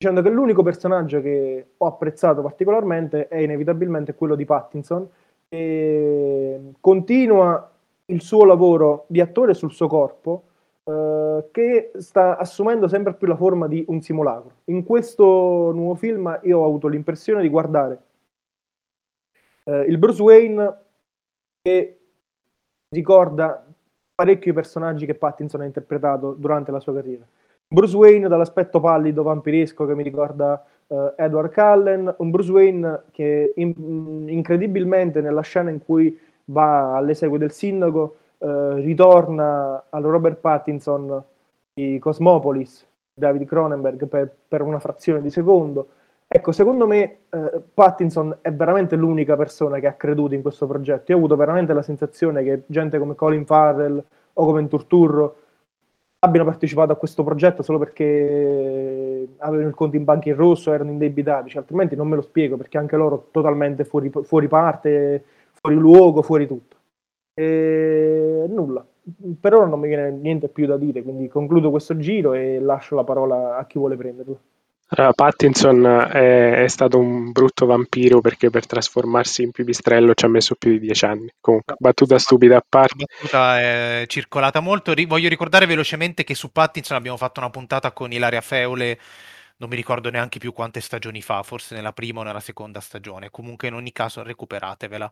dicendo 0.03 0.21
che 0.21 0.29
l'unico 0.29 0.63
personaggio 0.63 1.21
che 1.21 1.67
ho 1.77 1.85
apprezzato 1.85 2.41
particolarmente 2.41 3.29
è 3.29 3.37
inevitabilmente 3.37 4.15
quello 4.15 4.35
di 4.35 4.43
Pattinson 4.43 5.07
e 5.47 6.73
continua 6.81 7.71
il 8.07 8.21
suo 8.21 8.43
lavoro 8.43 9.05
di 9.07 9.21
attore 9.21 9.53
sul 9.53 9.71
suo 9.71 9.87
corpo 9.87 10.43
eh, 10.83 11.45
che 11.51 11.91
sta 11.99 12.37
assumendo 12.37 12.89
sempre 12.89 13.13
più 13.13 13.27
la 13.27 13.37
forma 13.37 13.69
di 13.69 13.85
un 13.87 14.01
simulacro. 14.01 14.51
In 14.65 14.83
questo 14.83 15.23
nuovo 15.73 15.95
film 15.95 16.37
io 16.43 16.59
ho 16.59 16.65
avuto 16.65 16.89
l'impressione 16.89 17.41
di 17.41 17.47
guardare 17.47 18.01
eh, 19.63 19.83
il 19.83 19.97
Bruce 19.97 20.21
Wayne 20.21 20.77
che 21.61 21.97
ricorda 22.89 23.65
parecchi 24.13 24.51
personaggi 24.51 25.05
che 25.05 25.15
Pattinson 25.15 25.61
ha 25.61 25.65
interpretato 25.65 26.33
durante 26.33 26.71
la 26.71 26.81
sua 26.81 26.93
carriera. 26.93 27.25
Bruce 27.67 27.95
Wayne 27.95 28.27
dall'aspetto 28.27 28.79
pallido 28.79 29.23
vampiresco 29.23 29.85
che 29.85 29.95
mi 29.95 30.03
ricorda 30.03 30.63
uh, 30.87 31.13
Edward 31.15 31.51
Cullen, 31.53 32.15
un 32.17 32.29
Bruce 32.29 32.51
Wayne 32.51 33.03
che 33.11 33.53
in, 33.55 34.25
incredibilmente 34.27 35.21
nella 35.21 35.41
scena 35.41 35.69
in 35.69 35.83
cui 35.83 36.17
va 36.45 36.95
all'esegue 36.95 37.37
del 37.37 37.51
sindaco 37.51 38.17
uh, 38.37 38.73
ritorna 38.73 39.85
al 39.89 40.03
Robert 40.03 40.37
Pattinson 40.37 41.23
di 41.73 41.97
Cosmopolis, 41.99 42.87
David 43.13 43.47
Cronenberg, 43.47 44.07
per, 44.07 44.31
per 44.47 44.61
una 44.61 44.79
frazione 44.79 45.21
di 45.21 45.29
secondo 45.29 45.87
Ecco, 46.35 46.51
secondo 46.51 46.87
me 46.87 47.17
eh, 47.29 47.61
Pattinson 47.75 48.39
è 48.41 48.51
veramente 48.51 48.95
l'unica 48.95 49.35
persona 49.35 49.77
che 49.77 49.85
ha 49.85 49.93
creduto 49.93 50.33
in 50.33 50.41
questo 50.41 50.65
progetto. 50.65 51.11
Io 51.11 51.17
ho 51.17 51.19
avuto 51.19 51.35
veramente 51.35 51.73
la 51.73 51.83
sensazione 51.83 52.41
che 52.43 52.63
gente 52.65 52.97
come 52.97 53.13
Colin 53.13 53.45
Farrell 53.45 54.03
o 54.33 54.43
come 54.43 54.67
Turturro 54.67 55.35
abbiano 56.23 56.45
partecipato 56.45 56.93
a 56.93 56.95
questo 56.95 57.23
progetto 57.23 57.63
solo 57.63 57.77
perché 57.77 59.27
avevano 59.37 59.67
il 59.67 59.75
conto 59.75 59.97
in 59.97 60.05
banca 60.05 60.29
in 60.29 60.35
rosso, 60.35 60.71
erano 60.71 60.91
indebitati, 60.91 61.49
cioè, 61.49 61.61
altrimenti 61.61 61.95
non 61.95 62.07
me 62.07 62.15
lo 62.15 62.21
spiego 62.21 62.55
perché 62.55 62.77
anche 62.77 62.95
loro 62.95 63.27
totalmente 63.31 63.83
fuori, 63.83 64.09
fuori 64.23 64.47
parte, 64.47 65.23
fuori 65.51 65.75
luogo, 65.75 66.21
fuori 66.21 66.47
tutto. 66.47 66.77
E 67.33 68.45
nulla, 68.47 68.85
per 69.39 69.53
ora 69.53 69.65
non 69.65 69.79
mi 69.79 69.87
viene 69.87 70.11
niente 70.11 70.47
più 70.47 70.65
da 70.65 70.77
dire, 70.77 71.03
quindi 71.03 71.27
concludo 71.27 71.69
questo 71.71 71.97
giro 71.97 72.33
e 72.33 72.59
lascio 72.59 72.95
la 72.95 73.03
parola 73.03 73.57
a 73.57 73.65
chi 73.65 73.77
vuole 73.77 73.97
prenderlo. 73.97 74.39
Pattinson 75.15 75.85
è, 75.85 76.63
è, 76.63 76.67
stato 76.67 76.99
un 76.99 77.31
brutto 77.31 77.65
vampiro 77.65 78.21
perché 78.21 78.49
per 78.49 78.67
trasformarsi 78.67 79.41
in 79.41 79.51
pipistrello 79.51 80.13
ci 80.13 80.25
ha 80.25 80.27
messo 80.27 80.55
più 80.55 80.71
di 80.71 80.79
dieci 80.79 81.05
anni. 81.05 81.31
Comunque, 81.39 81.75
battuta 81.79 82.19
stupida 82.19 82.57
a 82.57 82.65
parte. 82.67 83.05
La 83.07 83.15
battuta 83.15 83.59
è 83.59 84.03
circolata 84.07 84.59
molto. 84.59 84.93
Ri- 84.93 85.05
voglio 85.05 85.29
ricordare 85.29 85.65
velocemente 85.65 86.23
che 86.23 86.35
su 86.35 86.51
Pattinson 86.51 86.97
abbiamo 86.97 87.17
fatto 87.17 87.39
una 87.39 87.49
puntata 87.49 87.91
con 87.91 88.11
Ilaria 88.11 88.41
Feule, 88.41 88.99
non 89.57 89.69
mi 89.69 89.75
ricordo 89.75 90.09
neanche 90.09 90.39
più 90.39 90.53
quante 90.53 90.79
stagioni 90.79 91.21
fa, 91.21 91.41
forse 91.41 91.73
nella 91.73 91.93
prima 91.93 92.19
o 92.19 92.23
nella 92.23 92.39
seconda 92.39 92.79
stagione. 92.79 93.29
Comunque, 93.31 93.69
in 93.69 93.73
ogni 93.73 93.91
caso, 93.91 94.21
recuperatevela. 94.21 95.11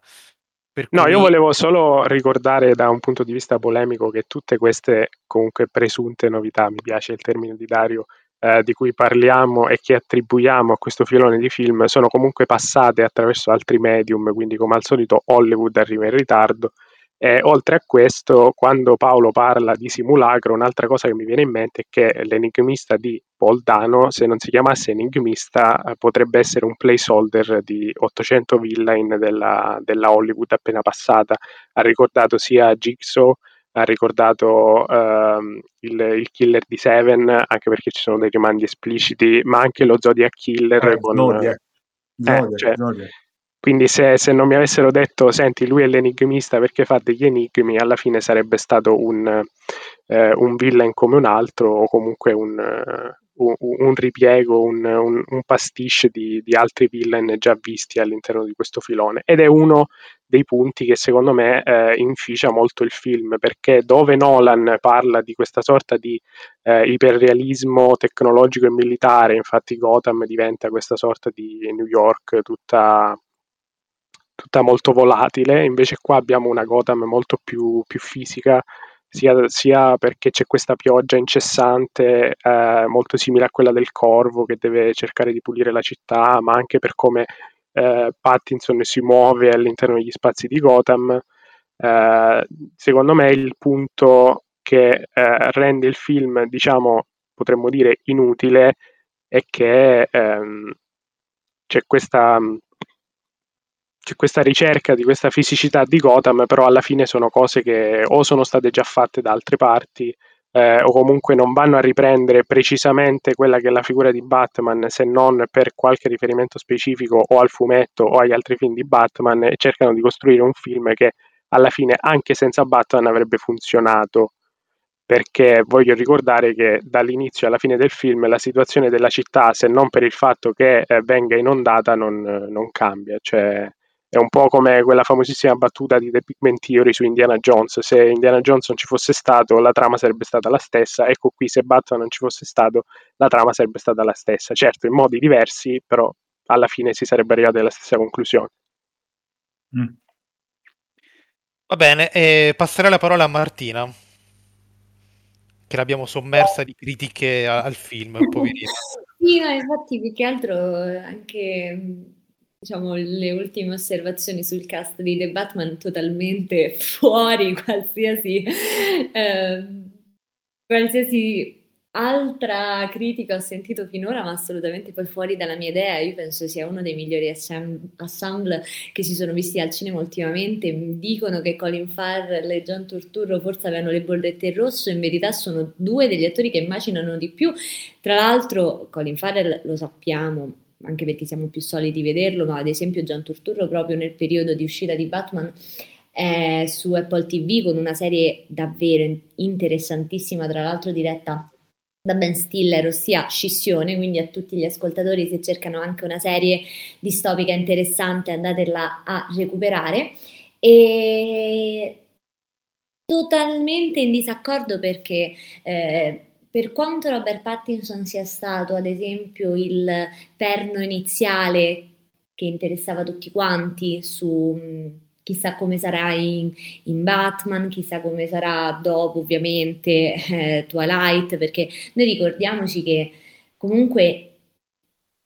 Cui... 0.74 0.88
No, 0.91 1.07
io 1.07 1.19
volevo 1.19 1.51
solo 1.51 2.05
ricordare 2.05 2.74
da 2.76 2.89
un 2.89 2.99
punto 2.99 3.24
di 3.24 3.34
vista 3.34 3.59
polemico 3.59 4.09
che 4.09 4.24
tutte 4.26 4.57
queste 4.57 5.09
comunque 5.28 5.67
presunte 5.67 6.30
novità, 6.30 6.69
mi 6.69 6.82
piace 6.82 7.11
il 7.11 7.19
termine 7.19 7.55
di 7.57 7.65
Dario, 7.65 8.05
eh, 8.43 8.63
di 8.63 8.73
cui 8.73 8.91
parliamo 8.91 9.67
e 9.67 9.77
che 9.79 9.93
attribuiamo 9.93 10.73
a 10.73 10.77
questo 10.77 11.05
filone 11.05 11.37
di 11.37 11.49
film 11.49 11.85
sono 11.85 12.07
comunque 12.07 12.47
passate 12.47 13.03
attraverso 13.03 13.51
altri 13.51 13.77
medium, 13.77 14.33
quindi 14.33 14.57
come 14.57 14.73
al 14.75 14.83
solito 14.83 15.21
Hollywood 15.25 15.77
arriva 15.77 16.05
in 16.05 16.17
ritardo. 16.17 16.71
E 17.23 17.39
oltre 17.43 17.75
a 17.75 17.83
questo, 17.85 18.51
quando 18.55 18.97
Paolo 18.97 19.29
parla 19.29 19.75
di 19.75 19.89
simulacro, 19.89 20.55
un'altra 20.55 20.87
cosa 20.87 21.07
che 21.07 21.13
mi 21.13 21.23
viene 21.23 21.43
in 21.43 21.51
mente 21.51 21.83
è 21.83 21.85
che 21.87 22.23
l'enigmista 22.23 22.97
di 22.97 23.21
Paul 23.37 23.61
se 24.09 24.25
non 24.25 24.39
si 24.39 24.49
chiamasse 24.49 24.89
enigmista, 24.89 25.83
eh, 25.83 25.95
potrebbe 25.99 26.39
essere 26.39 26.65
un 26.65 26.75
placeholder 26.75 27.61
di 27.61 27.91
800 27.95 28.57
villain 28.57 29.17
della, 29.19 29.77
della 29.83 30.11
Hollywood 30.11 30.51
appena 30.51 30.81
passata. 30.81 31.35
Ha 31.73 31.81
ricordato 31.83 32.39
sia 32.39 32.73
Jigsaw 32.73 33.35
ha 33.74 33.84
ricordato 33.84 34.86
uh, 34.86 35.41
il, 35.80 35.99
il, 35.99 36.30
killer 36.32 36.63
di 36.67 36.78
Seven, 36.78 37.30
anche 37.30 37.69
perché 37.69 37.91
ci 37.91 38.01
sono 38.01 38.17
dei 38.17 38.30
rimandi 38.30 38.63
espliciti, 38.63 39.41
ma 39.43 39.59
anche 39.59 39.86
lo 39.86 39.95
Zodiac 39.99 40.34
Killer. 40.36 40.86
Eh, 40.86 40.99
con, 40.99 41.15
Zodiac. 41.15 41.61
Zodiac, 42.17 42.51
eh, 42.51 42.57
cioè, 42.57 42.74
Zodiac. 42.76 43.09
Quindi 43.61 43.88
se, 43.88 44.17
se, 44.17 44.32
non 44.32 44.47
mi 44.47 44.55
avessero 44.55 44.89
detto, 44.89 45.32
senti, 45.32 45.67
lui 45.67 45.84
è 45.84 45.88
l'enigmista 45.88 46.57
perché 46.57 46.84
fa 46.84 46.99
degli 47.01 47.26
enigmi, 47.26 47.78
alla 47.78 47.95
fine 47.95 48.19
sarebbe 48.19 48.57
stato 48.57 48.99
un, 48.99 49.43
eh, 50.07 50.34
un 50.34 50.55
villain 50.55 50.93
come 50.93 51.17
un 51.17 51.26
altro 51.26 51.72
o 51.72 51.86
comunque 51.86 52.34
un, 52.34 52.57
un, 53.34 53.55
un 53.59 53.93
ripiego, 53.93 54.63
un, 54.63 54.84
un 54.84 55.41
pastiche 55.45 56.09
di, 56.11 56.41
di, 56.43 56.55
altri 56.55 56.88
villain 56.89 57.36
già 57.38 57.55
visti 57.61 57.99
all'interno 57.99 58.43
di 58.45 58.53
questo 58.53 58.82
filone. 58.82 59.22
Ed 59.26 59.39
è 59.39 59.45
uno 59.45 59.89
dei 60.32 60.45
punti 60.45 60.86
che 60.86 60.95
secondo 60.95 61.34
me 61.34 61.61
eh, 61.63 61.93
inficia 61.97 62.51
molto 62.51 62.84
il 62.84 62.91
film, 62.91 63.36
perché 63.38 63.82
dove 63.84 64.15
Nolan 64.15 64.77
parla 64.79 65.21
di 65.21 65.34
questa 65.34 65.61
sorta 65.61 65.97
di 65.97 66.19
eh, 66.63 66.89
iperrealismo 66.89 67.97
tecnologico 67.97 68.65
e 68.65 68.71
militare, 68.71 69.36
infatti 69.36 69.75
Gotham 69.77 70.25
diventa 70.25 70.69
questa 70.69 70.95
sorta 70.95 71.29
di 71.34 71.59
New 71.75 71.86
York 71.86 72.41
tutta 72.41 73.15
tutta 74.34 74.63
molto 74.63 74.91
volatile, 74.91 75.63
invece 75.65 75.97
qua 76.01 76.15
abbiamo 76.15 76.49
una 76.49 76.63
Gotham 76.63 77.03
molto 77.03 77.38
più, 77.43 77.84
più 77.86 77.99
fisica, 77.99 78.59
sia, 79.07 79.36
sia, 79.47 79.97
perché 79.97 80.32
c'è 80.32 80.45
questa 80.45 80.75
pioggia 80.75 81.17
incessante, 81.17 82.36
eh, 82.41 82.86
molto 82.88 83.17
simile 83.17 83.45
a 83.45 83.49
quella 83.51 83.71
del 83.71 83.91
Corvo, 83.91 84.45
che 84.45 84.55
deve 84.57 84.93
cercare 84.93 85.32
di 85.32 85.41
pulire 85.41 85.71
la 85.71 85.82
città, 85.82 86.39
ma 86.41 86.53
anche 86.53 86.79
per 86.79 86.95
come 86.95 87.25
eh, 87.74 88.11
Pattinson 88.19 88.84
si 88.84 89.01
muove 89.01 89.49
all'interno 89.49 89.95
degli 89.95 90.11
spazi 90.11 90.47
di 90.47 90.59
Gotham. 90.59 91.19
Eh, 91.78 92.47
secondo 92.76 93.13
me 93.13 93.30
il 93.32 93.55
punto 93.57 94.45
che 94.61 95.07
eh, 95.13 95.51
rende 95.51 95.88
il 95.88 95.95
film, 95.95 96.45
diciamo, 96.45 97.05
potremmo 97.34 97.69
dire 97.69 97.99
inutile, 98.05 98.76
è 99.28 99.41
che 99.49 100.07
ehm, 100.11 100.72
c'è 101.67 101.82
questa 101.88 102.39
c'è 104.03 104.15
questa 104.15 104.41
ricerca 104.41 104.95
di 104.95 105.03
questa 105.03 105.30
fisicità 105.30 105.84
di 105.86 105.97
Gotham, 105.97 106.45
però 106.47 106.65
alla 106.65 106.82
fine 106.82 107.05
sono 107.05 107.30
cose 107.30 107.61
che 107.61 108.03
o 108.05 108.24
sono 108.24 108.43
state 108.43 108.72
già 108.72 108.84
fatte 108.84 109.22
da 109.22 109.32
altre 109.32 109.57
parti 109.57 110.13
eh, 110.52 110.82
o 110.84 110.91
comunque 110.91 111.36
non 111.36 111.54
vanno 111.54 111.78
a 111.78 111.82
riprendere 111.82 112.43
precisamente 112.43 113.34
quella 113.34 113.60
che 113.60 113.70
è 113.70 113.72
la 113.72 113.84
figura 113.84 114.12
di 114.12 114.22
Batman, 114.22 114.86
se 114.89 115.06
non 115.06 115.45
per 115.49 115.74
qualche 115.76 116.10
riferimento 116.10 116.60
specifico 116.60 117.24
o 117.26 117.39
al 117.39 117.49
fumetto 117.49 118.04
o 118.04 118.18
agli 118.18 118.34
altri 118.34 118.58
film 118.58 118.74
di 118.74 118.86
Batman 118.86 119.43
e 119.45 119.56
cercano 119.58 119.93
di 119.93 120.02
costruire 120.02 120.41
un 120.41 120.54
film 120.54 120.93
che 120.93 121.14
alla 121.49 121.70
fine 121.70 121.95
anche 121.99 122.34
senza 122.34 122.64
Batman 122.64 123.08
avrebbe 123.08 123.38
funzionato 123.38 124.32
perché 125.06 125.64
voglio 125.66 125.93
ricordare 125.93 126.54
che 126.54 126.80
dall'inizio 126.82 127.47
alla 127.47 127.58
fine 127.58 127.76
del 127.76 127.89
film 127.89 128.28
la 128.30 128.38
situazione 128.38 128.89
della 128.89 129.10
città, 129.10 129.54
se 129.54 129.68
non 129.68 129.89
per 129.89 130.04
il 130.04 130.14
fatto 130.14 130.52
che 130.54 130.84
eh, 130.88 131.02
venga 131.04 131.36
inondata, 131.36 131.95
non, 131.95 132.22
non 132.22 132.72
cambia. 132.72 133.18
Cioè, 133.20 133.70
è 134.12 134.18
un 134.18 134.28
po' 134.28 134.49
come 134.49 134.84
quella 134.84 135.03
famosissima 135.03 135.55
battuta 135.55 135.97
di 135.97 136.12
The 136.12 136.20
Big 136.26 136.36
Man 136.39 136.59
Theory 136.59 136.91
su 136.91 137.05
Indiana 137.05 137.38
Jones. 137.38 137.80
Se 137.80 138.09
Indiana 138.09 138.41
Jones 138.41 138.68
non 138.68 138.78
ci 138.78 138.86
fosse 138.86 139.14
stato, 139.14 139.57
la 139.59 139.72
trama 139.72 139.95
sarebbe 139.95 140.26
stata 140.26 140.49
la 140.49 140.57
stessa. 140.57 141.07
Ecco 141.07 141.32
qui, 141.34 141.47
se 141.47 141.62
Batman 141.62 142.01
non 142.01 142.09
ci 142.09 142.18
fosse 142.18 142.43
stato, 142.43 142.84
la 143.16 143.30
trama 143.30 143.53
sarebbe 143.53 143.80
stata 143.80 144.03
la 144.03 144.12
stessa. 144.12 144.53
Certo, 144.53 144.86
in 144.86 144.91
modi 144.91 145.18
diversi, 145.18 145.82
però 145.88 146.14
alla 146.47 146.68
fine 146.68 146.93
si 146.93 147.05
sarebbe 147.05 147.32
arrivati 147.32 147.59
alla 147.59 147.70
stessa 147.70 147.95
conclusione. 147.95 148.49
Mm. 149.78 149.93
Va 151.68 151.76
bene, 151.78 152.12
eh, 152.12 152.53
passerei 152.57 152.91
la 152.91 152.97
parola 152.97 153.24
a 153.24 153.28
Martina, 153.28 153.89
che 155.68 155.76
l'abbiamo 155.78 156.05
sommersa 156.05 156.66
di 156.66 156.76
critiche 156.76 157.47
al 157.47 157.76
film, 157.76 158.18
poverina. 158.30 158.72
Sì, 159.22 159.39
no, 159.39 159.49
infatti 159.49 160.01
più 160.01 160.14
che 160.14 160.24
altro 160.24 160.55
anche 160.55 162.16
diciamo, 162.62 162.93
le 162.93 163.32
ultime 163.32 163.74
osservazioni 163.74 164.43
sul 164.43 164.68
cast 164.68 165.01
di 165.01 165.18
The 165.18 165.32
Batman 165.32 165.78
totalmente 165.80 166.76
fuori 166.78 167.55
qualsiasi, 167.55 168.43
eh, 169.12 169.66
qualsiasi 170.68 171.59
altra 171.93 172.88
critica 172.91 173.36
ho 173.36 173.39
sentito 173.39 173.88
finora, 173.88 174.24
ma 174.24 174.32
assolutamente 174.32 174.93
poi 174.93 175.05
fuori 175.07 175.36
dalla 175.36 175.55
mia 175.55 175.70
idea. 175.70 175.97
Io 175.99 176.14
penso 176.14 176.47
sia 176.47 176.68
uno 176.68 176.84
dei 176.84 176.93
migliori 176.93 177.28
ensemble 177.28 178.64
che 178.93 179.03
si 179.03 179.16
sono 179.16 179.34
visti 179.34 179.59
al 179.59 179.72
cinema 179.72 179.99
ultimamente. 179.99 180.72
Dicono 180.99 181.41
che 181.41 181.55
Colin 181.55 181.89
Farrell 181.89 182.49
e 182.51 182.62
John 182.62 182.86
Turturro 182.86 183.39
forse 183.39 183.68
avevano 183.68 183.89
le 183.89 184.01
bollette 184.03 184.53
rosso, 184.53 184.91
in 184.91 184.99
verità 184.99 185.32
sono 185.32 185.74
due 185.76 186.07
degli 186.07 186.26
attori 186.26 186.51
che 186.51 186.59
immaginano 186.59 187.18
di 187.18 187.32
più. 187.32 187.51
Tra 187.99 188.14
l'altro, 188.16 188.88
Colin 188.91 189.18
Farrell 189.18 189.62
lo 189.64 189.76
sappiamo, 189.76 190.53
anche 190.84 191.05
perché 191.05 191.25
siamo 191.25 191.47
più 191.47 191.61
soliti 191.61 192.01
vederlo, 192.01 192.45
ma 192.45 192.57
ad 192.59 192.67
esempio 192.67 193.03
Gian 193.03 193.23
Turturro 193.23 193.67
proprio 193.67 193.97
nel 193.97 194.13
periodo 194.13 194.53
di 194.53 194.63
uscita 194.63 194.95
di 194.95 195.05
Batman 195.05 195.51
è 196.11 196.65
su 196.67 196.93
Apple 196.93 197.25
TV 197.25 197.63
con 197.63 197.77
una 197.77 197.93
serie 197.93 198.43
davvero 198.47 199.17
interessantissima, 199.36 200.47
tra 200.47 200.61
l'altro 200.61 200.91
diretta 200.91 201.49
da 202.03 202.15
Ben 202.15 202.36
Stiller, 202.36 202.88
ossia 202.88 203.27
Scissione, 203.27 203.95
quindi 203.95 204.19
a 204.19 204.27
tutti 204.27 204.57
gli 204.57 204.65
ascoltatori 204.65 205.27
se 205.29 205.41
cercano 205.41 205.79
anche 205.79 206.03
una 206.03 206.19
serie 206.19 206.61
distopica 206.99 207.53
interessante 207.53 208.32
andatela 208.32 209.03
a 209.05 209.27
recuperare. 209.36 210.11
E 210.59 211.97
totalmente 213.05 213.99
in 213.99 214.11
disaccordo 214.11 214.79
perché 214.79 215.34
eh, 215.63 216.25
per 216.52 216.74
quanto 216.74 217.10
Robert 217.10 217.41
Pattinson 217.41 218.06
sia 218.06 218.26
stato, 218.26 218.76
ad 218.76 218.86
esempio, 218.86 219.56
il 219.56 219.89
perno 220.36 220.82
iniziale 220.82 221.88
che 222.36 222.45
interessava 222.45 223.04
tutti 223.04 223.32
quanti 223.32 224.04
su, 224.04 224.60
chissà 225.24 225.56
come 225.56 225.78
sarà 225.78 226.14
in, 226.14 226.52
in, 226.84 227.04
Batman, 227.04 227.70
chissà 227.70 228.02
come 228.02 228.28
sarà 228.28 228.80
dopo 228.82 229.20
ovviamente 229.20 230.16
eh, 230.30 230.66
Twilight, 230.68 231.38
perché 231.38 231.70
noi 231.93 232.06
ricordiamoci 232.06 232.84
che 232.84 233.12
comunque 233.56 234.28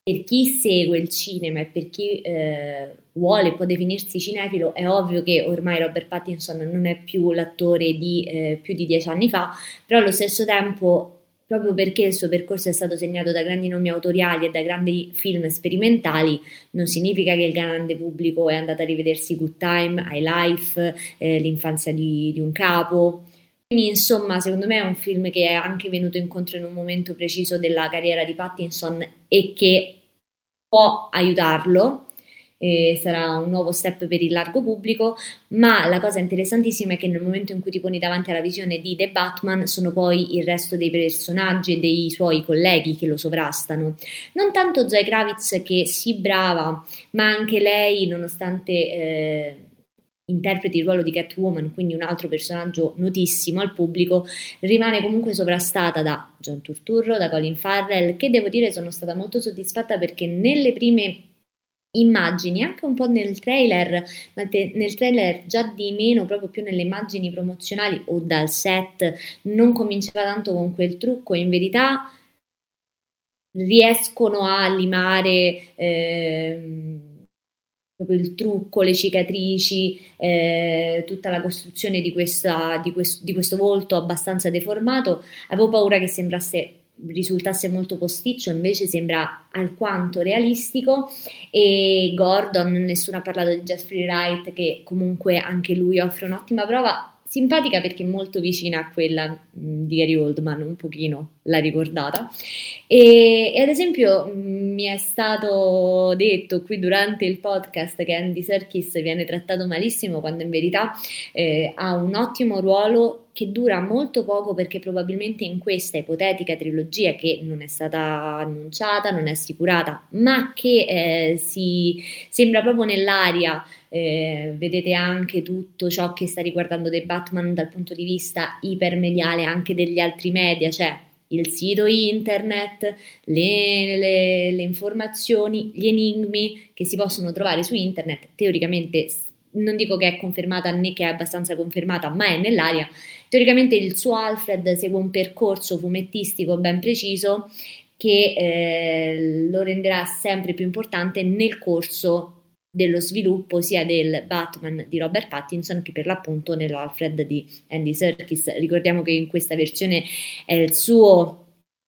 per 0.04 0.24
chi 0.24 0.46
segue 0.46 1.00
il 1.00 1.10
cinema 1.10 1.62
e 1.62 1.66
per 1.66 1.90
chi 1.90 2.22
eh, 2.22 2.96
vuole 3.14 3.54
può 3.54 3.66
definirsi 3.66 4.20
cinefilo, 4.20 4.76
è 4.76 4.88
ovvio 4.88 5.24
che 5.24 5.42
ormai 5.48 5.80
Robert 5.80 6.08
Pattinson 6.08 6.58
non 6.58 6.86
è 6.86 7.02
più 7.04 7.32
l'attore 7.32 7.94
di 7.94 8.24
eh, 8.26 8.60
più 8.62 8.76
di 8.76 8.86
dieci 8.86 9.10
anni 9.10 9.30
fa, 9.30 9.52
però 9.86 10.00
allo 10.00 10.12
stesso 10.12 10.46
tempo 10.46 11.15
proprio 11.46 11.74
perché 11.74 12.04
il 12.04 12.14
suo 12.14 12.28
percorso 12.28 12.70
è 12.70 12.72
stato 12.72 12.98
segnato 12.98 13.32
da 13.32 13.44
grandi 13.44 13.68
nomi 13.68 13.90
autoriali 13.90 14.48
e 14.48 14.50
da 14.50 14.62
grandi 14.62 15.12
film 15.14 15.48
sperimentali, 15.48 16.40
non 16.72 16.88
significa 16.88 17.36
che 17.36 17.44
il 17.44 17.54
grande 17.54 17.96
pubblico 17.96 18.50
è 18.50 18.56
andato 18.56 18.82
a 18.82 18.86
rivedersi 18.86 19.36
Good 19.36 19.58
Time, 19.58 20.08
High 20.12 20.24
Life, 20.24 20.96
eh, 21.18 21.40
L'infanzia 21.40 21.94
di, 21.94 22.32
di 22.34 22.40
un 22.40 22.52
capo. 22.52 23.26
Quindi, 23.68 23.90
insomma, 23.90 24.40
secondo 24.40 24.68
me 24.68 24.78
è 24.78 24.86
un 24.86 24.96
film 24.96 25.30
che 25.32 25.48
è 25.48 25.54
anche 25.54 25.90
venuto 25.90 26.18
incontro 26.18 26.58
in 26.58 26.66
un 26.66 26.74
momento 26.74 27.16
preciso 27.16 27.58
della 27.58 27.90
carriera 27.90 28.24
di 28.24 28.34
Pattinson 28.34 29.06
e 29.28 29.54
che 29.56 29.96
può 30.68 31.10
aiutarlo 31.12 32.05
e 32.58 33.00
sarà 33.02 33.38
un 33.38 33.50
nuovo 33.50 33.72
step 33.72 34.08
per 34.08 34.22
il 34.22 34.32
largo 34.32 34.64
pubblico, 34.64 35.18
ma 35.50 35.88
la 35.88 36.00
cosa 36.00 36.20
interessantissima 36.20 36.94
è 36.94 36.98
che 36.98 37.08
nel 37.08 37.22
momento 37.22 37.52
in 37.52 37.62
cui 37.62 37.72
ti 37.72 37.80
poni 37.80 38.00
davanti 38.00 38.32
alla 38.32 38.42
visione 38.42 38.80
di 38.80 38.96
The 38.96 39.10
Batman 39.10 39.68
sono 39.68 39.92
poi 39.92 40.36
il 40.38 40.44
resto 40.44 40.78
dei 40.78 40.90
personaggi 40.90 41.74
e 41.74 41.80
dei 41.80 42.10
suoi 42.10 42.44
colleghi 42.44 42.96
che 42.96 43.08
lo 43.08 43.18
sovrastano. 43.18 43.96
Non 44.34 44.52
tanto 44.52 44.88
Zoe 44.88 45.04
Kravitz 45.04 45.62
che 45.64 45.86
si 45.86 46.16
brava, 46.16 46.84
ma 47.12 47.26
anche 47.26 47.60
lei, 47.60 48.08
nonostante 48.08 48.72
eh, 48.72 49.56
interpreti 50.28 50.80
il 50.80 50.86
ruolo 50.86 51.04
di 51.04 51.12
Catwoman, 51.12 51.74
quindi 51.74 51.94
un 51.94 52.02
altro 52.02 52.28
personaggio 52.28 52.94
notissimo 52.98 53.62
al 53.62 53.74
pubblico, 53.74 54.26
rimane 54.62 55.02
comunque 55.02 55.34
sovrastata 55.34 56.02
da 56.02 56.32
John 56.38 56.62
Turturro, 56.62 57.18
da 57.18 57.30
Colin 57.30 57.56
Farrell, 57.56 58.16
che 58.16 58.30
devo 58.30 58.50
dire 58.50 58.72
sono 58.72 58.92
stata 58.92 59.14
molto 59.14 59.40
soddisfatta 59.40 59.98
perché 59.98 60.26
nelle 60.26 60.74
prime 60.74 61.35
immagini, 62.00 62.64
anche 62.64 62.86
un 62.86 62.94
po' 62.94 63.08
nel 63.08 63.40
trailer, 63.40 64.04
ma 64.34 64.48
te, 64.48 64.72
nel 64.76 64.94
trailer 64.96 65.46
già 65.46 65.64
di 65.64 65.92
meno, 65.92 66.26
proprio 66.26 66.50
più 66.50 66.64
nelle 66.64 66.82
immagini 66.82 67.32
promozionali 67.32 68.02
o 68.08 68.20
dal 68.20 68.50
set, 68.50 69.16
non 69.44 69.74
cominciava 69.74 70.24
tanto 70.34 70.54
con 70.54 70.74
quel 70.74 70.98
trucco, 70.98 71.34
in 71.36 71.50
verità 71.50 72.10
riescono 73.58 74.40
a 74.42 74.68
limare 74.68 75.74
eh, 75.76 77.00
proprio 77.96 78.18
il 78.20 78.36
trucco, 78.36 78.82
le 78.82 78.94
cicatrici, 78.94 80.00
eh, 80.18 81.04
tutta 81.08 81.30
la 81.30 81.42
costruzione 81.42 82.02
di, 82.02 82.12
questa, 82.12 82.78
di, 82.84 82.92
quest, 82.92 83.24
di 83.24 83.34
questo 83.34 83.56
volto 83.58 83.96
abbastanza 83.96 84.50
deformato. 84.50 85.24
Avevo 85.50 85.70
paura 85.70 85.98
che 86.00 86.08
sembrasse 86.08 86.85
risultasse 87.08 87.70
molto 87.70 87.98
posticcio, 87.98 88.52
invece 88.52 88.88
sembra 88.88 89.48
alquanto 89.52 90.22
realistico 90.22 91.12
e 91.50 92.14
Gordon, 92.16 92.72
nessuno 92.72 93.18
ha 93.18 93.22
parlato 93.22 93.50
di 93.50 93.62
Jeffrey 93.62 94.06
Wright 94.06 94.54
che 94.54 94.82
comunque 94.84 95.38
anche 95.38 95.76
lui 95.76 96.00
offre 96.00 96.26
un'ottima 96.26 96.66
prova, 96.66 97.16
simpatica 97.28 97.82
perché 97.82 98.04
molto 98.04 98.40
vicina 98.40 98.80
a 98.80 98.92
quella 98.92 99.28
mm, 99.28 99.86
di 99.88 99.98
Gary 99.98 100.16
Oldman, 100.16 100.62
un 100.62 100.76
pochino 100.76 101.32
l'ha 101.44 101.60
ricordata. 101.60 102.30
E, 102.88 103.52
e, 103.54 103.62
ad 103.62 103.68
esempio 103.68 104.32
mm, 104.34 104.74
mi 104.74 104.84
è 104.86 104.98
stato 104.98 106.14
detto 106.16 106.62
qui 106.62 106.80
durante 106.80 107.26
il 107.26 107.40
podcast 107.40 108.04
che 108.04 108.14
Andy 108.14 108.42
Serkis 108.42 109.02
viene 109.02 109.26
trattato 109.26 109.68
malissimo 109.68 110.22
quando 110.22 110.44
in 110.44 110.50
verità 110.50 110.94
eh, 111.34 111.74
ha 111.76 111.96
un 111.96 112.16
ottimo 112.16 112.62
ruolo 112.62 113.25
che 113.36 113.52
dura 113.52 113.82
molto 113.82 114.24
poco 114.24 114.54
perché 114.54 114.80
probabilmente 114.80 115.44
in 115.44 115.60
questa 115.60 115.98
ipotetica 115.98 116.56
trilogia 116.56 117.16
che 117.16 117.42
non 117.44 117.62
è 117.62 117.68
stata 117.68 118.00
annunciata, 118.38 119.12
non 119.12 119.28
è 119.28 119.32
assicurata, 119.32 120.08
ma 120.12 120.54
che 120.54 120.86
eh, 120.88 121.38
si 121.38 122.02
sembra 122.30 122.62
proprio 122.62 122.86
nell'aria 122.86 123.62
eh, 123.90 124.54
vedete 124.56 124.94
anche 124.94 125.42
tutto 125.42 125.90
ciò 125.90 126.14
che 126.14 126.28
sta 126.28 126.42
riguardando 126.42 126.90
The 126.90 127.04
Batman 127.04 127.54
dal 127.54 127.68
punto 127.68 127.94
di 127.94 128.06
vista 128.06 128.58
ipermediale 128.62 129.44
anche 129.44 129.76
degli 129.76 130.00
altri 130.00 130.32
media, 130.32 130.70
cioè 130.70 130.98
il 131.28 131.50
sito 131.50 131.86
internet, 131.88 132.96
le, 133.26 133.98
le, 133.98 134.52
le 134.52 134.64
informazioni, 134.64 135.72
gli 135.74 135.88
enigmi 135.88 136.70
che 136.74 136.86
si 136.86 136.96
possono 136.96 137.34
trovare 137.34 137.64
su 137.64 137.76
internet, 137.76 138.30
teoricamente 138.36 139.10
non 139.56 139.76
dico 139.76 139.98
che 139.98 140.08
è 140.08 140.18
confermata 140.18 140.72
né 140.72 140.94
che 140.94 141.04
è 141.04 141.08
abbastanza 141.08 141.56
confermata, 141.56 142.10
ma 142.10 142.26
è 142.26 142.38
nell'aria. 142.38 142.88
Teoricamente 143.36 143.76
il 143.76 143.98
suo 143.98 144.16
Alfred 144.16 144.78
segue 144.78 144.98
un 144.98 145.10
percorso 145.10 145.78
fumettistico 145.78 146.56
ben 146.56 146.80
preciso 146.80 147.50
che 147.98 148.34
eh, 148.34 149.50
lo 149.50 149.62
renderà 149.62 150.06
sempre 150.06 150.54
più 150.54 150.64
importante 150.64 151.22
nel 151.22 151.58
corso 151.58 152.44
dello 152.72 153.02
sviluppo 153.02 153.60
sia 153.60 153.84
del 153.86 154.24
Batman 154.26 154.86
di 154.88 154.98
Robert 155.00 155.28
Pattinson 155.28 155.82
che 155.82 155.92
per 155.92 156.06
l'appunto 156.06 156.56
nell'Alfred 156.56 157.24
di 157.24 157.46
Andy 157.68 157.94
Serkis. 157.94 158.56
Ricordiamo 158.58 159.02
che 159.02 159.12
in 159.12 159.28
questa 159.28 159.58
versione 159.58 160.06
è 160.46 160.54
il 160.54 160.74
suo 160.74 161.48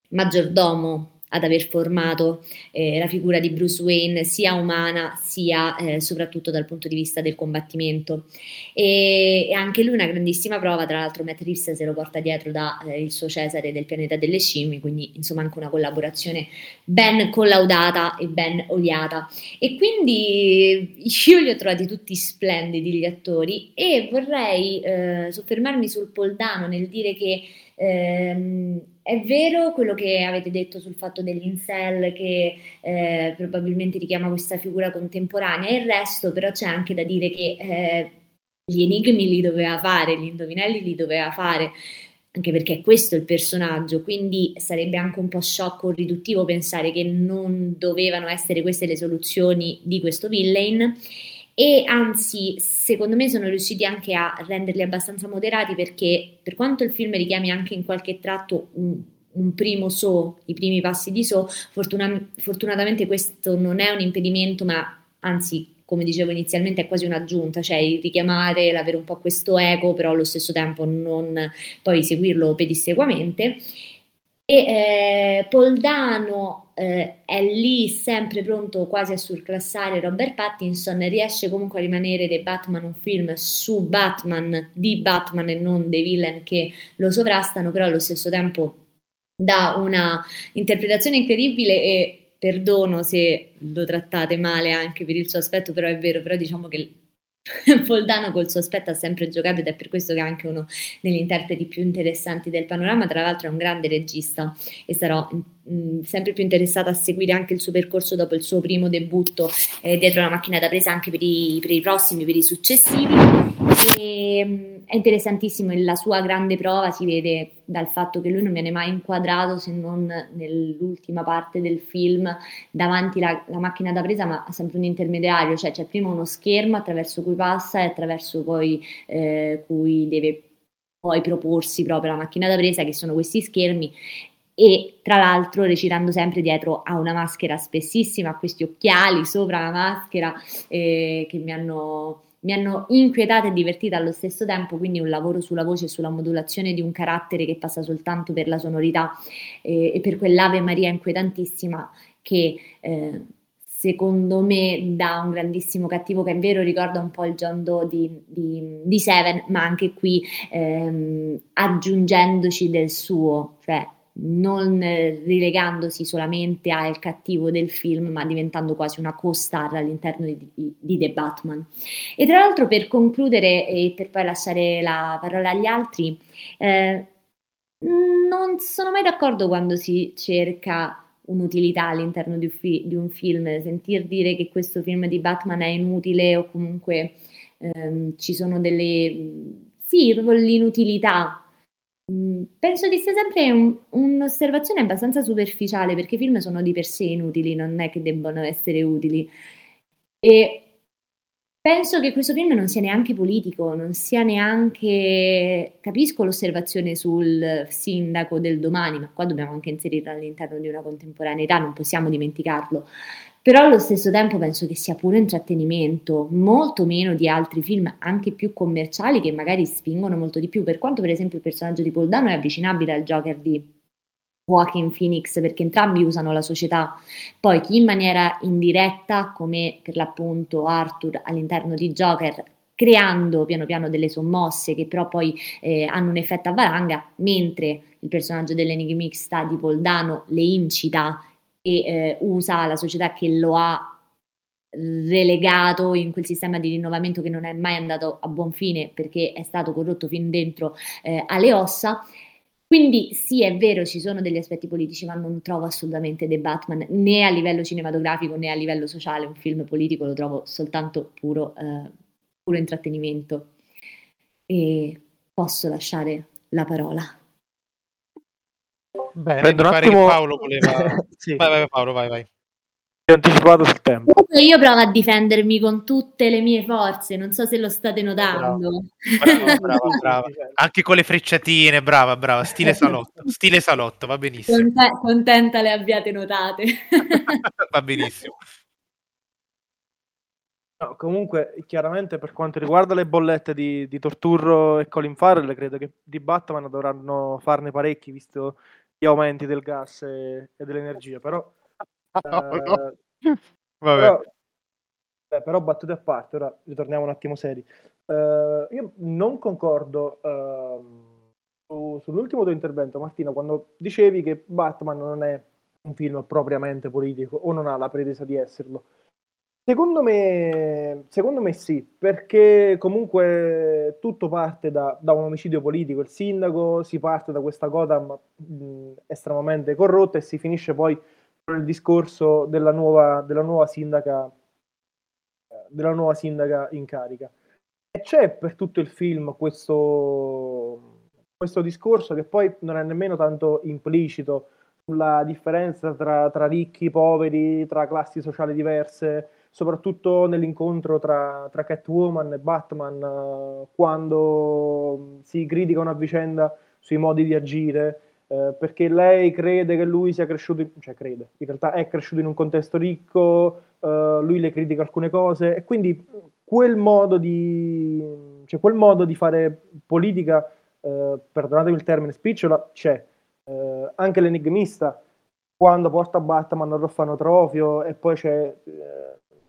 maggiordomo 0.09 1.16
ad 1.29 1.43
aver 1.43 1.67
formato 1.67 2.45
eh, 2.71 2.99
la 2.99 3.07
figura 3.07 3.39
di 3.39 3.49
Bruce 3.49 3.81
Wayne 3.83 4.23
sia 4.23 4.53
umana 4.53 5.19
sia 5.21 5.75
eh, 5.75 5.99
soprattutto 5.99 6.51
dal 6.51 6.65
punto 6.65 6.87
di 6.87 6.95
vista 6.95 7.21
del 7.21 7.35
combattimento. 7.35 8.25
E, 8.73 9.47
e, 9.49 9.53
anche 9.53 9.83
lui 9.83 9.93
una 9.93 10.05
grandissima 10.05 10.59
prova 10.59 10.85
tra 10.85 10.99
l'altro 10.99 11.23
Matt 11.23 11.41
Reeves 11.41 11.71
se 11.71 11.85
lo 11.85 11.93
porta 11.93 12.19
dietro 12.19 12.51
da 12.51 12.79
eh, 12.87 13.09
suo 13.09 13.27
Cesare 13.27 13.71
del 13.71 13.85
pianeta 13.85 14.15
delle 14.15 14.39
scimmie 14.39 14.79
quindi 14.79 15.11
insomma 15.15 15.41
anche 15.41 15.57
una 15.57 15.69
collaborazione 15.69 16.47
ben 16.83 17.29
collaudata 17.29 18.15
e 18.17 18.27
ben 18.27 18.65
odiata. 18.69 19.29
E 19.59 19.75
quindi 19.75 20.95
io 21.25 21.39
li 21.39 21.49
ho 21.49 21.55
trovati 21.55 21.85
tutti 21.85 22.15
splendidi 22.15 22.93
gli 22.93 23.05
attori 23.05 23.71
e 23.73 24.07
vorrei 24.11 24.79
eh, 24.79 25.27
soffermarmi 25.31 25.89
sul 25.89 26.07
Poldano 26.07 26.67
nel 26.67 26.87
dire 26.87 27.13
che 27.13 27.41
ehm, 27.77 28.81
è 29.03 29.21
vero 29.21 29.71
quello 29.71 29.93
che 29.93 30.23
avete 30.23 30.51
detto 30.51 30.79
sul 30.79 30.95
fatto 30.95 31.21
dell'incel 31.21 32.11
che 32.13 32.55
eh, 32.81 33.33
probabilmente 33.37 33.97
richiama 33.99 34.27
questa 34.27 34.57
figura 34.57 34.91
contemporanea, 34.91 35.69
il 35.69 35.85
resto 35.85 36.31
però 36.33 36.51
c'è 36.51 36.65
anche 36.65 36.93
da 36.93 37.03
dire 37.03 37.29
che 37.29 37.57
eh, 37.59 38.11
gli 38.65 38.81
enigmi 38.83 39.29
li 39.29 39.41
doveva 39.41 39.79
fare, 39.79 40.19
gli 40.19 40.25
indovinelli 40.25 40.81
li 40.81 40.95
doveva 40.95 41.31
fare, 41.31 41.71
anche 42.31 42.51
perché 42.51 42.73
è 42.75 42.81
questo 42.81 43.15
il 43.15 43.23
personaggio, 43.23 44.01
quindi 44.01 44.53
sarebbe 44.57 44.97
anche 44.97 45.19
un 45.19 45.29
po' 45.29 45.39
sciocco 45.39 45.87
o 45.87 45.91
riduttivo 45.91 46.43
pensare 46.43 46.91
che 46.91 47.03
non 47.03 47.75
dovevano 47.77 48.27
essere 48.27 48.61
queste 48.61 48.85
le 48.85 48.97
soluzioni 48.97 49.79
di 49.83 50.01
questo 50.01 50.27
villain 50.27 50.95
e 51.59 51.85
anzi 51.87 52.57
secondo 52.59 53.15
me 53.15 53.29
sono 53.29 53.49
riusciti 53.49 53.83
anche 53.83 54.13
a 54.13 54.31
renderli 54.47 54.83
abbastanza 54.83 55.27
moderati 55.27 55.73
perché 55.73 56.37
per 56.43 56.53
quanto 56.53 56.83
il 56.83 56.91
film 56.91 57.13
richiami 57.13 57.49
anche 57.49 57.73
in 57.73 57.83
qualche 57.83 58.19
tratto 58.19 58.67
un, 58.73 59.01
un 59.31 59.53
primo 59.55 59.89
so, 59.89 60.37
i 60.45 60.53
primi 60.53 60.81
passi 60.81 61.11
di 61.11 61.23
so, 61.23 61.49
fortuna, 61.71 62.29
fortunatamente 62.35 63.07
questo 63.07 63.57
non 63.57 63.79
è 63.79 63.89
un 63.89 64.01
impedimento 64.01 64.65
ma 64.65 65.03
anzi 65.21 65.73
come 65.83 66.03
dicevo 66.03 66.29
inizialmente 66.29 66.81
è 66.81 66.87
quasi 66.87 67.05
un'aggiunta, 67.05 67.63
cioè 67.63 67.77
il 67.77 68.01
richiamare, 68.01 68.71
l'avere 68.71 68.97
un 68.97 69.03
po' 69.05 69.17
questo 69.17 69.57
eco 69.57 69.95
però 69.95 70.11
allo 70.11 70.25
stesso 70.25 70.53
tempo 70.53 70.85
non 70.85 71.51
poi 71.81 72.03
seguirlo 72.03 72.53
pedissequamente 72.53 73.57
e 74.49 74.55
eh, 74.55 75.47
Poldano 75.49 76.71
eh, 76.73 77.25
è 77.25 77.41
lì 77.41 77.89
sempre 77.89 78.43
pronto 78.43 78.87
quasi 78.87 79.11
a 79.11 79.17
surclassare 79.17 79.99
Robert 79.99 80.35
Pattinson, 80.35 80.99
riesce 81.09 81.49
comunque 81.49 81.79
a 81.79 81.81
rimanere 81.81 82.29
The 82.29 82.43
Batman 82.43 82.85
un 82.85 82.93
film 82.93 83.33
su 83.33 83.81
Batman, 83.89 84.69
di 84.71 85.01
Batman 85.01 85.49
e 85.49 85.55
non 85.55 85.89
dei 85.89 86.01
villain 86.01 86.43
che 86.43 86.71
lo 86.95 87.11
sovrastano, 87.11 87.71
però 87.71 87.85
allo 87.85 87.99
stesso 87.99 88.29
tempo 88.29 88.85
dà 89.35 89.75
una 89.77 90.25
interpretazione 90.53 91.17
incredibile 91.17 91.83
e 91.83 92.35
perdono 92.39 93.03
se 93.03 93.51
lo 93.57 93.83
trattate 93.83 94.37
male 94.37 94.71
anche 94.71 95.03
per 95.03 95.17
il 95.17 95.29
suo 95.29 95.39
aspetto, 95.39 95.73
però 95.73 95.87
è 95.89 95.97
vero, 95.97 96.21
però 96.21 96.37
diciamo 96.37 96.69
che 96.69 96.91
Poldano 97.85 98.31
col 98.31 98.49
suo 98.49 98.59
aspetto 98.59 98.91
ha 98.91 98.93
sempre 98.93 99.29
giocato 99.29 99.59
ed 99.59 99.67
è 99.67 99.73
per 99.73 99.89
questo 99.89 100.13
che 100.13 100.19
è 100.19 100.23
anche 100.23 100.47
uno 100.47 100.67
degli 101.01 101.15
interpreti 101.15 101.65
più 101.65 101.81
interessanti 101.81 102.49
del 102.49 102.65
panorama, 102.65 103.07
tra 103.07 103.21
l'altro 103.21 103.47
è 103.47 103.51
un 103.51 103.57
grande 103.57 103.87
regista 103.87 104.55
e 104.85 104.93
sarò 104.93 105.27
mh, 105.29 105.73
mm, 105.73 106.01
sempre 106.01 106.33
più 106.33 106.43
interessata 106.43 106.89
a 106.89 106.93
seguire 106.93 107.33
anche 107.33 107.53
il 107.53 107.61
suo 107.61 107.71
percorso 107.71 108.15
dopo 108.15 108.35
il 108.35 108.43
suo 108.43 108.59
primo 108.59 108.89
debutto 108.89 109.49
eh, 109.81 109.97
dietro 109.97 110.21
la 110.21 110.29
macchina 110.29 110.59
da 110.59 110.69
presa 110.69 110.91
anche 110.91 111.11
per 111.11 111.21
i, 111.21 111.57
per 111.61 111.71
i 111.71 111.81
prossimi, 111.81 112.25
per 112.25 112.35
i 112.35 112.43
successivi. 112.43 113.13
E, 113.97 114.76
è 114.87 114.95
interessantissimo 114.95 115.73
e 115.73 115.83
la 115.83 115.95
sua 115.95 116.21
grande 116.21 116.55
prova 116.55 116.91
si 116.91 117.05
vede 117.05 117.51
dal 117.65 117.89
fatto 117.89 118.21
che 118.21 118.29
lui 118.29 118.41
non 118.41 118.53
viene 118.53 118.71
mai 118.71 118.89
inquadrato 118.89 119.57
se 119.57 119.73
non 119.73 120.05
nell'ultima 120.31 121.23
parte 121.23 121.59
del 121.59 121.79
film 121.81 122.33
davanti 122.71 123.19
la, 123.19 123.43
la 123.47 123.59
macchina 123.59 123.91
da 123.91 124.01
presa, 124.01 124.25
ma 124.25 124.45
sempre 124.49 124.77
un 124.77 124.85
intermediario, 124.85 125.57
cioè 125.57 125.71
c'è 125.71 125.83
prima 125.83 126.09
uno 126.09 126.23
schermo 126.23 126.77
attraverso 126.77 127.21
cui 127.21 127.35
passa 127.35 127.81
e 127.81 127.83
attraverso 127.83 128.43
poi 128.43 128.81
eh, 129.05 129.63
cui 129.67 130.07
deve 130.07 130.41
poi 131.01 131.19
proporsi 131.21 131.83
proprio 131.83 132.11
la 132.11 132.17
macchina 132.17 132.47
da 132.47 132.55
presa, 132.55 132.85
che 132.85 132.93
sono 132.93 133.13
questi 133.13 133.41
schermi, 133.41 133.93
e 134.53 134.99
tra 135.03 135.17
l'altro 135.17 135.63
recitando 135.63 136.11
sempre 136.11 136.41
dietro 136.41 136.81
a 136.81 136.97
una 136.97 137.13
maschera 137.13 137.57
spessissima, 137.57 138.29
a 138.29 138.37
questi 138.37 138.63
occhiali 138.63 139.25
sopra 139.25 139.59
la 139.59 139.71
maschera 139.71 140.33
eh, 140.69 141.27
che 141.29 141.37
mi 141.37 141.51
hanno, 141.51 142.23
mi 142.41 142.53
hanno 142.53 142.85
inquietata 142.89 143.47
e 143.47 143.53
divertita 143.53 143.97
allo 143.97 144.11
stesso 144.11 144.45
tempo, 144.45 144.77
quindi 144.77 144.99
un 144.99 145.09
lavoro 145.09 145.41
sulla 145.41 145.63
voce 145.63 145.85
e 145.85 145.87
sulla 145.87 146.09
modulazione 146.09 146.73
di 146.73 146.81
un 146.81 146.91
carattere 146.91 147.45
che 147.45 147.57
passa 147.57 147.81
soltanto 147.81 148.33
per 148.33 148.47
la 148.47 148.57
sonorità 148.57 149.11
eh, 149.61 149.91
e 149.95 149.99
per 150.01 150.17
quell'Ave 150.17 150.61
Maria 150.61 150.89
inquietantissima 150.89 151.89
che 152.21 152.55
eh, 152.79 153.21
secondo 153.77 154.41
me 154.41 154.95
dà 154.95 155.21
un 155.23 155.31
grandissimo 155.31 155.87
cattivo 155.87 156.23
che 156.23 156.31
è 156.31 156.39
vero 156.39 156.61
ricorda 156.61 156.99
un 156.99 157.11
po' 157.11 157.25
il 157.25 157.35
John 157.35 157.63
Doe 157.63 157.87
di, 157.87 158.09
di, 158.25 158.81
di 158.83 158.99
Seven 158.99 159.45
ma 159.49 159.63
anche 159.63 159.93
qui 159.93 160.23
ehm, 160.49 161.39
aggiungendoci 161.53 162.69
del 162.69 162.89
suo 162.89 163.57
cioè 163.63 163.87
non 164.19 164.79
rilegandosi 164.79 166.05
solamente 166.05 166.71
al 166.71 166.99
cattivo 166.99 167.51
del 167.51 167.69
film, 167.69 168.07
ma 168.07 168.25
diventando 168.25 168.75
quasi 168.75 168.99
una 168.99 169.13
co-star 169.13 169.75
all'interno 169.75 170.25
di, 170.25 170.51
di, 170.53 170.75
di, 170.79 170.97
The 170.97 171.11
Batman. 171.11 171.65
E 172.15 172.25
tra 172.25 172.39
l'altro, 172.39 172.67
per 172.67 172.87
concludere 172.87 173.67
e 173.67 173.93
per 173.95 174.09
poi 174.09 174.23
lasciare 174.23 174.81
la 174.81 175.17
parola 175.21 175.51
agli 175.51 175.65
altri, 175.65 176.17
eh, 176.57 177.05
non 177.79 178.59
sono 178.59 178.91
mai 178.91 179.03
d'accordo 179.03 179.47
quando 179.47 179.75
si 179.75 180.13
cerca 180.15 181.03
un'utilità 181.27 181.87
all'interno 181.87 182.37
di 182.37 182.49
di 182.59 182.95
un, 182.95 183.09
film, 183.09 183.61
sentir 183.61 184.05
dire 184.05 184.35
che 184.35 184.49
questo 184.49 184.81
film 184.81 185.07
di 185.07 185.19
Batman 185.19 185.61
è 185.61 185.67
inutile 185.67 186.35
o 186.37 186.49
comunque 186.49 187.15
ehm, 187.57 188.17
ci 188.17 188.33
sono 188.33 188.59
delle... 188.59 189.65
Sì, 189.85 190.13
proprio 190.13 190.37
l'inutilità 190.37 191.46
Mm, 192.09 192.43
penso 192.59 192.87
che 192.87 192.97
sia 192.97 193.13
sempre 193.13 193.51
un, 193.51 193.77
un'osservazione 193.89 194.79
abbastanza 194.79 195.21
superficiale 195.21 195.93
perché 195.93 196.15
i 196.15 196.17
film 196.17 196.37
sono 196.37 196.61
di 196.61 196.71
per 196.71 196.85
sé 196.85 197.03
inutili, 197.03 197.53
non 197.53 197.79
è 197.81 197.89
che 197.89 198.01
debbano 198.01 198.41
essere 198.41 198.81
utili. 198.81 199.29
E 200.19 200.61
penso 201.59 201.99
che 201.99 202.13
questo 202.13 202.33
film 202.33 202.53
non 202.53 202.67
sia 202.69 202.81
neanche 202.81 203.13
politico, 203.13 203.73
non 203.75 203.93
sia 203.93 204.23
neanche. 204.23 205.77
Capisco 205.81 206.23
l'osservazione 206.23 206.95
sul 206.95 207.67
sindaco 207.69 208.39
del 208.39 208.59
domani, 208.59 208.99
ma 208.99 209.09
qua 209.13 209.25
dobbiamo 209.25 209.51
anche 209.51 209.69
inserirlo 209.69 210.11
all'interno 210.11 210.59
di 210.59 210.69
una 210.69 210.81
contemporaneità, 210.81 211.57
non 211.59 211.73
possiamo 211.73 212.09
dimenticarlo 212.09 212.87
però 213.47 213.61
allo 213.63 213.79
stesso 213.79 214.11
tempo 214.11 214.37
penso 214.37 214.67
che 214.67 214.75
sia 214.75 214.95
pure 214.95 215.17
intrattenimento, 215.19 216.27
molto 216.31 216.85
meno 216.85 217.13
di 217.13 217.29
altri 217.29 217.63
film 217.63 217.95
anche 217.99 218.33
più 218.33 218.51
commerciali 218.51 219.21
che 219.21 219.31
magari 219.31 219.65
spingono 219.65 220.17
molto 220.17 220.41
di 220.41 220.49
più, 220.49 220.65
per 220.65 220.77
quanto 220.77 220.99
per 220.99 221.11
esempio 221.11 221.37
il 221.37 221.43
personaggio 221.45 221.81
di 221.81 221.89
Paul 221.89 222.09
Dano 222.09 222.27
è 222.27 222.33
avvicinabile 222.33 222.91
al 222.91 223.03
Joker 223.03 223.37
di 223.37 223.65
Joaquin 224.43 224.91
Phoenix 224.91 225.39
perché 225.39 225.63
entrambi 225.63 226.03
usano 226.03 226.33
la 226.33 226.41
società, 226.41 226.99
poi 227.39 227.61
chi 227.61 227.77
in 227.77 227.85
maniera 227.85 228.37
indiretta 228.41 229.31
come 229.33 229.79
per 229.81 229.95
l'appunto 229.95 230.65
Arthur 230.65 231.21
all'interno 231.23 231.73
di 231.73 231.93
Joker 231.93 232.43
creando 232.75 233.45
piano 233.45 233.65
piano 233.65 233.89
delle 233.89 234.09
sommosse 234.09 234.75
che 234.75 234.87
però 234.87 235.07
poi 235.07 235.33
eh, 235.61 235.85
hanno 235.85 236.09
un 236.09 236.17
effetto 236.17 236.49
a 236.49 236.53
valanga, 236.53 237.11
mentre 237.19 237.81
il 237.99 238.09
personaggio 238.09 238.53
dell'enigmista 238.53 239.45
di 239.45 239.55
Poldano 239.55 240.25
le 240.27 240.41
incita 240.41 241.21
e 241.67 241.79
eh, 241.79 242.17
usa 242.21 242.65
la 242.65 242.77
società 242.77 243.11
che 243.11 243.27
lo 243.27 243.57
ha 243.57 243.99
relegato 244.69 245.93
in 245.95 246.11
quel 246.11 246.25
sistema 246.25 246.59
di 246.59 246.69
rinnovamento 246.69 247.21
che 247.21 247.29
non 247.29 247.43
è 247.45 247.51
mai 247.53 247.75
andato 247.75 248.19
a 248.21 248.27
buon 248.27 248.51
fine 248.53 248.91
perché 248.93 249.33
è 249.33 249.43
stato 249.43 249.73
corrotto 249.73 250.07
fin 250.07 250.29
dentro 250.29 250.75
eh, 251.03 251.23
alle 251.27 251.53
ossa. 251.53 252.01
Quindi 252.65 253.13
sì, 253.13 253.43
è 253.43 253.55
vero, 253.57 253.85
ci 253.85 253.99
sono 253.99 254.21
degli 254.21 254.37
aspetti 254.37 254.67
politici, 254.67 255.05
ma 255.05 255.13
non 255.13 255.41
trovo 255.41 255.65
assolutamente 255.65 256.27
The 256.27 256.39
Batman 256.39 256.85
né 256.89 257.23
a 257.23 257.29
livello 257.29 257.63
cinematografico 257.63 258.35
né 258.35 258.49
a 258.49 258.55
livello 258.55 258.87
sociale. 258.87 259.25
Un 259.25 259.35
film 259.35 259.65
politico 259.65 260.05
lo 260.05 260.13
trovo 260.13 260.43
soltanto 260.45 261.11
puro, 261.19 261.55
eh, 261.55 261.89
puro 262.43 262.57
intrattenimento. 262.57 263.47
E 264.45 265.01
posso 265.33 265.69
lasciare 265.69 266.27
la 266.49 266.65
parola. 266.65 267.16
Bene, 269.17 269.41
Prendo 269.41 269.67
un 269.67 269.73
attimo... 269.73 270.07
Paolo 270.07 270.37
voleva... 270.37 270.95
sì. 271.17 271.35
Vai, 271.35 271.49
vai, 271.49 271.67
Paolo, 271.67 271.91
vai, 271.91 272.07
vai. 272.07 272.27
Ho 273.09 273.13
anticipato 273.13 273.63
sul 273.63 273.81
tempo. 273.81 274.11
Io 274.37 274.59
provo 274.59 274.81
a 274.81 274.91
difendermi 274.91 275.59
con 275.59 275.85
tutte 275.85 276.29
le 276.29 276.41
mie 276.41 276.63
forze, 276.65 277.15
non 277.15 277.31
so 277.31 277.45
se 277.45 277.57
lo 277.57 277.69
state 277.69 278.03
notando. 278.03 278.83
Brava, 279.19 279.55
brava, 279.57 279.97
brava. 279.99 280.27
Anche 280.53 280.81
con 280.83 280.97
le 280.97 281.03
frecciatine, 281.03 281.81
brava, 281.81 282.15
brava, 282.17 282.43
stile 282.43 282.73
salotto, 282.73 283.23
stile 283.25 283.59
salotto, 283.59 284.05
va 284.07 284.17
benissimo. 284.17 284.57
Conte- 284.57 284.91
contenta 285.01 285.61
le 285.61 285.71
abbiate 285.71 286.11
notate. 286.11 286.65
va 287.71 287.81
benissimo. 287.81 288.37
No, 290.79 290.95
comunque, 290.95 291.55
chiaramente 291.65 292.19
per 292.19 292.33
quanto 292.33 292.59
riguarda 292.59 292.93
le 292.93 293.07
bollette 293.07 293.55
di, 293.55 293.87
di 293.87 293.97
Torturro 293.97 294.79
e 294.79 294.87
Colin 294.87 295.15
Farrell, 295.15 295.55
credo 295.55 295.79
che 295.79 295.93
di 296.03 296.19
Batman 296.19 296.69
dovranno 296.69 297.39
farne 297.41 297.71
parecchi, 297.71 298.11
visto 298.11 298.57
gli 298.97 299.05
aumenti 299.05 299.45
del 299.45 299.61
gas 299.61 300.01
e, 300.01 300.49
e 300.55 300.65
dell'energia, 300.65 301.19
però, 301.19 301.37
oh, 301.37 302.29
no. 302.29 302.89
eh, 302.89 302.97
però, 303.77 304.21
eh, 305.29 305.41
però, 305.41 305.61
battute 305.61 305.91
a 305.91 305.97
parte, 305.97 306.35
ora 306.35 306.57
ritorniamo 306.63 307.03
un 307.03 307.09
attimo 307.09 307.35
seri. 307.35 307.63
Uh, 308.05 308.65
io 308.73 308.93
non 308.95 309.37
concordo 309.37 310.19
uh, 310.21 311.17
su, 311.65 311.99
sull'ultimo 312.03 312.43
tuo 312.43 312.51
intervento, 312.51 312.99
Martino, 312.99 313.33
quando 313.33 313.73
dicevi 313.77 314.23
che 314.23 314.43
Batman 314.45 314.97
non 314.97 315.23
è 315.23 315.43
un 315.81 315.93
film 315.93 316.23
propriamente 316.23 316.89
politico 316.89 317.35
o 317.35 317.51
non 317.51 317.67
ha 317.67 317.77
la 317.77 317.89
pretesa 317.89 318.25
di 318.25 318.35
esserlo. 318.35 318.83
Secondo 319.69 320.01
me, 320.01 321.07
secondo 321.09 321.41
me 321.41 321.51
sì, 321.51 321.85
perché 321.85 322.77
comunque 322.79 323.97
tutto 323.99 324.29
parte 324.29 324.71
da, 324.71 324.97
da, 325.01 325.11
un 325.11 325.25
omicidio 325.25 325.59
politico. 325.59 325.99
Il 325.99 326.07
sindaco 326.07 326.83
si 326.83 326.99
parte 326.99 327.33
da 327.33 327.41
questa 327.41 327.67
Gotham 327.67 328.17
mh, 328.35 328.93
estremamente 329.07 329.75
corrotta 329.75 330.19
e 330.19 330.21
si 330.21 330.37
finisce 330.37 330.73
poi 330.73 330.97
con 331.43 331.57
il 331.57 331.65
discorso 331.65 332.45
della 332.45 332.71
nuova, 332.71 333.21
della 333.23 333.41
nuova, 333.41 333.67
sindaca, 333.67 334.31
della 335.67 335.93
nuova 335.93 336.13
sindaca 336.13 336.69
in 336.71 336.85
carica. 336.85 337.29
E 337.91 337.99
c'è 337.99 338.29
per 338.29 338.55
tutto 338.55 338.79
il 338.79 338.87
film 338.87 339.35
questo, 339.35 341.09
questo 341.35 341.61
discorso 341.61 342.15
che 342.15 342.23
poi 342.23 342.55
non 342.59 342.77
è 342.77 342.83
nemmeno 342.83 343.17
tanto 343.17 343.59
implicito 343.65 344.47
sulla 344.85 345.25
differenza 345.25 345.93
tra, 345.93 346.29
tra 346.29 346.47
ricchi, 346.47 346.89
poveri, 346.89 347.67
tra 347.67 347.85
classi 347.85 348.21
sociali 348.21 348.53
diverse 348.53 349.31
soprattutto 349.57 350.27
nell'incontro 350.27 350.99
tra, 350.99 351.49
tra 351.51 351.63
Catwoman 351.63 352.31
e 352.31 352.37
Batman, 352.37 353.01
uh, 353.01 353.67
quando 353.73 355.17
si 355.23 355.47
criticano 355.47 355.89
a 355.89 355.95
vicenda 355.95 356.55
sui 356.77 356.97
modi 356.97 357.25
di 357.25 357.33
agire, 357.33 358.01
uh, 358.27 358.55
perché 358.55 358.87
lei 358.87 359.31
crede 359.31 359.75
che 359.75 359.83
lui 359.83 360.13
sia 360.13 360.27
cresciuto, 360.27 360.61
in, 360.61 360.69
cioè 360.77 360.93
crede, 360.93 361.29
in 361.37 361.47
realtà 361.47 361.71
è 361.71 361.87
cresciuto 361.87 362.21
in 362.21 362.27
un 362.27 362.35
contesto 362.35 362.77
ricco, 362.77 363.61
uh, 363.79 364.21
lui 364.21 364.39
le 364.39 364.51
critica 364.51 364.83
alcune 364.83 365.09
cose 365.09 365.55
e 365.55 365.63
quindi 365.63 366.05
quel 366.43 366.75
modo 366.75 367.17
di, 367.17 368.43
cioè 368.45 368.59
quel 368.59 368.75
modo 368.75 369.05
di 369.05 369.15
fare 369.15 369.59
politica, 369.87 370.51
perdonatemi 370.79 371.75
il 371.75 371.83
termine 371.83 372.11
spicciola, 372.11 372.69
c'è. 372.71 373.03
anche 373.95 374.21
l'enigmista 374.21 375.01
quando 375.57 375.89
porta 375.89 376.19
Batman 376.19 376.71
all'orfanotrofio 376.71 377.83
e 377.83 377.93
poi 377.95 378.15
c'è 378.15 378.55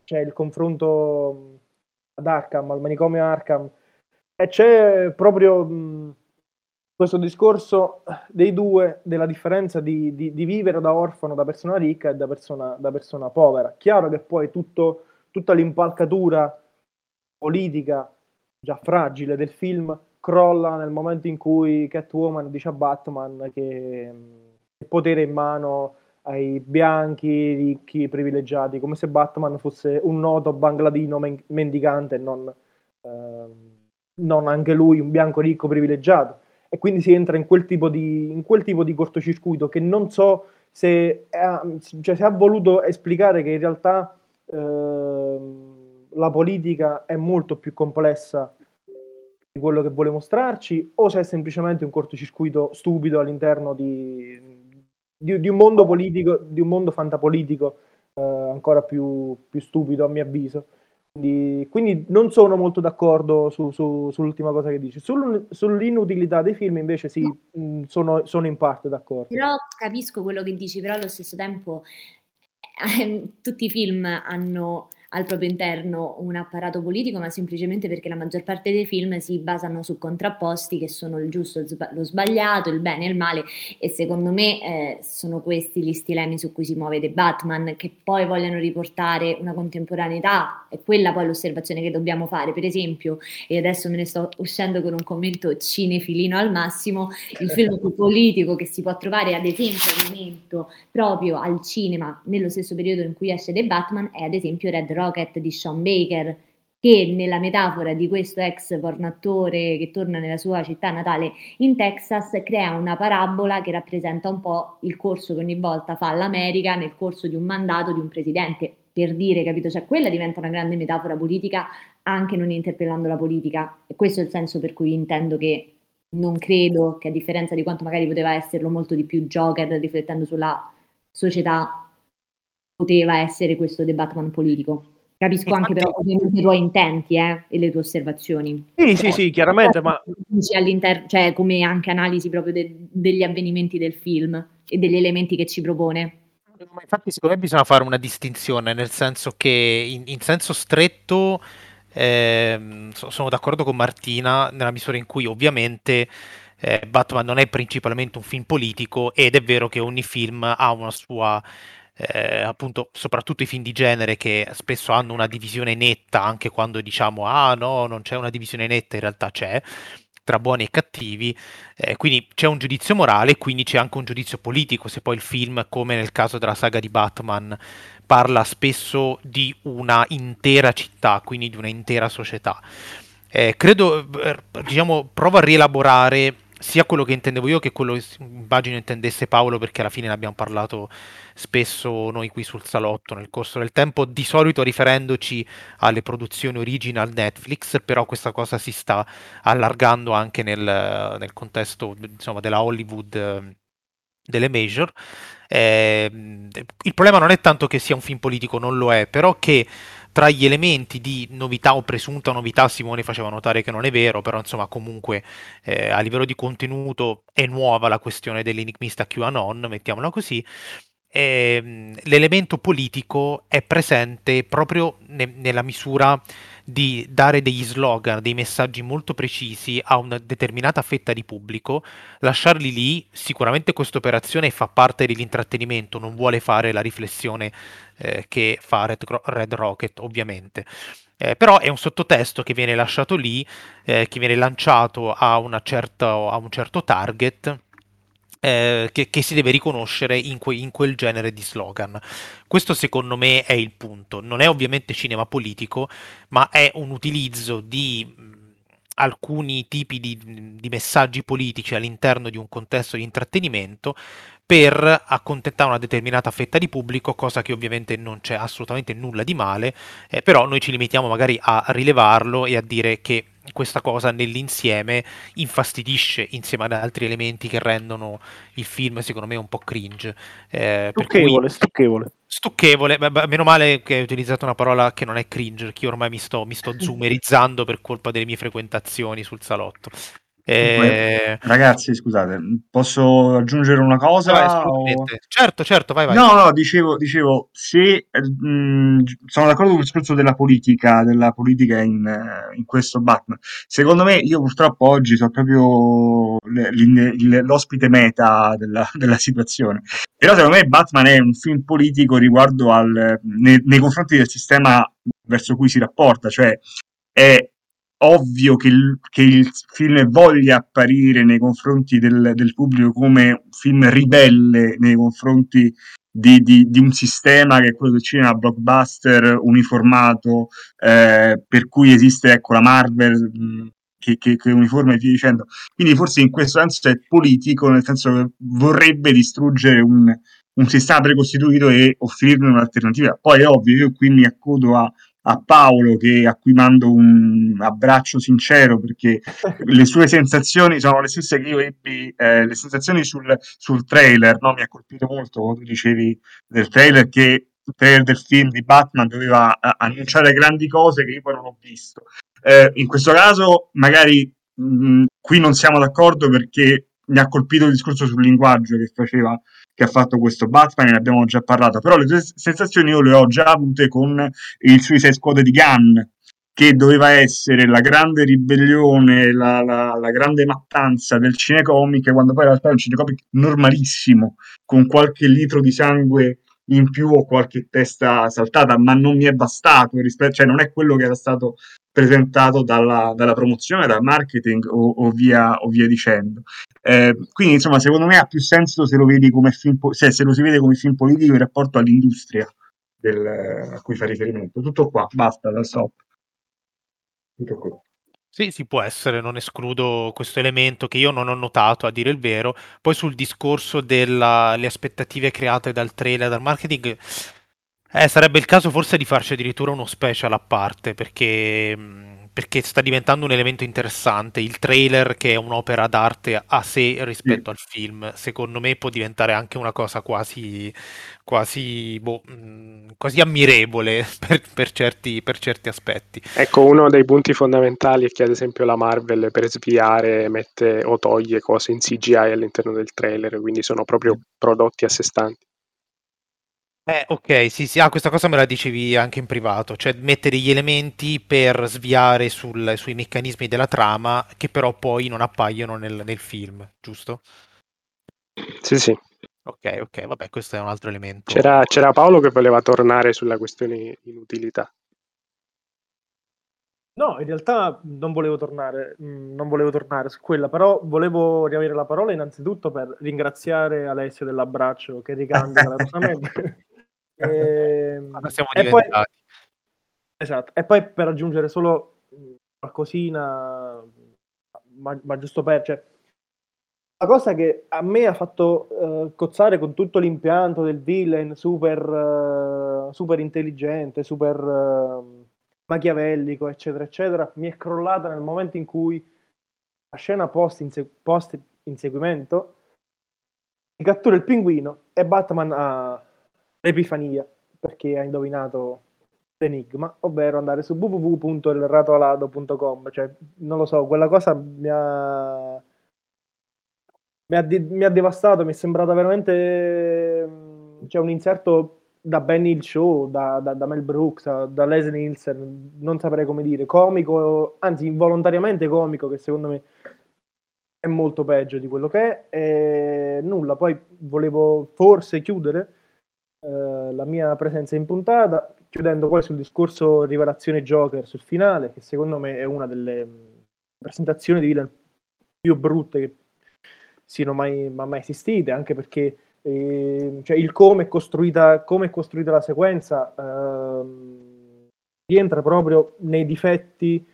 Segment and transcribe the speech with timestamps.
[0.09, 1.59] c'è il confronto
[2.14, 3.68] ad Arkham, al manicomio Arkham,
[4.34, 6.14] e c'è proprio
[6.96, 12.09] questo discorso dei due, della differenza di, di, di, vivere da orfano, da persona ricca
[12.09, 13.74] e da persona, da persona povera.
[13.76, 16.59] Chiaro che poi tutto, tutta l'impalcatura
[17.36, 18.11] politica
[18.59, 24.11] già fragile del film crolla nel momento in cui Catwoman dice a Batman che
[24.78, 31.18] il potere in mano ai bianchi, ricchi, privilegiati, come se Batman fosse un noto bangladino
[31.18, 32.52] men- mendicante e non,
[33.02, 33.50] ehm,
[34.14, 36.40] non anche lui un bianco ricco privilegiato.
[36.68, 40.10] E quindi si entra in quel tipo di, in quel tipo di cortocircuito che non
[40.10, 41.64] so se, ha,
[42.02, 44.14] cioè, ha voluto esplicare che in realtà
[44.44, 45.38] eh,
[46.10, 48.54] la politica è molto più complessa
[49.50, 54.67] di quello che vuole mostrarci o se è semplicemente un cortocircuito stupido all'interno di,
[55.18, 57.78] di, di un mondo politico, di un mondo fantapolitico
[58.14, 60.66] eh, ancora più, più stupido a mio avviso.
[61.10, 65.00] Quindi, quindi, non sono molto d'accordo su, su, sull'ultima cosa che dici.
[65.00, 67.38] Sul, sull'inutilità dei film invece sì, no.
[67.50, 69.26] mh, sono, sono, in parte d'accordo.
[69.28, 71.82] Però capisco quello che dici, però allo stesso tempo
[73.42, 78.42] tutti i film hanno al proprio interno un apparato politico, ma semplicemente perché la maggior
[78.42, 83.06] parte dei film si basano su contrapposti che sono il giusto, lo sbagliato, il bene
[83.06, 83.44] e il male
[83.78, 87.90] e secondo me eh, sono questi gli stilemi su cui si muove The Batman, che
[88.04, 92.52] poi vogliono riportare una contemporaneità, è quella poi l'osservazione che dobbiamo fare.
[92.52, 97.09] Per esempio, e adesso me ne sto uscendo con un commento cinefilino al massimo,
[97.40, 102.20] il film più politico che si può trovare ad esempio al momento proprio al cinema
[102.24, 105.82] nello stesso periodo in cui esce The Batman è ad esempio Red Rocket di Sean
[105.82, 106.36] Baker,
[106.80, 112.30] che nella metafora di questo ex pornattore che torna nella sua città natale in Texas
[112.44, 116.94] crea una parabola che rappresenta un po' il corso che ogni volta fa l'America nel
[116.96, 119.68] corso di un mandato di un presidente, per dire, capito?
[119.70, 121.66] Cioè quella diventa una grande metafora politica
[122.03, 125.74] anche non interpellando la politica e questo è il senso per cui intendo che
[126.11, 130.24] non credo che a differenza di quanto magari poteva esserlo molto di più Joker riflettendo
[130.24, 130.72] sulla
[131.11, 131.88] società
[132.78, 134.84] poteva essere questo The Batman politico.
[135.18, 138.70] Capisco Infatti, anche però ovviamente i tuoi intenti eh, e le tue osservazioni.
[138.76, 140.00] Sì, sì, sì, chiaramente, ma...
[141.08, 145.60] Cioè, come anche analisi proprio de- degli avvenimenti del film e degli elementi che ci
[145.60, 146.18] propone.
[146.80, 151.42] Infatti secondo me bisogna fare una distinzione, nel senso che in, in senso stretto
[151.92, 156.08] eh, sono d'accordo con Martina nella misura in cui ovviamente
[156.60, 160.72] eh, Batman non è principalmente un film politico ed è vero che ogni film ha
[160.72, 161.42] una sua
[161.99, 166.80] eh, appunto soprattutto i film di genere che spesso hanno una divisione netta anche quando
[166.80, 169.61] diciamo ah no non c'è una divisione netta in realtà c'è
[170.22, 171.36] tra buoni e cattivi
[171.74, 175.22] eh, quindi c'è un giudizio morale quindi c'è anche un giudizio politico se poi il
[175.22, 177.59] film come nel caso della saga di Batman
[178.07, 182.61] parla spesso di una intera città quindi di una intera società.
[183.30, 188.04] Eh, credo eh, diciamo provo a rielaborare sia quello che intendevo io che quello che
[188.18, 190.88] immagino intendesse Paolo perché alla fine ne abbiamo parlato
[191.34, 195.46] spesso noi qui sul salotto nel corso del tempo, di solito riferendoci
[195.78, 199.06] alle produzioni original Netflix, però questa cosa si sta
[199.42, 203.56] allargando anche nel, nel contesto insomma, della Hollywood
[204.28, 204.92] delle major.
[205.50, 209.38] Eh, il problema non è tanto che sia un film politico, non lo è, però
[209.38, 209.66] che
[210.18, 214.20] tra gli elementi di novità o presunta novità, Simone faceva notare che non è vero,
[214.20, 215.22] però insomma comunque
[215.62, 220.44] eh, a livello di contenuto è nuova la questione dell'enigmista QAnon, mettiamola così,
[221.11, 226.20] eh, l'elemento politico è presente proprio ne- nella misura
[226.62, 231.82] di dare degli slogan, dei messaggi molto precisi a una determinata fetta di pubblico,
[232.20, 237.50] lasciarli lì, sicuramente questa operazione fa parte dell'intrattenimento, non vuole fare la riflessione
[237.96, 240.66] eh, che fa Red, Red, Rocket, ovviamente.
[241.16, 243.44] Eh, però è un sottotesto che viene lasciato lì,
[243.84, 247.66] eh, che viene lanciato a, certa, a un certo target
[248.41, 251.99] eh, che, che, si deve riconoscere in, que, in, quel genere di slogan.
[252.47, 254.20] Questo secondo me è il punto.
[254.20, 255.89] Non è ovviamente cinema politico,
[256.28, 258.36] ma è un utilizzo di mh,
[258.95, 263.95] alcuni tipi di, di, messaggi politici all'interno di un contesto di intrattenimento
[264.45, 269.34] per accontentare una determinata fetta di pubblico, cosa che ovviamente non c'è assolutamente nulla di
[269.34, 269.74] male,
[270.09, 275.05] eh, però noi ci limitiamo magari a rilevarlo e a dire che questa cosa nell'insieme
[275.34, 278.20] infastidisce insieme ad altri elementi che rendono
[278.55, 280.14] il film secondo me un po' cringe.
[280.51, 282.12] Eh, stucchevole, cui, stucchevole.
[282.26, 285.90] Stucchevole, beh, meno male che hai utilizzato una parola che non è cringe, perché io
[285.90, 289.90] ormai mi sto, mi sto zoomerizzando per colpa delle mie frequentazioni sul salotto.
[290.51, 291.38] Eh...
[291.42, 292.40] Ragazzi, scusate,
[292.70, 294.32] posso aggiungere una cosa?
[294.32, 295.05] Vai, o...
[295.28, 296.16] Certo, certo, vai, vai.
[296.16, 301.32] No, no, dicevo, dicevo se mh, mm, sono d'accordo con il discorso della politica, della
[301.32, 302.03] politica in,
[302.57, 303.38] in, questo Batman.
[303.66, 309.82] Secondo me, io purtroppo oggi sono proprio l'ospite meta della, della situazione.
[310.16, 314.82] Però secondo me Batman è un film politico riguardo al, nei, nei confronti del sistema
[315.26, 316.59] verso cui si rapporta, cioè
[317.12, 317.51] è
[317.99, 323.51] ovvio che il, che il, film voglia apparire nei confronti del, del, pubblico come un
[323.51, 325.72] film ribelle nei confronti
[326.11, 331.92] di, di, di, un sistema che è quello del cinema blockbuster uniformato, eh, per cui
[331.92, 333.68] esiste ecco, la Marvel mh,
[333.99, 335.46] che, che, che uniforme e via dicendo.
[335.74, 340.12] Quindi forse in questo senso è politico, nel senso che vorrebbe distruggere un,
[340.55, 343.18] un sistema precostituito e offrirne un'alternativa.
[343.20, 344.92] Poi è ovvio, io qui mi accodo a,
[345.28, 349.20] a Paolo che, a cui mando un abbraccio sincero perché
[349.64, 354.38] le sue sensazioni sono le stesse che io ebbi, eh, le sensazioni sul, sul trailer,
[354.40, 354.54] no?
[354.54, 358.62] mi ha colpito molto quando tu dicevi del trailer che il trailer del film di
[358.62, 362.04] Batman doveva uh, annunciare grandi cose che io poi non ho visto.
[362.42, 367.72] Eh, in questo caso magari mh, qui non siamo d'accordo perché mi ha colpito il
[367.72, 369.38] discorso sul linguaggio che faceva
[369.78, 373.12] che ha fatto questo Batman, ne abbiamo già parlato, però le tue sensazioni io le
[373.12, 374.28] ho già avute con
[374.62, 376.00] il Suicide Squad di Gunn,
[376.52, 382.42] che doveva essere la grande ribellione, la, la, la grande mattanza del cinecomic, quando poi
[382.42, 387.68] in realtà è un cinecomic normalissimo, con qualche litro di sangue in più o qualche
[387.70, 391.56] testa saltata, ma non mi è bastato, rispetto, cioè non è quello che era stato
[391.90, 396.42] presentato dalla, dalla promozione, dal marketing o, o, via, o via, dicendo.
[396.80, 400.24] Eh, quindi, insomma, secondo me ha più senso se lo vedi come film, se, se
[400.24, 402.46] lo si vede come film politico in rapporto all'industria
[402.96, 403.26] del,
[403.74, 404.60] a cui fa riferimento.
[404.60, 405.92] Tutto qua, basta, da stop.
[407.36, 407.80] Tutto qua.
[408.41, 412.11] Sì, sì, può essere, non escludo questo elemento che io non ho notato, a dire
[412.11, 412.55] il vero.
[412.80, 416.97] Poi sul discorso delle aspettative create dal trailer, dal marketing,
[417.93, 421.74] eh, sarebbe il caso forse di farci addirittura uno special a parte, perché,
[422.39, 424.39] perché sta diventando un elemento interessante.
[424.39, 427.53] Il trailer, che è un'opera d'arte a sé rispetto mm.
[427.53, 430.72] al film, secondo me può diventare anche una cosa quasi,
[431.24, 432.22] quasi, boh,
[432.97, 436.22] quasi ammirevole per, per, certi, per certi aspetti.
[436.36, 440.97] Ecco, uno dei punti fondamentali è che ad esempio la Marvel per sviare mette o
[440.97, 445.47] toglie cose in CGI all'interno del trailer, quindi sono proprio prodotti a sé stanti.
[446.89, 450.39] Eh, ok, sì, sì, ah, questa cosa me la dicevi anche in privato, cioè mettere
[450.39, 456.01] gli elementi per sviare sul, sui meccanismi della trama che però poi non appaiono nel,
[456.03, 457.20] nel film, giusto?
[458.62, 458.99] Sì, sì.
[459.43, 461.30] Ok, ok, vabbè, questo è un altro elemento.
[461.30, 464.72] C'era, c'era Paolo che voleva tornare sulla questione inutilità.
[466.95, 471.74] No, in realtà non volevo tornare, mm, non volevo tornare su quella, però volevo riavere
[471.74, 476.64] la parola innanzitutto per ringraziare Alessio dell'abbraccio che ricambia calorosamente.
[477.18, 478.82] E, ehm, siamo e poi,
[480.16, 480.52] esatto.
[480.54, 482.02] E poi per aggiungere solo
[482.58, 483.82] qualcosina,
[484.76, 485.62] ma, ma giusto per...
[485.62, 485.82] Cioè,
[487.00, 491.88] la cosa che a me ha fatto uh, cozzare con tutto l'impianto del villain super,
[491.88, 495.26] uh, super intelligente, super uh,
[495.66, 498.98] machiavellico, eccetera, eccetera, mi è crollata nel momento in cui
[499.90, 502.54] la scena post, inse- post inseguimento
[503.82, 506.02] cattura il pinguino e Batman ha
[506.61, 507.26] l'epifania,
[507.59, 508.82] perché ha indovinato
[509.38, 515.62] l'enigma, ovvero andare su www.elratolado.com, cioè non lo so, quella cosa mi ha,
[517.26, 520.28] mi ha, mi ha devastato, mi è sembrata veramente
[520.88, 525.72] cioè, un inserto da Ben Hill Show, da, da, da, Mel Brooks, da Leslie Nielsen,
[525.78, 529.62] non saprei come dire, comico, anzi involontariamente comico, che secondo me
[530.80, 532.30] è molto peggio di quello che è.
[532.30, 535.72] E nulla, poi volevo forse chiudere
[536.41, 541.80] eh, la mia presenza in puntata, chiudendo poi sul discorso rivelazione Joker sul finale, che
[541.80, 543.26] secondo me è una delle mm,
[543.78, 544.70] presentazioni di villain
[545.41, 546.16] più brutte che
[547.05, 552.30] siano mai, mai esistite, anche perché eh, cioè il come è costruita, come è costruita
[552.30, 553.86] la sequenza eh,
[555.07, 557.05] rientra proprio nei difetti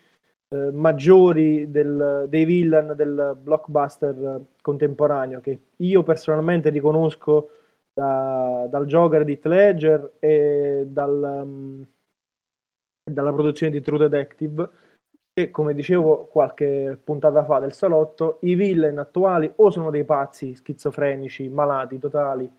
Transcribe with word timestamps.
eh, 0.48 0.70
maggiori 0.72 1.70
del, 1.70 2.26
dei 2.28 2.44
villain 2.44 2.94
del 2.96 3.38
blockbuster 3.40 4.40
contemporaneo, 4.60 5.40
che 5.40 5.58
io 5.76 6.02
personalmente 6.02 6.70
riconosco 6.70 7.50
da, 7.94 8.66
dal 8.68 8.86
Joker 8.86 9.24
di 9.24 9.38
Ledger 9.42 10.14
e 10.18 10.84
dal, 10.86 11.42
um, 11.44 11.86
dalla 13.08 13.32
produzione 13.32 13.72
di 13.72 13.80
True 13.80 14.08
Detective 14.08 14.68
e 15.32 15.50
come 15.50 15.74
dicevo 15.74 16.26
qualche 16.26 16.98
puntata 17.02 17.44
fa 17.44 17.60
del 17.60 17.72
salotto 17.72 18.38
i 18.42 18.54
villain 18.54 18.98
attuali 18.98 19.50
o 19.56 19.70
sono 19.70 19.90
dei 19.90 20.04
pazzi 20.04 20.54
schizofrenici 20.54 21.48
malati 21.48 21.98
totali 21.98 22.50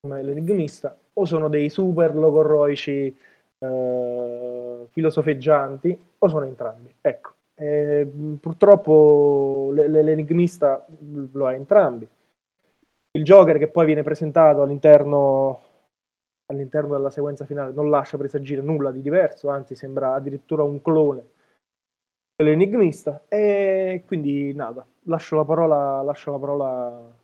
come 0.00 0.22
l'enigmista 0.22 0.96
o 1.12 1.24
sono 1.24 1.48
dei 1.48 1.68
super 1.68 2.14
logorroici 2.14 3.16
eh, 3.58 4.86
filosofeggianti 4.90 5.98
o 6.18 6.28
sono 6.28 6.46
entrambi. 6.46 6.94
Ecco 7.00 7.34
eh, 7.60 8.10
purtroppo 8.40 9.70
l'enigmista 9.74 10.84
lo 11.32 11.46
ha 11.46 11.54
entrambi 11.54 12.08
il 13.12 13.24
Joker 13.24 13.58
che 13.58 13.68
poi 13.68 13.86
viene 13.86 14.02
presentato 14.02 14.62
all'interno, 14.62 15.62
all'interno 16.46 16.96
della 16.96 17.10
sequenza 17.10 17.44
finale 17.44 17.72
non 17.72 17.90
lascia 17.90 18.16
presagire 18.16 18.62
nulla 18.62 18.90
di 18.90 19.02
diverso, 19.02 19.48
anzi 19.48 19.74
sembra 19.74 20.14
addirittura 20.14 20.62
un 20.62 20.80
clone 20.80 21.22
dell'enigmista 22.36 23.24
e 23.28 24.04
quindi 24.06 24.54
nada, 24.54 24.86
lascio 25.04 25.36
la 25.36 25.44
parola, 25.44 26.02
lascio 26.02 26.30
la 26.32 26.38
parola 26.38 27.16